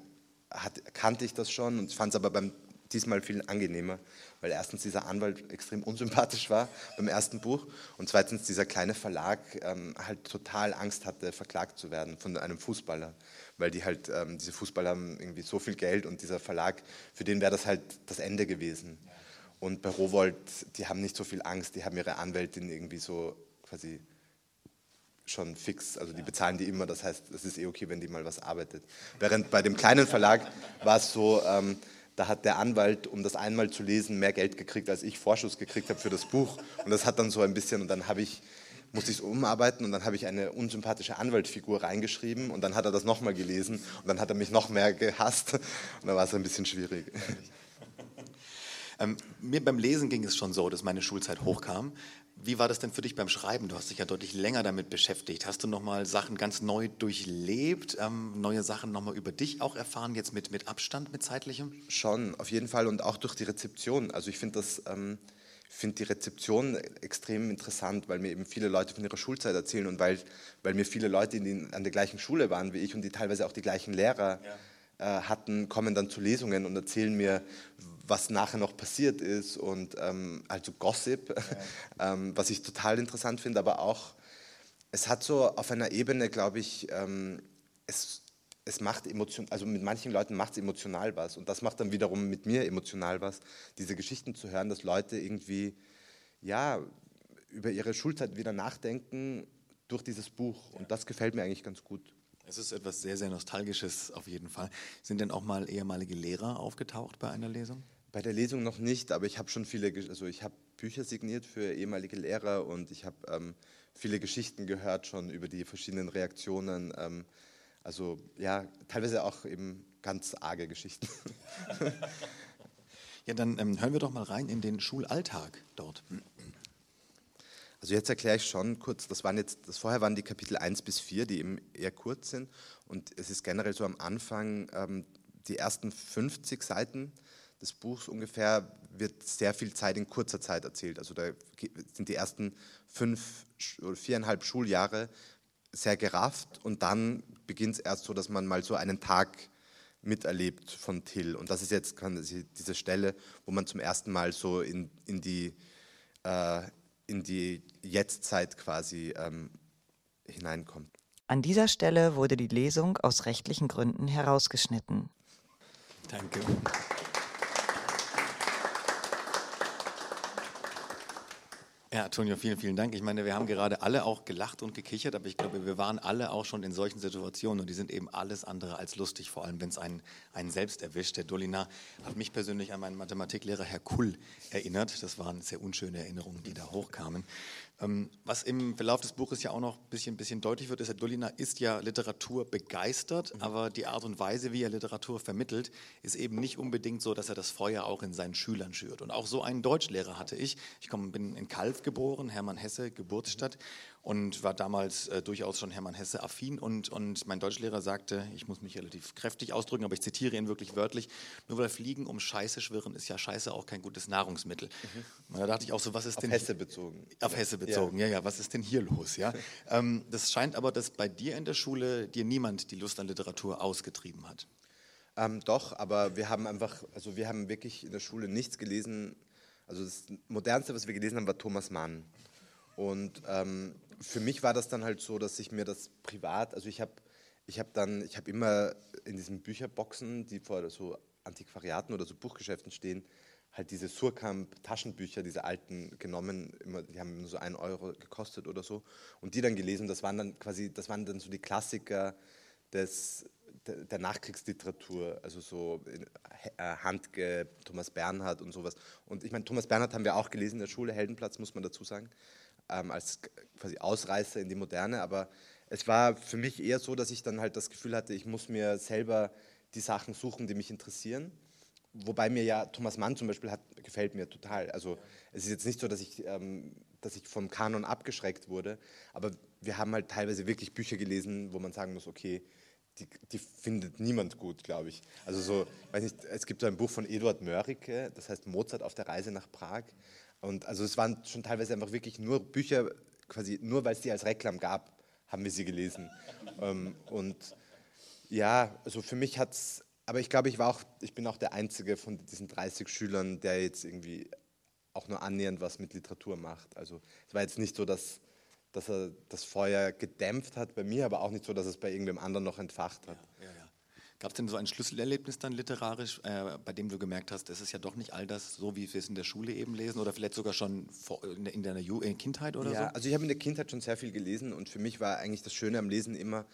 hat, 0.51 0.95
kannte 0.95 1.25
ich 1.25 1.35
das 1.35 1.51
schon 1.51 1.79
und 1.79 1.93
fand 1.93 2.13
es 2.13 2.17
aber 2.17 2.31
beim 2.31 2.53
diesmal 2.93 3.23
viel 3.23 3.43
angenehmer, 3.47 3.99
weil 4.41 4.51
erstens 4.51 4.83
dieser 4.83 5.07
Anwalt 5.07 5.53
extrem 5.53 5.83
unsympathisch 5.83 6.51
war 6.51 6.69
beim 6.97 7.09
ersten 7.09 7.41
Buch 7.41 7.67
und 7.97 8.09
zweitens 8.09 8.45
dieser 8.45 8.67
kleine 8.67 8.95
Verlag 8.95 9.41
ähm, 9.63 9.95
halt 9.99 10.25
total 10.25 10.75
Angst 10.75 11.07
hatte, 11.07 11.33
verklagt 11.33 11.79
zu 11.79 11.91
werden 11.91 12.19
von 12.19 12.37
einem 12.37 12.59
Fußballer, 12.59 13.15
weil 13.63 13.71
die 13.71 13.85
halt, 13.85 14.11
ähm, 14.11 14.37
diese 14.37 14.53
Fußballer 14.53 14.91
haben 14.91 15.19
irgendwie 15.21 15.43
so 15.43 15.59
viel 15.59 15.77
Geld 15.77 16.05
und 16.05 16.21
dieser 16.21 16.41
Verlag, 16.41 16.83
für 17.15 17.25
den 17.25 17.41
wäre 17.41 17.53
das 17.53 17.65
halt 17.65 17.81
das 18.07 18.19
Ende 18.19 18.45
gewesen. 18.45 18.99
Und 19.61 19.81
bei 19.81 19.89
Rowold, 19.89 20.37
die 20.77 20.89
haben 20.89 21.01
nicht 21.01 21.17
so 21.17 21.23
viel 21.23 21.41
Angst, 21.43 21.77
die 21.77 21.85
haben 21.85 21.97
ihre 21.97 22.17
Anwältin 22.17 22.69
irgendwie 22.69 22.99
so 22.99 23.37
quasi 23.63 24.01
schon 25.25 25.55
fix, 25.55 25.97
also 25.97 26.13
die 26.13 26.23
bezahlen 26.23 26.59
die 26.59 26.65
immer, 26.65 26.85
das 26.87 27.05
heißt, 27.05 27.31
es 27.33 27.45
ist 27.45 27.57
eh 27.57 27.67
okay, 27.67 27.89
wenn 27.89 28.01
die 28.01 28.09
mal 28.09 28.25
was 28.25 28.41
arbeitet. 28.41 28.83
Während 29.21 29.51
bei 29.53 29.63
dem 29.63 29.77
kleinen 29.77 30.09
Verlag 30.09 30.43
war 30.83 30.97
es 30.97 31.13
so, 31.13 31.41
ähm, 31.47 31.79
da 32.17 32.27
hat 32.27 32.45
der 32.45 32.59
Anwalt, 32.59 33.07
um 33.07 33.23
das 33.23 33.37
einmal 33.37 33.71
zu 33.71 33.85
lesen, 33.85 34.19
mehr 34.19 34.33
Geld 34.33 34.57
gekriegt, 34.57 34.91
als 34.91 35.05
ich 35.05 35.21
Vorschuss 35.21 35.57
gekriegt 35.57 35.89
habe 35.89 36.01
für 36.01 36.11
das 36.11 36.27
Buch. 36.27 36.59
Und 36.85 36.91
das 36.91 37.07
hat 37.07 37.21
dann 37.21 37.31
so 37.31 37.41
ein 37.41 37.55
bisschen, 37.55 37.81
und 37.81 37.89
dann 37.89 38.09
habe 38.09 38.21
ich, 38.21 38.43
musste 38.93 39.11
ich 39.11 39.19
es 39.19 39.23
umarbeiten 39.23 39.85
und 39.85 39.93
dann 39.93 40.05
habe 40.05 40.17
ich 40.17 40.27
eine 40.27 40.53
unsympathische 40.53 41.19
Anwaltfigur 41.19 41.83
reingeschrieben 41.83 42.51
und 42.51 42.61
dann 42.63 42.75
hat 42.75 42.85
er 42.85 42.93
das 42.93 43.05
nochmal 43.05 43.35
gelesen 43.35 43.77
und 44.01 44.09
dann 44.09 44.21
hat 44.21 44.31
er 44.31 44.37
mich 44.37 44.51
noch 44.51 44.69
mehr 44.69 44.93
gehasst 44.93 45.55
und 45.55 46.07
dann 46.07 46.17
war 46.17 46.25
es 46.25 46.35
ein 46.35 46.43
bisschen 46.43 46.67
schwierig. 46.67 47.07
Ähm, 48.99 49.17
mir 49.41 49.65
beim 49.65 49.79
Lesen 49.79 50.11
ging 50.11 50.23
es 50.23 50.37
schon 50.37 50.53
so, 50.53 50.69
dass 50.69 50.85
meine 50.85 51.03
Schulzeit 51.03 51.43
hochkam. 51.43 51.93
Wie 52.37 52.59
war 52.59 52.69
das 52.69 52.79
denn 52.79 52.93
für 52.93 53.03
dich 53.03 53.15
beim 53.15 53.29
Schreiben? 53.29 53.69
Du 53.69 53.77
hast 53.77 53.91
dich 53.91 53.99
ja 53.99 54.05
deutlich 54.05 54.33
länger 54.35 54.63
damit 54.63 54.91
beschäftigt. 54.91 55.47
Hast 55.47 55.63
du 55.65 55.69
nochmal 55.69 56.07
Sachen 56.07 56.37
ganz 56.37 56.61
neu 56.61 56.89
durchlebt, 56.89 57.97
ähm, 58.01 58.41
neue 58.41 58.63
Sachen 58.63 58.93
nochmal 58.93 59.17
über 59.17 59.33
dich 59.33 59.61
auch 59.61 59.75
erfahren, 59.77 60.15
jetzt 60.15 60.33
mit, 60.33 60.51
mit 60.51 60.69
Abstand, 60.69 61.13
mit 61.13 61.23
zeitlichem? 61.23 61.73
Schon, 61.89 62.35
auf 62.37 62.51
jeden 62.51 62.69
Fall 62.69 62.87
und 62.87 63.03
auch 63.03 63.17
durch 63.17 63.35
die 63.35 63.45
Rezeption. 63.45 64.11
Also 64.11 64.31
ich 64.31 64.39
finde 64.39 64.61
das, 64.61 64.83
ähm, 64.87 65.19
finde 65.75 65.97
die 65.97 66.03
Rezeption 66.05 66.77
extrem 67.01 67.51
interessant, 67.51 68.09
weil 68.09 68.19
mir 68.19 68.31
eben 68.31 68.45
viele 68.45 68.69
Leute 68.69 68.95
von 68.95 69.03
ihrer 69.03 69.17
Schulzeit 69.17 69.55
erzählen 69.55 69.87
und 69.87 69.99
weil, 69.99 70.19
weil 70.63 70.75
mir 70.75 70.85
viele 70.85 71.09
Leute, 71.09 71.41
die 71.41 71.67
an 71.73 71.83
der 71.83 71.91
gleichen 71.91 72.19
Schule 72.19 72.51
waren 72.51 72.75
wie 72.75 72.79
ich 72.79 72.95
und 72.95 73.01
die 73.01 73.11
teilweise 73.11 73.47
auch 73.47 73.53
die 73.53 73.63
gleichen 73.63 73.95
Lehrer 73.95 74.39
ja. 74.99 75.19
äh, 75.19 75.23
hatten, 75.23 75.71
kommen 75.71 75.95
dann 75.95 76.11
zu 76.11 76.21
Lesungen 76.21 76.67
und 76.67 76.77
erzählen 76.77 77.15
mir, 77.15 77.43
was 78.07 78.29
nachher 78.29 78.59
noch 78.59 78.77
passiert 78.77 79.23
ist 79.23 79.57
und 79.57 79.97
ähm, 79.99 80.45
also 80.47 80.73
Gossip, 80.73 81.35
ja. 81.99 82.13
ähm, 82.13 82.37
was 82.37 82.51
ich 82.51 82.63
total 82.63 82.99
interessant 82.99 83.41
finde, 83.41 83.59
aber 83.59 83.79
auch, 83.79 84.13
es 84.91 85.09
hat 85.09 85.25
so 85.25 85.57
auf 85.57 85.71
einer 85.71 85.91
Ebene, 85.91 86.29
glaube 86.29 86.59
ich, 86.59 86.89
ähm, 86.93 87.41
es, 87.87 88.22
es 88.65 88.81
macht 88.81 89.07
emotion, 89.07 89.47
also 89.51 89.67
mit 89.67 89.83
manchen 89.83 90.13
Leuten 90.13 90.35
macht 90.35 90.53
es 90.53 90.59
emotional 90.59 91.17
was 91.17 91.37
und 91.37 91.49
das 91.49 91.63
macht 91.63 91.81
dann 91.81 91.93
wiederum 91.93 92.29
mit 92.29 92.47
mir 92.47 92.65
emotional 92.65 93.21
was, 93.21 93.41
diese 93.79 93.97
Geschichten 93.97 94.35
zu 94.35 94.51
hören, 94.51 94.69
dass 94.69 94.83
Leute 94.83 95.19
irgendwie, 95.19 95.77
ja, 96.41 96.81
über 97.51 97.71
ihre 97.71 97.93
Schulzeit 97.93 98.37
wieder 98.37 98.53
nachdenken 98.53 99.47
durch 99.89 100.03
dieses 100.03 100.31
Buch 100.31 100.73
und 100.73 100.91
das 100.91 101.07
gefällt 101.07 101.35
mir 101.35 101.43
eigentlich 101.43 101.63
ganz 101.63 101.83
gut. 101.85 102.15
Es 102.47 102.59
ist 102.59 102.73
etwas 102.73 103.03
sehr, 103.03 103.17
sehr 103.17 103.31
Nostalgisches 103.31 104.11
auf 104.11 104.27
jeden 104.27 104.49
Fall. 104.49 104.69
Sind 105.03 105.21
denn 105.21 105.31
auch 105.31 105.43
mal 105.43 105.69
ehemalige 105.69 106.15
Lehrer 106.15 106.59
aufgetaucht 106.59 107.19
bei 107.19 107.31
einer 107.31 107.49
Lesung? 107.49 107.83
Bei 108.11 108.21
der 108.21 108.33
Lesung 108.33 108.63
noch 108.63 108.79
nicht, 108.79 109.13
aber 109.13 109.27
ich 109.27 109.39
habe 109.39 109.49
schon 109.49 109.65
viele, 109.65 109.93
also 110.09 110.27
ich 110.27 110.43
habe 110.43 110.55
Bücher 110.77 111.05
signiert 111.05 111.47
für 111.47 111.73
ehemalige 111.73 112.17
Lehrer 112.17 112.67
und 112.67 112.91
ich 112.91 113.05
habe 113.05 113.17
ähm, 113.29 113.55
viele 113.95 114.19
Geschichten 114.19 114.67
gehört 114.67 115.07
schon 115.07 115.31
über 115.31 115.49
die 115.49 115.65
verschiedenen 115.65 116.09
Reaktionen. 116.09 116.93
Ähm, 116.99 117.25
also 117.85 118.19
ja, 118.39 118.67
teilweise 118.89 119.25
auch 119.25 119.45
eben 119.45 119.85
ganz 120.03 120.35
arge 120.35 120.69
Geschichten. 120.69 121.09
ja, 123.27 123.35
dann 123.35 123.59
ähm, 123.59 123.81
hören 123.81 123.93
wir 123.93 124.01
doch 124.01 124.13
mal 124.13 124.23
rein 124.23 124.49
in 124.49 124.61
den 124.61 124.81
Schulalltag 124.81 125.65
dort. 125.77 126.03
Also 127.81 127.95
jetzt 127.95 128.09
erkläre 128.09 128.37
ich 128.37 128.47
schon 128.47 128.79
kurz, 128.79 129.09
das 129.09 129.25
waren 129.25 129.37
jetzt, 129.37 129.67
das 129.67 129.79
vorher 129.79 130.01
waren 130.01 130.15
die 130.15 130.23
Kapitel 130.23 130.57
1 130.57 130.83
bis 130.83 131.01
4, 131.01 131.27
die 131.27 131.39
eben 131.39 131.59
eher 131.73 131.91
kurz 131.91 132.31
sind. 132.31 132.49
Und 132.87 133.11
es 133.19 133.31
ist 133.31 133.43
generell 133.43 133.73
so 133.73 133.85
am 133.85 133.97
Anfang, 133.99 134.71
ähm, 134.73 135.05
die 135.49 135.57
ersten 135.57 135.91
50 135.91 136.63
Seiten 136.63 137.13
des 137.61 137.73
Buchs 137.73 138.09
ungefähr, 138.09 138.79
wird 138.91 139.23
sehr 139.23 139.55
viel 139.55 139.73
Zeit 139.73 139.97
in 139.97 140.09
kurzer 140.09 140.41
Zeit 140.41 140.65
erzählt. 140.65 140.99
Also 140.99 141.15
da 141.15 141.31
sind 141.93 142.09
die 142.09 142.15
ersten 142.15 142.55
fünf 142.87 143.47
oder 143.81 143.97
viereinhalb 143.97 144.45
Schuljahre 144.45 145.09
sehr 145.73 145.97
gerafft 145.97 146.61
und 146.63 146.83
dann 146.83 147.23
beginnt 147.47 147.75
es 147.75 147.81
erst 147.81 148.05
so, 148.05 148.15
dass 148.15 148.29
man 148.29 148.47
mal 148.47 148.63
so 148.63 148.75
einen 148.75 149.01
Tag 149.01 149.37
miterlebt 150.03 150.71
von 150.71 151.05
Till. 151.05 151.35
Und 151.37 151.51
das 151.51 151.63
ist 151.63 151.71
jetzt 151.71 151.97
diese 152.59 152.75
Stelle, 152.75 153.15
wo 153.47 153.53
man 153.53 153.67
zum 153.67 153.81
ersten 153.81 154.13
Mal 154.13 154.33
so 154.33 154.61
in, 154.61 154.91
in 155.07 155.21
die 155.21 155.55
äh, 156.25 156.63
in 157.07 157.23
die 157.23 157.63
Jetztzeit 157.83 158.57
quasi 158.57 159.13
ähm, 159.17 159.51
hineinkommt. 160.27 160.97
An 161.27 161.43
dieser 161.43 161.69
Stelle 161.69 162.17
wurde 162.17 162.37
die 162.37 162.49
Lesung 162.49 162.97
aus 162.99 163.27
rechtlichen 163.27 163.69
Gründen 163.69 164.09
herausgeschnitten. 164.09 165.09
Danke. 166.09 166.41
Ja, 171.95 172.05
Antonio, 172.05 172.39
vielen, 172.39 172.57
vielen 172.57 172.75
Dank. 172.75 172.95
Ich 172.95 173.03
meine, 173.03 173.27
wir 173.27 173.35
haben 173.35 173.47
gerade 173.47 173.83
alle 173.83 174.07
auch 174.07 174.25
gelacht 174.25 174.63
und 174.63 174.73
gekichert, 174.73 175.15
aber 175.15 175.27
ich 175.27 175.37
glaube, 175.37 175.67
wir 175.67 175.77
waren 175.77 175.99
alle 175.99 176.31
auch 176.31 176.47
schon 176.47 176.63
in 176.63 176.73
solchen 176.73 176.99
Situationen 176.99 177.61
und 177.61 177.67
die 177.69 177.75
sind 177.75 177.91
eben 177.91 178.09
alles 178.09 178.45
andere 178.45 178.79
als 178.79 178.97
lustig, 178.97 179.31
vor 179.31 179.45
allem 179.45 179.61
wenn 179.61 179.69
es 179.69 179.77
einen, 179.77 180.01
einen 180.33 180.51
selbst 180.51 180.81
erwischt. 180.81 181.19
Der 181.19 181.25
Dolina 181.25 181.69
hat 182.05 182.17
mich 182.17 182.33
persönlich 182.33 182.73
an 182.73 182.81
meinen 182.81 182.97
Mathematiklehrer 182.97 183.65
Herr 183.65 183.79
Kull 183.79 184.17
erinnert. 184.49 185.03
Das 185.03 185.19
waren 185.19 185.43
sehr 185.43 185.61
unschöne 185.61 185.99
Erinnerungen, 185.99 186.43
die 186.43 186.55
da 186.55 186.71
hochkamen. 186.71 187.25
Ähm, 187.83 188.11
was 188.25 188.45
im 188.45 188.77
Verlauf 188.77 189.01
des 189.01 189.13
Buches 189.13 189.43
ja 189.43 189.51
auch 189.51 189.61
noch 189.61 189.77
ein 189.77 189.89
bisschen, 189.91 190.17
bisschen 190.17 190.41
deutlich 190.41 190.69
wird, 190.69 190.81
ist, 190.81 190.89
Herr 190.89 190.95
Dolina 190.95 191.29
ist 191.29 191.59
ja 191.59 191.81
Literatur 191.81 192.49
begeistert, 192.49 193.35
mhm. 193.35 193.43
aber 193.43 193.71
die 193.71 193.87
Art 193.87 194.05
und 194.05 194.19
Weise, 194.19 194.53
wie 194.53 194.63
er 194.63 194.71
Literatur 194.71 195.19
vermittelt, 195.19 195.73
ist 196.03 196.15
eben 196.15 196.37
nicht 196.37 196.59
unbedingt 196.59 197.03
so, 197.03 197.13
dass 197.13 197.29
er 197.29 197.35
das 197.35 197.51
Feuer 197.51 197.85
auch 197.85 198.03
in 198.03 198.13
seinen 198.13 198.35
Schülern 198.35 198.73
schürt. 198.73 199.03
Und 199.03 199.11
auch 199.11 199.27
so 199.27 199.43
einen 199.43 199.63
Deutschlehrer 199.63 200.19
hatte 200.19 200.37
ich. 200.37 200.57
Ich 200.81 200.89
komm, 200.89 201.11
bin 201.11 201.35
in 201.35 201.49
Kalf 201.49 201.83
geboren, 201.83 202.29
Hermann 202.29 202.57
Hesse, 202.57 202.91
Geburtsstadt 202.91 203.59
und 204.03 204.43
war 204.43 204.53
damals 204.53 205.07
äh, 205.09 205.23
durchaus 205.23 205.61
schon 205.61 205.71
Hermann 205.71 205.95
Hesse 205.95 206.23
affin 206.23 206.59
und, 206.59 206.89
und 206.89 207.25
mein 207.27 207.39
Deutschlehrer 207.39 207.81
sagte, 207.81 208.27
ich 208.35 208.49
muss 208.49 208.61
mich 208.61 208.77
relativ 208.77 209.15
kräftig 209.15 209.53
ausdrücken, 209.53 209.85
aber 209.85 209.95
ich 209.95 210.03
zitiere 210.03 210.37
ihn 210.37 210.49
wirklich 210.49 210.75
wörtlich, 210.75 211.09
nur 211.49 211.59
weil 211.59 211.69
Fliegen 211.69 212.07
um 212.07 212.19
Scheiße 212.19 212.61
schwirren, 212.61 212.97
ist 212.97 213.09
ja 213.09 213.17
Scheiße 213.17 213.53
auch 213.53 213.65
kein 213.65 213.81
gutes 213.81 214.09
Nahrungsmittel. 214.09 214.69
Mhm. 215.29 215.39
Da 215.39 215.47
dachte 215.47 215.65
ich 215.65 215.73
auch 215.73 215.79
so, 215.79 215.95
was 215.95 216.07
ist 216.07 216.17
auf 216.17 216.23
denn... 216.23 216.31
Auf 216.31 216.41
Hesse 216.41 216.55
bezogen. 216.57 217.07
Auf 217.21 217.37
Hesse 217.37 217.59
bezogen, 217.59 217.99
ja, 217.99 218.07
ja, 218.07 218.13
ja 218.15 218.25
was 218.25 218.41
ist 218.41 218.53
denn 218.53 218.63
hier 218.63 218.83
los? 218.83 219.17
Ja? 219.17 219.33
ähm, 219.69 220.05
das 220.11 220.33
scheint 220.33 220.57
aber, 220.57 220.73
dass 220.73 220.91
bei 220.91 221.07
dir 221.07 221.37
in 221.37 221.45
der 221.45 221.55
Schule 221.55 222.09
dir 222.09 222.25
niemand 222.25 222.73
die 222.73 222.77
Lust 222.77 222.99
an 222.99 223.07
Literatur 223.07 223.63
ausgetrieben 223.63 224.29
hat. 224.29 224.49
Ähm, 225.17 225.41
doch, 225.41 225.79
aber 225.79 226.17
wir 226.17 226.29
haben 226.29 226.49
einfach, 226.49 226.83
also 226.95 227.17
wir 227.17 227.29
haben 227.29 227.49
wirklich 227.49 227.85
in 227.85 227.93
der 227.93 228.01
Schule 228.01 228.27
nichts 228.27 228.59
gelesen. 228.59 229.15
Also 229.67 229.85
das 229.85 230.07
Modernste, 230.27 230.75
was 230.75 230.89
wir 230.89 230.95
gelesen 230.95 231.19
haben, 231.19 231.27
war 231.29 231.39
Thomas 231.39 231.71
Mann. 231.71 232.05
Und 232.77 233.23
ähm, 233.29 233.75
für 234.03 234.21
mich 234.21 234.43
war 234.43 234.53
das 234.53 234.69
dann 234.69 234.85
halt 234.85 235.01
so, 235.01 235.19
dass 235.19 235.39
ich 235.39 235.53
mir 235.53 235.65
das 235.65 235.91
privat, 236.03 236.55
also 236.55 236.69
ich 236.69 236.81
habe 236.81 236.93
ich 237.47 237.59
hab 237.59 237.73
dann, 237.75 238.03
ich 238.03 238.17
habe 238.17 238.31
immer 238.31 238.75
in 239.05 239.17
diesen 239.17 239.43
Bücherboxen, 239.43 240.27
die 240.27 240.39
vor 240.39 240.69
so 240.71 240.97
Antiquariaten 241.25 241.95
oder 241.95 242.05
so 242.05 242.15
Buchgeschäften 242.15 242.71
stehen, 242.71 243.05
halt 243.53 243.71
diese 243.71 243.89
Surkamp-Taschenbücher, 243.89 245.23
diese 245.23 245.45
alten 245.45 245.99
genommen, 245.99 246.53
immer, 246.65 246.83
die 246.83 246.99
haben 247.01 247.27
so 247.27 247.37
einen 247.37 247.57
Euro 247.57 247.93
gekostet 247.93 248.47
oder 248.47 248.63
so, 248.63 248.83
und 249.21 249.35
die 249.35 249.41
dann 249.41 249.57
gelesen. 249.57 249.89
Das 249.89 250.03
waren 250.03 250.19
dann 250.19 250.39
quasi, 250.39 250.73
das 250.73 250.89
waren 250.89 251.05
dann 251.05 251.21
so 251.21 251.31
die 251.31 251.41
Klassiker 251.41 252.15
des, 252.73 253.29
der, 253.67 253.85
der 253.85 253.99
Nachkriegsliteratur, 253.99 255.21
also 255.23 255.41
so 255.41 255.85
äh, 256.57 256.63
Handke, 256.77 257.49
Thomas 257.65 257.91
Bernhard 257.91 258.41
und 258.41 258.53
sowas. 258.53 258.75
Und 259.05 259.25
ich 259.25 259.33
meine, 259.33 259.45
Thomas 259.45 259.67
Bernhard 259.67 259.93
haben 259.93 260.05
wir 260.05 260.17
auch 260.17 260.31
gelesen 260.31 260.55
in 260.55 260.61
der 260.61 260.67
Schule, 260.69 260.93
Heldenplatz 260.93 261.39
muss 261.39 261.55
man 261.55 261.63
dazu 261.63 261.85
sagen 261.85 262.09
ähm, 262.73 262.91
als 262.91 263.21
quasi 263.59 263.79
Ausreißer 263.79 264.41
in 264.41 264.49
die 264.49 264.55
Moderne, 264.55 265.01
aber 265.03 265.29
es 265.69 265.89
war 265.89 266.17
für 266.17 266.37
mich 266.37 266.63
eher 266.63 266.79
so, 266.79 266.95
dass 266.95 267.11
ich 267.11 267.23
dann 267.23 267.41
halt 267.41 267.57
das 267.57 267.71
Gefühl 267.71 267.97
hatte, 267.97 268.13
ich 268.13 268.27
muss 268.27 268.49
mir 268.49 268.79
selber 268.79 269.31
die 269.75 269.81
Sachen 269.81 270.13
suchen, 270.13 270.47
die 270.47 270.55
mich 270.55 270.71
interessieren. 270.71 271.33
Wobei 271.95 272.31
mir 272.31 272.43
ja 272.43 272.67
Thomas 272.67 272.99
Mann 272.99 273.17
zum 273.17 273.27
Beispiel 273.27 273.51
hat, 273.51 273.61
gefällt 273.83 274.15
mir 274.15 274.29
total. 274.29 274.71
Also 274.71 274.99
es 275.33 275.45
ist 275.45 275.51
jetzt 275.51 275.67
nicht 275.67 275.81
so, 275.81 275.89
dass 275.89 276.01
ich, 276.01 276.27
ähm, 276.27 276.75
dass 277.01 277.17
ich 277.17 277.27
vom 277.27 277.49
Kanon 277.49 277.85
abgeschreckt 277.85 278.49
wurde, 278.49 278.79
aber 279.13 279.31
wir 279.61 279.79
haben 279.79 279.93
halt 279.93 280.09
teilweise 280.09 280.47
wirklich 280.47 280.75
Bücher 280.75 280.97
gelesen, 280.97 281.53
wo 281.53 281.59
man 281.59 281.73
sagen 281.73 281.95
muss, 281.95 282.07
okay, 282.07 282.43
die, 282.99 283.09
die 283.31 283.39
findet 283.39 284.01
niemand 284.01 284.37
gut, 284.37 284.65
glaube 284.65 284.89
ich. 284.89 285.03
Also 285.25 285.41
so, 285.41 285.67
weiß 285.93 286.03
nicht, 286.03 286.25
es 286.25 286.47
gibt 286.47 286.61
so 286.61 286.67
ein 286.67 286.77
Buch 286.77 286.91
von 286.91 287.07
Eduard 287.07 287.41
Mörike, 287.41 288.11
das 288.15 288.29
heißt 288.29 288.47
Mozart 288.47 288.83
auf 288.83 288.95
der 288.95 289.09
Reise 289.09 289.31
nach 289.31 289.51
Prag. 289.51 289.85
Und 290.43 290.67
also 290.67 290.85
es 290.85 290.97
waren 290.97 291.25
schon 291.25 291.43
teilweise 291.43 291.73
einfach 291.73 291.93
wirklich 291.93 292.19
nur 292.19 292.41
Bücher, 292.41 292.91
quasi 293.29 293.59
nur 293.63 293.85
weil 293.85 293.95
es 293.95 294.01
die 294.01 294.11
als 294.11 294.27
Reklam 294.27 294.59
gab, 294.59 294.93
haben 295.29 295.45
wir 295.45 295.51
sie 295.51 295.65
gelesen. 295.65 296.11
ähm, 296.61 296.95
und 297.11 297.37
ja, 298.29 298.77
also 298.85 299.03
für 299.03 299.17
mich 299.17 299.39
hat 299.39 299.53
es, 299.53 299.85
aber 300.05 300.21
ich 300.21 300.29
glaube, 300.29 300.49
ich 300.49 300.59
war 300.59 300.69
auch, 300.69 300.83
ich 301.01 301.15
bin 301.15 301.27
auch 301.27 301.37
der 301.37 301.53
Einzige 301.53 301.97
von 301.97 302.25
diesen 302.27 302.49
30 302.49 302.89
Schülern, 302.89 303.41
der 303.41 303.63
jetzt 303.63 303.85
irgendwie 303.85 304.29
auch 304.95 305.07
nur 305.09 305.23
annähernd 305.23 305.61
was 305.61 305.79
mit 305.79 305.95
Literatur 305.95 306.37
macht. 306.37 306.77
Also 306.77 307.01
es 307.29 307.35
war 307.35 307.43
jetzt 307.43 307.59
nicht 307.59 307.77
so, 307.77 307.85
dass, 307.85 308.21
dass 308.73 308.89
er 308.89 309.11
das 309.29 309.45
Feuer 309.45 309.93
gedämpft 309.93 310.57
hat 310.57 310.75
bei 310.75 310.83
mir, 310.83 311.07
aber 311.07 311.23
auch 311.23 311.31
nicht 311.31 311.45
so, 311.45 311.53
dass 311.53 311.67
es 311.67 311.77
bei 311.77 311.91
irgendwem 311.91 312.19
anderen 312.19 312.45
noch 312.45 312.59
entfacht 312.59 313.07
hat. 313.07 313.17
Ja, 313.39 313.47
ja, 313.47 313.53
ja. 313.53 313.62
Gab 314.23 314.31
es 314.31 314.37
denn 314.37 314.47
so 314.47 314.57
ein 314.57 314.69
Schlüsselerlebnis 314.69 315.41
dann 315.41 315.51
literarisch, 315.51 316.21
äh, 316.23 316.57
bei 316.65 316.73
dem 316.73 316.89
du 316.89 316.97
gemerkt 316.97 317.33
hast, 317.33 317.51
es 317.51 317.61
ist 317.61 317.73
ja 317.73 317.81
doch 317.81 317.97
nicht 317.97 318.13
all 318.13 318.25
das, 318.25 318.55
so 318.55 318.77
wie 318.77 318.93
wir 318.93 319.01
es 319.01 319.09
in 319.09 319.17
der 319.17 319.25
Schule 319.25 319.53
eben 319.53 319.75
lesen 319.75 319.99
oder 319.99 320.13
vielleicht 320.13 320.35
sogar 320.35 320.53
schon 320.53 320.89
vor, 320.91 321.25
in, 321.25 321.45
in 321.47 321.65
deiner 321.65 321.81
Ju 321.81 322.01
in 322.01 322.17
Kindheit 322.17 322.57
oder 322.57 322.71
ja, 322.71 322.89
so? 322.89 322.95
also 322.95 323.09
ich 323.09 323.15
habe 323.15 323.25
in 323.25 323.29
der 323.29 323.39
Kindheit 323.39 323.73
schon 323.73 323.81
sehr 323.81 323.97
viel 323.97 324.13
gelesen 324.13 324.53
und 324.53 324.69
für 324.69 324.79
mich 324.79 325.01
war 325.01 325.17
eigentlich 325.19 325.43
das 325.43 325.53
Schöne 325.53 325.77
am 325.81 325.89
Lesen 325.89 326.15
immer, 326.15 326.47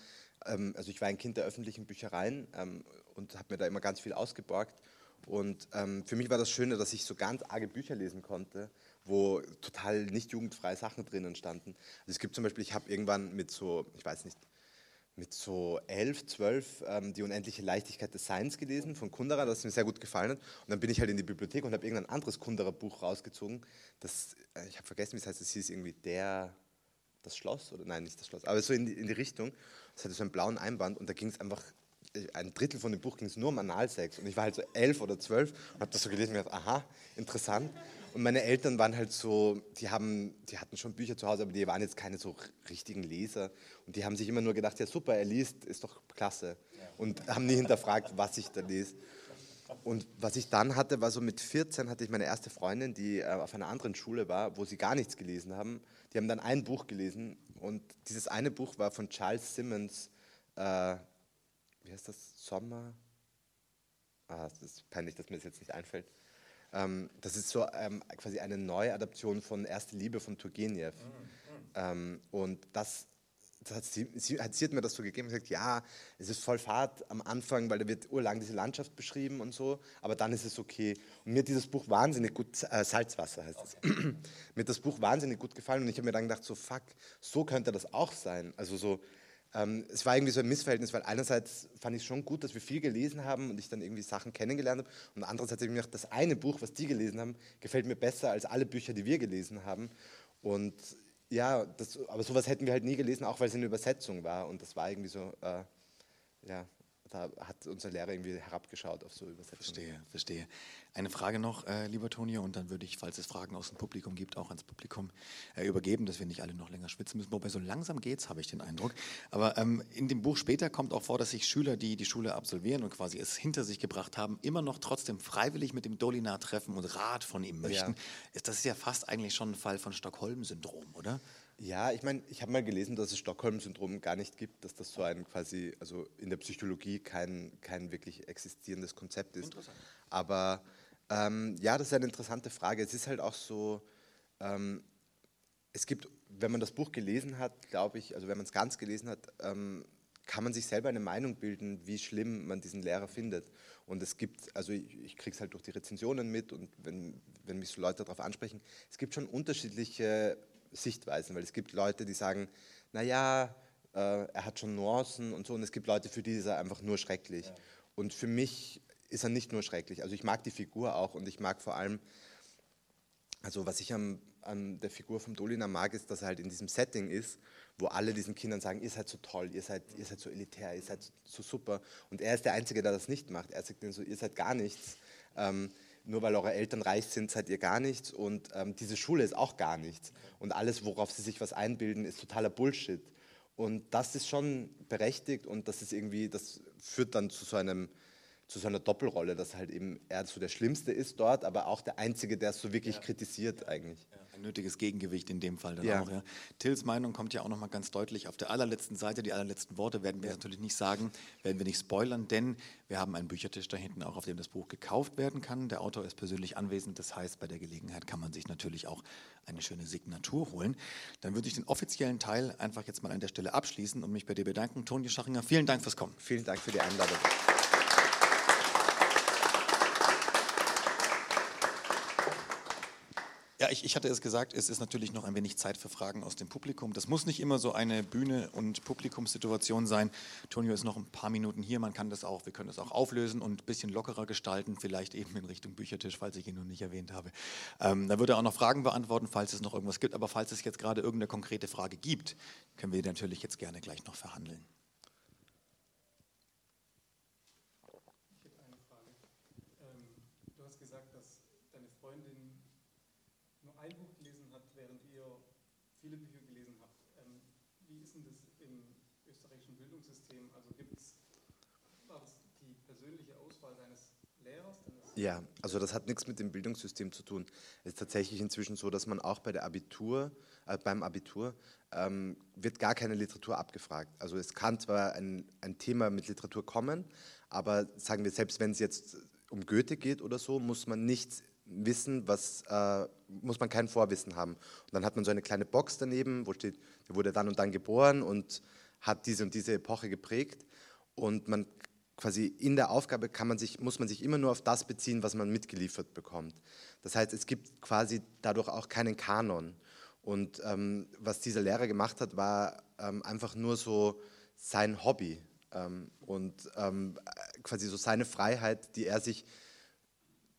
ähm, 0.47 0.73
also 0.79 0.91
ich 0.91 1.03
war 1.03 1.09
ein 1.09 1.19
Kind 1.19 1.37
der 1.37 1.45
öffentlichen 1.45 1.85
Büchereien 1.85 2.49
ähm, 2.55 2.87
und 3.17 3.35
habe 3.35 3.49
mir 3.51 3.59
da 3.59 3.67
immer 3.67 3.81
ganz 3.81 4.01
viel 4.01 4.15
ausgeborgt 4.15 4.81
und 5.27 5.69
ähm, 5.75 6.07
für 6.07 6.17
mich 6.17 6.31
war 6.31 6.39
das 6.39 6.49
Schöne, 6.49 6.79
dass 6.79 6.95
ich 6.95 7.05
so 7.05 7.15
ganz 7.15 7.43
arge 7.51 7.69
Bücher 7.69 7.97
lesen 7.97 8.23
konnte, 8.23 8.71
wo 9.05 9.43
total 9.61 10.07
nicht 10.07 10.31
jugendfreie 10.31 10.77
Sachen 10.77 11.05
drinnen 11.05 11.35
standen. 11.35 11.75
Also 12.01 12.13
es 12.13 12.19
gibt 12.19 12.35
zum 12.35 12.45
Beispiel, 12.45 12.63
ich 12.63 12.73
habe 12.73 12.91
irgendwann 12.91 13.37
mit 13.37 13.51
so, 13.51 13.85
ich 13.99 14.07
weiß 14.07 14.25
nicht, 14.25 14.39
mit 15.19 15.35
so 15.35 15.81
elf, 15.89 16.25
zwölf 16.27 16.83
ähm, 16.87 17.13
die 17.13 17.23
unendliche 17.23 17.63
Leichtigkeit 17.63 18.15
des 18.15 18.25
Seins 18.27 18.57
gelesen 18.57 18.95
von 18.95 19.11
Kundera, 19.11 19.45
das 19.45 19.65
mir 19.65 19.71
sehr 19.71 19.85
gut 19.85 20.01
gefallen 20.01 20.31
hat. 20.31 20.39
Und 20.39 20.71
dann 20.71 20.81
bin 20.81 20.91
ich 20.91 21.01
halt 21.01 21.11
in 21.11 21.17
die 21.17 21.23
Bibliothek 21.23 21.65
und 21.65 21.73
habe 21.73 21.85
irgendein 21.85 22.09
anderes 22.09 22.39
Kundera-Buch 22.39 23.03
rausgezogen. 23.03 23.65
Das, 24.01 24.37
äh, 24.55 24.67
ich 24.69 24.77
habe 24.77 24.87
vergessen, 24.87 25.13
wie 25.15 25.17
es 25.19 25.27
heißt. 25.27 25.41
Es 25.41 25.51
hieß 25.51 25.71
irgendwie 25.71 25.93
der, 25.93 26.55
das 27.23 27.37
Schloss 27.37 27.73
oder 27.73 27.85
nein, 27.85 28.05
nicht 28.05 28.19
das 28.19 28.29
Schloss, 28.29 28.45
aber 28.45 28.63
so 28.63 28.73
in 28.73 28.87
die, 28.87 28.93
in 28.93 29.07
die 29.07 29.13
Richtung. 29.13 29.53
Das 29.95 30.05
hatte 30.05 30.15
so 30.15 30.23
einen 30.23 30.31
blauen 30.31 30.57
Einband 30.57 30.99
und 30.99 31.09
da 31.09 31.13
ging 31.13 31.29
es 31.29 31.41
einfach 31.41 31.63
äh, 32.15 32.27
ein 32.35 32.55
Drittel 32.55 32.79
von 32.81 32.93
dem 32.93 33.01
Buch 33.01 33.17
ging 33.17 33.27
es 33.27 33.37
nur 33.37 33.49
um 33.49 33.59
Analsex 33.59 34.19
und 34.19 34.27
ich 34.27 34.37
war 34.37 34.45
halt 34.45 34.55
so 34.55 34.63
elf 34.73 35.01
oder 35.01 35.19
zwölf 35.19 35.53
und 35.75 35.81
habe 35.81 35.91
das 35.91 36.03
so 36.03 36.11
gelesen 36.11 36.37
und 36.37 36.45
gedacht, 36.45 36.55
aha, 36.55 36.85
interessant. 37.17 37.71
Und 38.15 38.23
meine 38.23 38.43
Eltern 38.43 38.79
waren 38.79 38.97
halt 38.97 39.13
so, 39.13 39.61
die, 39.79 39.91
haben, 39.91 40.35
die 40.49 40.59
hatten 40.59 40.77
schon 40.77 40.95
Bücher 40.95 41.17
zu 41.17 41.27
Hause, 41.27 41.43
aber 41.43 41.53
die 41.53 41.67
waren 41.67 41.81
jetzt 41.81 41.97
keine 41.97 42.19
so 42.19 42.35
richtigen 42.69 43.03
Leser. 43.03 43.51
Und 43.87 43.97
die 43.97 44.05
haben 44.05 44.17
sich 44.17 44.29
immer 44.29 44.41
nur 44.41 44.55
gedacht, 44.55 44.79
ja 44.79 44.87
super, 44.87 45.15
er 45.15 45.25
liest, 45.25 45.65
ist 45.65 45.85
doch 45.85 46.01
klasse. 46.09 46.57
Und 46.97 47.27
haben 47.29 47.47
nie 47.47 47.57
hinterfragt, 47.57 48.17
was 48.17 48.39
ich 48.39 48.49
da 48.49 48.61
lese. 48.61 48.97
Und 49.85 50.07
was 50.19 50.37
ich 50.37 50.49
dann 50.49 50.77
hatte, 50.77 51.01
war 51.01 51.11
so 51.11 51.21
mit 51.21 51.41
14 51.41 51.91
hatte 51.91 52.05
ich 52.05 52.11
meine 52.11 52.25
erste 52.25 52.51
Freundin, 52.51 52.95
die 52.95 53.21
äh, 53.21 53.27
auf 53.27 53.55
einer 53.55 53.69
anderen 53.69 53.95
Schule 53.95 54.29
war, 54.29 54.57
wo 54.57 54.65
sie 54.65 54.77
gar 54.77 54.95
nichts 54.95 55.17
gelesen 55.17 55.55
haben. 55.55 55.81
Die 56.13 56.19
haben 56.19 56.29
dann 56.29 56.41
ein 56.41 56.65
Buch 56.65 56.87
gelesen 56.87 57.37
und 57.61 57.83
dieses 58.09 58.29
eine 58.29 58.51
Buch 58.51 58.79
war 58.79 58.91
von 58.91 59.09
Charles 59.09 59.55
Simmons, 59.55 60.11
äh, 60.57 60.97
wie 61.83 61.93
heißt 61.93 62.09
das, 62.09 62.45
Sommer? 62.45 62.95
Ah, 64.27 64.47
es 64.47 64.63
ist 64.63 64.91
peinlich, 64.91 65.15
dass 65.15 65.29
mir 65.31 65.37
das 65.37 65.45
jetzt 65.45 65.61
nicht 65.61 65.73
einfällt. 65.73 66.07
Ähm, 66.73 67.11
das 67.21 67.37
ist 67.37 67.49
so 67.49 67.67
ähm, 67.73 68.03
quasi 68.17 68.41
eine 68.41 68.59
Neuadaption 68.59 69.41
von 69.41 69.65
Erste 69.65 69.97
Liebe 69.97 70.21
von 70.21 70.37
Turgenev. 70.37 70.95
Mhm. 70.95 71.39
Ähm, 71.75 72.21
und 72.31 72.67
das, 72.73 73.07
das 73.61 73.77
hat 73.77 73.85
sie, 73.85 74.09
sie, 74.15 74.41
hat, 74.41 74.55
sie 74.55 74.65
hat 74.67 74.73
mir 74.73 74.81
das 74.81 74.95
so 74.95 75.03
gegeben 75.03 75.29
und 75.29 75.33
gesagt, 75.33 75.49
ja, 75.49 75.83
es 76.19 76.29
ist 76.29 76.45
voll 76.45 76.59
Fahrt 76.59 77.11
am 77.11 77.23
Anfang, 77.23 77.71
weil 77.71 77.79
da 77.79 77.89
wird 77.89 78.11
urlang 78.11 78.41
diese 78.41 78.53
Landschaft 78.53 78.95
beschrieben 78.97 79.41
und 79.41 79.55
so, 79.55 79.81
aber 80.01 80.17
dann 80.17 80.33
ist 80.33 80.45
es 80.45 80.59
okay. 80.59 80.95
Und 81.25 81.33
mir 81.33 81.41
hat 81.41 81.49
dieses 81.49 81.67
Buch 81.67 81.89
wahnsinnig 81.89 82.35
gut, 82.35 82.65
äh, 82.71 82.85
Salzwasser 82.85 83.45
heißt 83.45 83.61
es, 83.65 83.77
okay. 83.77 84.15
mir 84.55 84.61
hat 84.61 84.69
das 84.69 84.81
Buch 84.81 85.01
wahnsinnig 85.01 85.39
gut 85.39 85.55
gefallen 85.55 85.83
und 85.83 85.89
ich 85.89 85.97
habe 85.97 86.07
mir 86.07 86.13
dann 86.13 86.29
gedacht, 86.29 86.45
so 86.45 86.55
fuck, 86.55 86.83
so 87.21 87.45
könnte 87.45 87.73
das 87.73 87.93
auch 87.95 88.13
sein. 88.13 88.53
Also 88.57 88.77
so, 88.77 89.01
ähm, 89.55 89.87
es 89.89 90.05
war 90.05 90.17
irgendwie 90.17 90.33
so 90.33 90.41
ein 90.41 90.49
Missverhältnis, 90.49 90.93
weil 90.93 91.03
einerseits 91.03 91.69
fand 91.81 91.97
ich 91.97 92.03
es 92.03 92.07
schon 92.07 92.25
gut, 92.25 92.45
dass 92.45 92.55
wir 92.55 92.61
viel 92.61 92.81
gelesen 92.81 93.25
haben 93.25 93.51
und 93.51 93.59
ich 93.59 93.69
dann 93.69 93.81
irgendwie 93.81 94.03
Sachen 94.03 94.33
kennengelernt 94.33 94.83
habe. 94.83 94.91
Und 95.15 95.25
andererseits 95.25 95.63
habe 95.63 95.67
ich 95.67 95.71
mir 95.71 95.77
gedacht, 95.77 95.95
das 95.95 96.11
eine 96.13 96.37
Buch, 96.37 96.61
was 96.61 96.75
die 96.75 96.87
gelesen 96.87 97.21
haben, 97.21 97.37
gefällt 97.61 97.87
mir 97.87 97.97
besser 97.97 98.31
als 98.31 98.45
alle 98.45 98.67
Bücher, 98.67 98.93
die 98.93 99.07
wir 99.07 99.19
gelesen 99.19 99.65
haben. 99.65 99.91
Und 100.43 100.75
ja, 101.31 101.65
das, 101.65 101.99
aber 102.09 102.23
sowas 102.23 102.47
hätten 102.47 102.67
wir 102.67 102.73
halt 102.73 102.85
nie 102.85 102.97
gelesen, 102.97 103.25
auch 103.25 103.41
weil 103.41 103.49
es 103.49 103.55
eine 103.55 103.67
Übersetzung 103.67 104.23
war. 104.23 104.49
Und 104.49 104.61
das 104.61 104.77
war 104.77 104.91
irgendwie 104.91 105.09
so, 105.09 105.33
äh, 105.41 105.65
ja, 106.43 106.67
da 107.11 107.31
hat 107.41 107.67
unser 107.67 107.91
Lehrer 107.91 108.13
irgendwie 108.13 108.39
herabgeschaut 108.39 109.05
auf 109.05 109.13
so 109.13 109.27
Übersetzungen. 109.27 109.63
Verstehe, 109.63 110.03
verstehe. 110.11 110.49
Eine 110.95 111.11
Frage 111.11 111.39
noch, 111.39 111.67
äh, 111.67 111.87
lieber 111.87 112.11
Tonio, 112.11 112.43
und 112.43 112.57
dann 112.57 112.71
würde 112.71 112.85
ich, 112.85 112.99
falls 112.99 113.19
es 113.19 113.27
Fragen 113.27 113.55
aus 113.55 113.69
dem 113.69 113.79
Publikum 113.79 114.15
gibt, 114.15 114.37
auch 114.37 114.49
ans 114.49 114.65
Publikum 114.65 115.11
äh, 115.57 115.67
übergeben, 115.67 116.07
dass 116.07 116.19
wir 116.19 116.27
nicht 116.27 116.43
alle 116.43 116.55
noch 116.55 116.71
länger 116.71 116.89
schwitzen 116.89 117.19
müssen. 117.19 117.31
Wobei 117.33 117.49
so 117.49 117.59
langsam 117.59 118.01
geht's, 118.01 118.29
habe 118.29 118.41
ich 118.41 118.49
den 118.49 118.61
Eindruck. 118.61 118.95
Aber 119.31 119.57
ähm, 119.59 119.83
in 119.95 120.09
dem 120.09 120.23
Buch 120.23 120.37
später 120.37 120.71
kommt 120.71 120.93
auch 120.93 121.03
vor, 121.03 121.19
dass 121.19 121.31
sich 121.31 121.47
Schüler, 121.47 121.77
die 121.77 121.97
die 121.97 122.05
Schule 122.05 122.35
absolvieren 122.35 122.83
und 122.83 122.91
quasi 122.91 123.19
es 123.19 123.37
hinter 123.37 123.65
sich 123.65 123.79
gebracht 123.79 124.17
haben, 124.17 124.39
immer 124.43 124.63
noch 124.63 124.79
trotzdem 124.79 125.21
freiwillig 125.21 125.73
mit 125.73 125.85
dem 125.85 125.99
Dolinar 125.99 126.41
treffen 126.41 126.75
und 126.75 126.85
Rat 126.97 127.25
von 127.25 127.45
ihm 127.45 127.61
möchten. 127.61 127.95
Ja. 128.35 128.41
Das 128.43 128.57
ist 128.57 128.65
ja 128.65 128.75
fast 128.75 129.09
eigentlich 129.09 129.35
schon 129.35 129.51
ein 129.51 129.55
Fall 129.55 129.79
von 129.79 129.93
Stockholm-Syndrom, 129.93 130.87
oder? 130.95 131.21
Ja, 131.61 131.91
ich 131.91 132.05
meine, 132.05 132.23
ich 132.29 132.41
habe 132.41 132.53
mal 132.53 132.63
gelesen, 132.63 132.95
dass 132.95 133.11
es 133.11 133.19
Stockholm-Syndrom 133.19 134.01
gar 134.01 134.15
nicht 134.15 134.37
gibt, 134.37 134.65
dass 134.65 134.77
das 134.77 134.93
so 134.93 135.03
ein 135.03 135.25
quasi, 135.25 135.75
also 135.81 136.07
in 136.17 136.31
der 136.31 136.37
Psychologie 136.37 137.01
kein, 137.01 137.51
kein 137.61 137.91
wirklich 137.91 138.29
existierendes 138.29 138.95
Konzept 138.95 139.37
ist. 139.37 139.57
Aber 140.09 140.63
ähm, 141.11 141.57
ja, 141.61 141.77
das 141.77 141.89
ist 141.89 141.95
eine 141.95 142.05
interessante 142.05 142.49
Frage. 142.49 142.85
Es 142.85 142.95
ist 142.95 143.09
halt 143.09 143.19
auch 143.19 143.35
so, 143.35 143.83
ähm, 144.39 144.85
es 145.73 145.87
gibt, 145.87 146.09
wenn 146.29 146.53
man 146.53 146.61
das 146.61 146.71
Buch 146.71 146.93
gelesen 146.93 147.39
hat, 147.39 147.69
glaube 147.69 147.99
ich, 147.99 148.15
also 148.15 148.29
wenn 148.29 148.37
man 148.37 148.47
es 148.47 148.53
ganz 148.53 148.79
gelesen 148.79 149.09
hat, 149.09 149.33
ähm, 149.41 149.85
kann 150.27 150.45
man 150.45 150.53
sich 150.53 150.67
selber 150.67 150.91
eine 150.91 151.01
Meinung 151.01 151.37
bilden, 151.37 151.85
wie 151.87 151.99
schlimm 151.99 152.47
man 152.47 152.61
diesen 152.61 152.83
Lehrer 152.83 153.09
findet. 153.09 153.51
Und 153.85 154.01
es 154.03 154.17
gibt, 154.17 154.55
also 154.55 154.73
ich, 154.73 154.97
ich 155.03 155.17
kriege 155.17 155.35
es 155.35 155.41
halt 155.41 155.55
durch 155.55 155.63
die 155.65 155.71
Rezensionen 155.73 156.31
mit 156.31 156.53
und 156.53 156.71
wenn, 156.77 157.21
wenn 157.47 157.59
mich 157.59 157.71
so 157.71 157.81
Leute 157.81 158.05
darauf 158.05 158.21
ansprechen, 158.21 158.61
es 158.91 158.99
gibt 158.99 159.15
schon 159.15 159.27
unterschiedliche 159.27 160.39
Sichtweisen, 160.73 161.35
weil 161.35 161.43
es 161.43 161.53
gibt 161.53 161.73
Leute, 161.73 162.07
die 162.07 162.15
sagen, 162.15 162.49
naja, 162.93 163.55
äh, 163.95 164.25
er 164.33 164.45
hat 164.45 164.59
schon 164.59 164.75
Nuancen 164.75 165.33
und 165.33 165.47
so, 165.47 165.55
und 165.55 165.63
es 165.63 165.73
gibt 165.73 165.87
Leute, 165.87 166.09
für 166.09 166.23
die 166.23 166.33
ist 166.33 166.47
er 166.47 166.59
einfach 166.59 166.83
nur 166.83 166.99
schrecklich. 166.99 167.47
Ja. 167.47 167.55
Und 167.95 168.15
für 168.15 168.27
mich 168.27 168.83
ist 169.11 169.25
er 169.25 169.31
nicht 169.31 169.53
nur 169.53 169.63
schrecklich. 169.63 170.03
Also 170.03 170.15
ich 170.15 170.25
mag 170.25 170.43
die 170.45 170.51
Figur 170.51 170.95
auch 170.95 171.15
und 171.15 171.27
ich 171.27 171.41
mag 171.41 171.61
vor 171.61 171.77
allem, 171.77 171.99
also 173.43 173.67
was 173.67 173.81
ich 173.81 173.93
am, 173.93 174.21
an 174.43 174.81
der 174.81 174.91
Figur 174.91 175.21
vom 175.21 175.35
Dolina 175.35 175.69
mag, 175.69 175.95
ist, 175.95 176.11
dass 176.11 176.23
er 176.23 176.29
halt 176.29 176.41
in 176.41 176.49
diesem 176.49 176.69
Setting 176.69 177.11
ist, 177.11 177.39
wo 177.79 177.87
alle 177.87 178.15
diesen 178.15 178.35
Kindern 178.35 178.61
sagen, 178.61 178.81
ihr 178.81 178.91
seid 178.91 179.09
so 179.09 179.19
toll, 179.19 179.55
ihr 179.55 179.63
seid, 179.63 179.83
ihr 179.97 180.05
seid 180.05 180.21
so 180.21 180.31
elitär, 180.31 180.75
ihr 180.75 180.83
seid 180.83 181.13
so 181.25 181.43
super. 181.43 181.81
Und 182.11 182.21
er 182.21 182.35
ist 182.35 182.45
der 182.45 182.55
Einzige, 182.55 182.83
der 182.83 182.93
das 182.93 183.09
nicht 183.09 183.31
macht. 183.31 183.51
Er 183.51 183.63
sagt 183.63 183.83
ihnen 183.83 183.93
so, 183.93 184.03
ihr 184.03 184.17
seid 184.17 184.35
gar 184.35 184.55
nichts. 184.55 184.97
Ähm, 185.37 185.71
nur 186.09 186.23
weil 186.23 186.35
eure 186.35 186.53
Eltern 186.53 186.83
reich 186.83 187.05
sind, 187.07 187.31
seid 187.31 187.49
ihr 187.49 187.59
gar 187.59 187.81
nichts 187.81 188.11
und 188.11 188.49
ähm, 188.55 188.75
diese 188.75 188.97
Schule 188.97 189.23
ist 189.23 189.37
auch 189.37 189.57
gar 189.57 189.77
nichts. 189.77 190.13
Und 190.39 190.53
alles, 190.53 190.85
worauf 190.85 191.11
sie 191.11 191.23
sich 191.23 191.41
was 191.41 191.53
einbilden, 191.53 192.05
ist 192.07 192.21
totaler 192.21 192.49
Bullshit. 192.49 193.03
Und 193.57 193.85
das 193.91 194.15
ist 194.15 194.27
schon 194.27 194.71
berechtigt 194.89 195.47
und 195.47 195.69
das 195.69 195.83
ist 195.83 195.93
irgendwie, 195.93 196.29
das 196.29 196.61
führt 196.79 197.15
dann 197.15 197.29
zu 197.29 197.45
so 197.45 197.57
einem, 197.57 197.89
zu 198.49 198.59
so 198.59 198.67
einer 198.67 198.81
Doppelrolle, 198.81 199.37
dass 199.37 199.55
halt 199.55 199.71
eben 199.71 200.01
er 200.09 200.27
so 200.27 200.41
der 200.41 200.49
Schlimmste 200.49 200.93
ist 200.93 201.21
dort, 201.21 201.45
aber 201.45 201.67
auch 201.67 201.81
der 201.81 201.99
Einzige, 201.99 202.37
der 202.37 202.51
es 202.51 202.61
so 202.61 202.73
wirklich 202.73 202.97
ja. 202.97 203.03
kritisiert 203.03 203.69
eigentlich. 203.69 203.99
Ja 204.11 204.19
ein 204.39 204.43
nötiges 204.43 204.79
Gegengewicht 204.79 205.31
in 205.31 205.41
dem 205.41 205.59
Fall 205.59 205.75
dann 205.75 205.85
ja. 205.85 206.03
auch. 206.03 206.11
Ja. 206.11 206.23
Tills 206.59 206.85
Meinung 206.85 207.13
kommt 207.13 207.35
ja 207.35 207.43
auch 207.43 207.49
nochmal 207.49 207.69
ganz 207.69 207.91
deutlich 207.91 208.29
auf 208.29 208.37
der 208.37 208.51
allerletzten 208.51 208.97
Seite. 208.97 209.23
Die 209.23 209.33
allerletzten 209.33 209.77
Worte 209.77 210.03
werden 210.03 210.23
wir 210.23 210.31
ja. 210.31 210.37
natürlich 210.37 210.61
nicht 210.61 210.75
sagen, 210.75 211.11
werden 211.43 211.59
wir 211.59 211.67
nicht 211.67 211.79
spoilern, 211.79 212.29
denn 212.29 212.57
wir 212.89 212.99
haben 212.99 213.15
einen 213.15 213.29
Büchertisch 213.29 213.69
da 213.69 213.77
hinten 213.77 214.03
auch, 214.03 214.17
auf 214.17 214.25
dem 214.25 214.37
das 214.37 214.49
Buch 214.49 214.69
gekauft 214.69 215.19
werden 215.19 215.41
kann. 215.41 215.69
Der 215.69 215.81
Autor 215.81 216.05
ist 216.05 216.17
persönlich 216.17 216.57
anwesend, 216.57 216.99
das 216.99 217.15
heißt, 217.15 217.41
bei 217.41 217.47
der 217.47 217.59
Gelegenheit 217.59 218.07
kann 218.07 218.21
man 218.21 218.33
sich 218.33 218.49
natürlich 218.49 218.87
auch 218.87 219.03
eine 219.47 219.63
schöne 219.63 219.87
Signatur 219.87 220.51
holen. 220.53 220.77
Dann 221.21 221.35
würde 221.35 221.49
ich 221.49 221.55
den 221.55 221.65
offiziellen 221.65 222.19
Teil 222.19 222.55
einfach 222.59 222.87
jetzt 222.87 223.03
mal 223.03 223.13
an 223.13 223.21
der 223.21 223.29
Stelle 223.29 223.55
abschließen 223.55 224.03
und 224.03 224.13
mich 224.13 224.27
bei 224.27 224.35
dir 224.35 224.45
bedanken. 224.45 224.85
Toni 224.85 225.09
Schachinger, 225.09 225.43
vielen 225.43 225.67
Dank 225.67 225.83
fürs 225.83 225.97
Kommen. 225.97 226.15
Vielen 226.19 226.45
Dank 226.45 226.61
für 226.61 226.71
die 226.71 226.81
Einladung. 226.81 227.19
Ich, 233.71 233.85
ich 233.85 233.97
hatte 233.97 234.09
es 234.09 234.21
gesagt, 234.21 234.55
es 234.55 234.71
ist 234.71 234.81
natürlich 234.81 235.13
noch 235.13 235.25
ein 235.25 235.35
wenig 235.35 235.59
Zeit 235.59 235.77
für 235.77 235.89
Fragen 235.89 236.23
aus 236.23 236.37
dem 236.37 236.49
Publikum. 236.49 236.93
Das 236.93 237.09
muss 237.09 237.27
nicht 237.27 237.41
immer 237.41 237.59
so 237.59 237.73
eine 237.73 238.03
Bühne- 238.03 238.49
und 238.53 238.83
Publikumssituation 238.85 239.87
sein. 239.87 240.11
Tonio 240.49 240.73
ist 240.73 240.85
noch 240.85 240.97
ein 240.97 241.05
paar 241.07 241.29
Minuten 241.29 241.63
hier, 241.63 241.79
man 241.79 241.93
kann 241.93 242.09
das 242.09 242.25
auch, 242.25 242.47
wir 242.47 242.53
können 242.53 242.69
das 242.69 242.79
auch 242.79 242.91
auflösen 242.91 243.43
und 243.43 243.63
ein 243.63 243.67
bisschen 243.67 243.91
lockerer 243.91 244.27
gestalten, 244.27 244.77
vielleicht 244.81 245.15
eben 245.15 245.37
in 245.37 245.45
Richtung 245.45 245.75
Büchertisch, 245.75 246.17
falls 246.19 246.37
ich 246.37 246.47
ihn 246.47 246.55
noch 246.55 246.65
nicht 246.65 246.83
erwähnt 246.83 247.13
habe. 247.13 247.31
Ähm, 247.81 248.09
da 248.09 248.19
würde 248.19 248.35
er 248.35 248.39
auch 248.39 248.43
noch 248.43 248.55
Fragen 248.55 248.83
beantworten, 248.83 249.27
falls 249.27 249.53
es 249.53 249.61
noch 249.61 249.75
irgendwas 249.75 250.01
gibt. 250.01 250.15
Aber 250.15 250.29
falls 250.29 250.53
es 250.53 250.65
jetzt 250.65 250.79
gerade 250.79 251.01
irgendeine 251.01 251.27
konkrete 251.27 251.69
Frage 251.69 251.97
gibt, 251.97 252.37
können 252.77 252.93
wir 252.93 253.03
natürlich 253.03 253.43
jetzt 253.43 253.59
gerne 253.59 253.81
gleich 253.81 254.05
noch 254.07 254.15
verhandeln. 254.15 254.65
Ja, 275.19 275.43
also 275.63 275.81
das 275.81 275.95
hat 275.95 276.07
nichts 276.07 276.29
mit 276.29 276.39
dem 276.39 276.53
Bildungssystem 276.53 277.11
zu 277.11 277.25
tun. 277.25 277.45
Es 277.83 277.95
ist 277.95 277.99
tatsächlich 277.99 278.41
inzwischen 278.41 278.77
so, 278.77 278.89
dass 278.89 279.09
man 279.09 279.21
auch 279.21 279.41
bei 279.41 279.51
der 279.51 279.65
Abitur, 279.65 280.31
äh, 280.67 280.79
beim 280.79 281.03
Abitur 281.03 281.57
ähm, 281.91 282.37
wird 282.55 282.79
gar 282.79 282.95
keine 282.95 283.15
Literatur 283.15 283.59
abgefragt. 283.59 284.15
Also 284.21 284.37
es 284.37 284.55
kann 284.55 284.79
zwar 284.79 285.15
ein, 285.15 285.51
ein 285.61 285.77
Thema 285.77 286.11
mit 286.11 286.29
Literatur 286.29 286.65
kommen, 286.65 287.05
aber 287.49 287.89
sagen 287.97 288.23
wir, 288.23 288.31
selbst 288.31 288.61
wenn 288.61 288.71
es 288.71 288.79
jetzt 288.79 289.17
um 289.51 289.67
Goethe 289.67 289.97
geht 289.97 290.23
oder 290.23 290.39
so, 290.39 290.61
muss 290.61 290.87
man 290.87 291.05
nichts 291.05 291.43
wissen, 291.65 292.29
was 292.29 292.63
äh, 292.69 293.09
muss 293.27 293.59
man 293.59 293.69
kein 293.69 293.89
Vorwissen 293.89 294.37
haben. 294.37 294.53
Und 294.53 294.93
dann 294.93 295.05
hat 295.05 295.17
man 295.17 295.25
so 295.25 295.33
eine 295.33 295.43
kleine 295.43 295.65
Box 295.65 295.99
daneben, 295.99 296.47
wo 296.47 296.53
steht, 296.53 296.79
der 297.09 297.17
wurde 297.17 297.33
dann 297.33 297.49
und 297.49 297.59
dann 297.59 297.73
geboren 297.73 298.23
und 298.23 298.63
hat 299.01 299.27
diese 299.27 299.43
und 299.43 299.53
diese 299.53 299.75
Epoche 299.75 300.09
geprägt. 300.09 300.65
Und 301.17 301.49
man 301.49 301.67
quasi 302.19 302.47
in 302.47 302.75
der 302.75 302.91
Aufgabe 302.91 303.29
kann 303.29 303.47
man 303.49 303.59
sich, 303.59 303.79
muss 303.79 304.01
man 304.01 304.09
sich 304.09 304.23
immer 304.23 304.39
nur 304.39 304.51
auf 304.51 304.61
das 304.61 304.85
beziehen, 304.85 305.23
was 305.23 305.35
man 305.35 305.49
mitgeliefert 305.51 306.13
bekommt. 306.15 306.61
Das 307.03 307.15
heißt, 307.15 307.33
es 307.33 307.47
gibt 307.47 307.81
quasi 307.81 308.21
dadurch 308.43 308.69
auch 308.69 308.89
keinen 308.89 309.17
Kanon. 309.17 309.77
Und 310.21 310.61
ähm, 310.65 311.07
was 311.21 311.41
dieser 311.41 311.63
Lehrer 311.63 311.87
gemacht 311.87 312.21
hat, 312.21 312.37
war 312.37 312.83
ähm, 312.99 313.23
einfach 313.23 313.55
nur 313.55 313.77
so 313.77 314.21
sein 314.57 315.03
Hobby 315.05 315.41
ähm, 315.73 316.11
und 316.21 316.69
ähm, 316.77 317.19
quasi 317.63 317.87
so 317.87 317.97
seine 317.97 318.25
Freiheit, 318.25 318.97
die 318.97 319.07
er 319.07 319.21
sich 319.21 319.45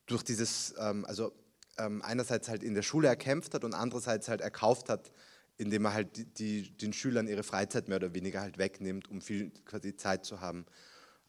durch 0.06 0.22
dieses, 0.22 0.74
ähm, 0.78 1.04
also 1.04 1.30
ähm, 1.76 2.00
einerseits 2.00 2.48
halt 2.48 2.62
in 2.62 2.74
der 2.74 2.82
Schule 2.82 3.08
erkämpft 3.08 3.52
hat 3.52 3.64
und 3.64 3.74
andererseits 3.74 4.28
halt 4.28 4.40
erkauft 4.40 4.88
hat, 4.88 5.12
indem 5.58 5.84
er 5.84 5.92
halt 5.92 6.16
die, 6.16 6.24
die, 6.24 6.76
den 6.78 6.94
Schülern 6.94 7.28
ihre 7.28 7.42
Freizeit 7.42 7.86
mehr 7.88 7.98
oder 7.98 8.14
weniger 8.14 8.40
halt 8.40 8.56
wegnimmt, 8.56 9.10
um 9.10 9.20
viel 9.20 9.50
quasi 9.66 9.94
Zeit 9.94 10.24
zu 10.24 10.40
haben. 10.40 10.64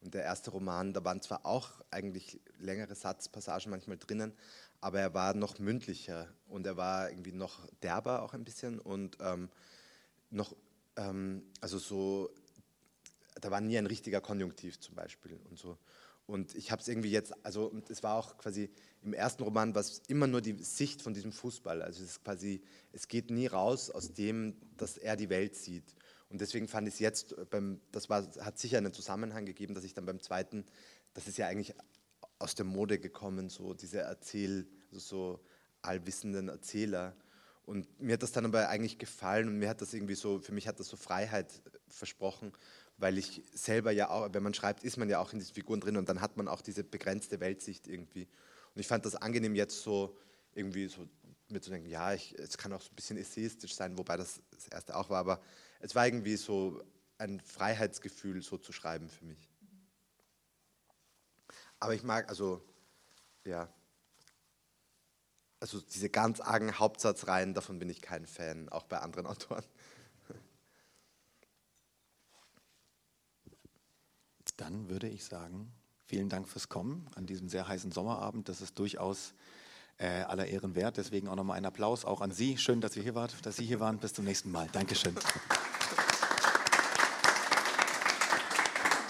Und 0.00 0.14
der 0.14 0.24
erste 0.24 0.50
Roman, 0.50 0.92
da 0.92 1.04
waren 1.04 1.20
zwar 1.20 1.44
auch 1.44 1.82
eigentlich 1.90 2.40
längere 2.58 2.94
Satzpassagen 2.94 3.70
manchmal 3.70 3.98
drinnen, 3.98 4.32
aber 4.80 5.00
er 5.00 5.12
war 5.12 5.34
noch 5.34 5.58
mündlicher 5.58 6.28
und 6.48 6.66
er 6.66 6.76
war 6.76 7.10
irgendwie 7.10 7.32
noch 7.32 7.66
derber 7.82 8.22
auch 8.22 8.32
ein 8.32 8.44
bisschen 8.44 8.78
und 8.78 9.18
ähm, 9.20 9.50
noch, 10.30 10.56
ähm, 10.96 11.42
also 11.60 11.78
so, 11.78 12.30
da 13.40 13.50
war 13.50 13.60
nie 13.60 13.76
ein 13.76 13.86
richtiger 13.86 14.20
Konjunktiv 14.20 14.80
zum 14.80 14.94
Beispiel 14.94 15.38
und 15.50 15.58
so. 15.58 15.76
Und 16.26 16.54
ich 16.54 16.70
habe 16.70 16.80
es 16.80 16.86
irgendwie 16.86 17.10
jetzt, 17.10 17.34
also 17.44 17.72
es 17.88 18.04
war 18.04 18.14
auch 18.14 18.38
quasi 18.38 18.70
im 19.02 19.12
ersten 19.12 19.42
Roman, 19.42 19.74
was 19.74 20.00
immer 20.06 20.28
nur 20.28 20.40
die 20.40 20.62
Sicht 20.62 21.02
von 21.02 21.12
diesem 21.12 21.32
Fußball. 21.32 21.82
Also 21.82 22.04
es 22.04 22.10
ist 22.10 22.24
quasi, 22.24 22.62
es 22.92 23.08
geht 23.08 23.30
nie 23.30 23.48
raus 23.48 23.90
aus 23.90 24.12
dem, 24.12 24.54
dass 24.76 24.96
er 24.96 25.16
die 25.16 25.28
Welt 25.28 25.56
sieht. 25.56 25.92
Und 26.30 26.40
deswegen 26.40 26.68
fand 26.68 26.86
ich 26.88 26.94
es 26.94 27.00
jetzt, 27.00 27.34
beim, 27.50 27.80
das 27.90 28.08
war, 28.08 28.26
hat 28.40 28.58
sicher 28.58 28.78
einen 28.78 28.92
Zusammenhang 28.92 29.44
gegeben, 29.44 29.74
dass 29.74 29.84
ich 29.84 29.94
dann 29.94 30.06
beim 30.06 30.20
zweiten, 30.20 30.64
das 31.12 31.26
ist 31.26 31.38
ja 31.38 31.48
eigentlich 31.48 31.74
aus 32.38 32.54
der 32.54 32.64
Mode 32.64 32.98
gekommen, 32.98 33.48
so 33.48 33.74
diese 33.74 34.00
Erzähl, 34.00 34.66
also 34.90 35.00
so 35.00 35.40
allwissenden 35.82 36.48
Erzähler. 36.48 37.16
Und 37.66 38.00
mir 38.00 38.14
hat 38.14 38.22
das 38.22 38.32
dann 38.32 38.44
aber 38.44 38.68
eigentlich 38.68 38.98
gefallen 38.98 39.48
und 39.48 39.58
mir 39.58 39.68
hat 39.68 39.80
das 39.80 39.92
irgendwie 39.92 40.14
so, 40.14 40.38
für 40.38 40.52
mich 40.52 40.68
hat 40.68 40.80
das 40.80 40.88
so 40.88 40.96
Freiheit 40.96 41.62
versprochen, 41.88 42.52
weil 42.96 43.18
ich 43.18 43.42
selber 43.52 43.90
ja 43.90 44.10
auch, 44.10 44.32
wenn 44.32 44.42
man 44.42 44.54
schreibt, 44.54 44.84
ist 44.84 44.96
man 44.98 45.08
ja 45.08 45.18
auch 45.18 45.32
in 45.32 45.40
diesen 45.40 45.54
Figuren 45.54 45.80
drin 45.80 45.96
und 45.96 46.08
dann 46.08 46.20
hat 46.20 46.36
man 46.36 46.48
auch 46.48 46.62
diese 46.62 46.84
begrenzte 46.84 47.40
Weltsicht 47.40 47.88
irgendwie. 47.88 48.28
Und 48.74 48.80
ich 48.80 48.86
fand 48.86 49.04
das 49.04 49.16
angenehm 49.16 49.54
jetzt 49.54 49.82
so 49.82 50.16
irgendwie 50.54 50.86
so 50.86 51.08
mir 51.48 51.60
zu 51.60 51.70
denken, 51.70 51.88
ja, 51.88 52.14
ich, 52.14 52.38
es 52.38 52.56
kann 52.56 52.72
auch 52.72 52.82
so 52.82 52.90
ein 52.90 52.96
bisschen 52.96 53.16
essayistisch 53.16 53.74
sein, 53.74 53.98
wobei 53.98 54.16
das 54.16 54.40
das 54.52 54.68
erste 54.68 54.96
auch 54.96 55.10
war, 55.10 55.18
aber 55.18 55.40
es 55.80 55.94
war 55.94 56.06
irgendwie 56.06 56.36
so 56.36 56.82
ein 57.18 57.40
Freiheitsgefühl, 57.40 58.42
so 58.42 58.56
zu 58.58 58.72
schreiben 58.72 59.08
für 59.08 59.24
mich. 59.24 59.50
Aber 61.78 61.94
ich 61.94 62.02
mag, 62.02 62.28
also, 62.28 62.62
ja, 63.44 63.68
also 65.60 65.80
diese 65.80 66.08
ganz 66.08 66.40
argen 66.40 66.78
Hauptsatzreihen, 66.78 67.54
davon 67.54 67.78
bin 67.78 67.88
ich 67.88 68.00
kein 68.00 68.26
Fan, 68.26 68.68
auch 68.68 68.84
bei 68.84 68.98
anderen 68.98 69.26
Autoren. 69.26 69.64
Dann 74.56 74.90
würde 74.90 75.08
ich 75.08 75.24
sagen, 75.24 75.72
vielen 76.04 76.28
Dank 76.28 76.46
fürs 76.46 76.68
Kommen 76.68 77.08
an 77.14 77.24
diesem 77.24 77.48
sehr 77.48 77.66
heißen 77.66 77.92
Sommerabend. 77.92 78.48
Das 78.50 78.60
ist 78.60 78.78
durchaus 78.78 79.32
äh, 80.00 80.22
aller 80.22 80.46
Ehren 80.46 80.74
wert. 80.74 80.96
Deswegen 80.96 81.28
auch 81.28 81.36
nochmal 81.36 81.58
ein 81.58 81.66
Applaus 81.66 82.04
auch 82.04 82.20
an 82.20 82.32
Sie. 82.32 82.56
Schön, 82.58 82.80
dass 82.80 82.94
Sie 82.94 83.02
hier 83.02 83.14
wart, 83.14 83.34
dass 83.44 83.56
Sie 83.56 83.64
hier 83.64 83.80
waren. 83.80 83.98
Bis 83.98 84.14
zum 84.14 84.24
nächsten 84.24 84.50
Mal. 84.50 84.66
Dankeschön. 84.72 85.14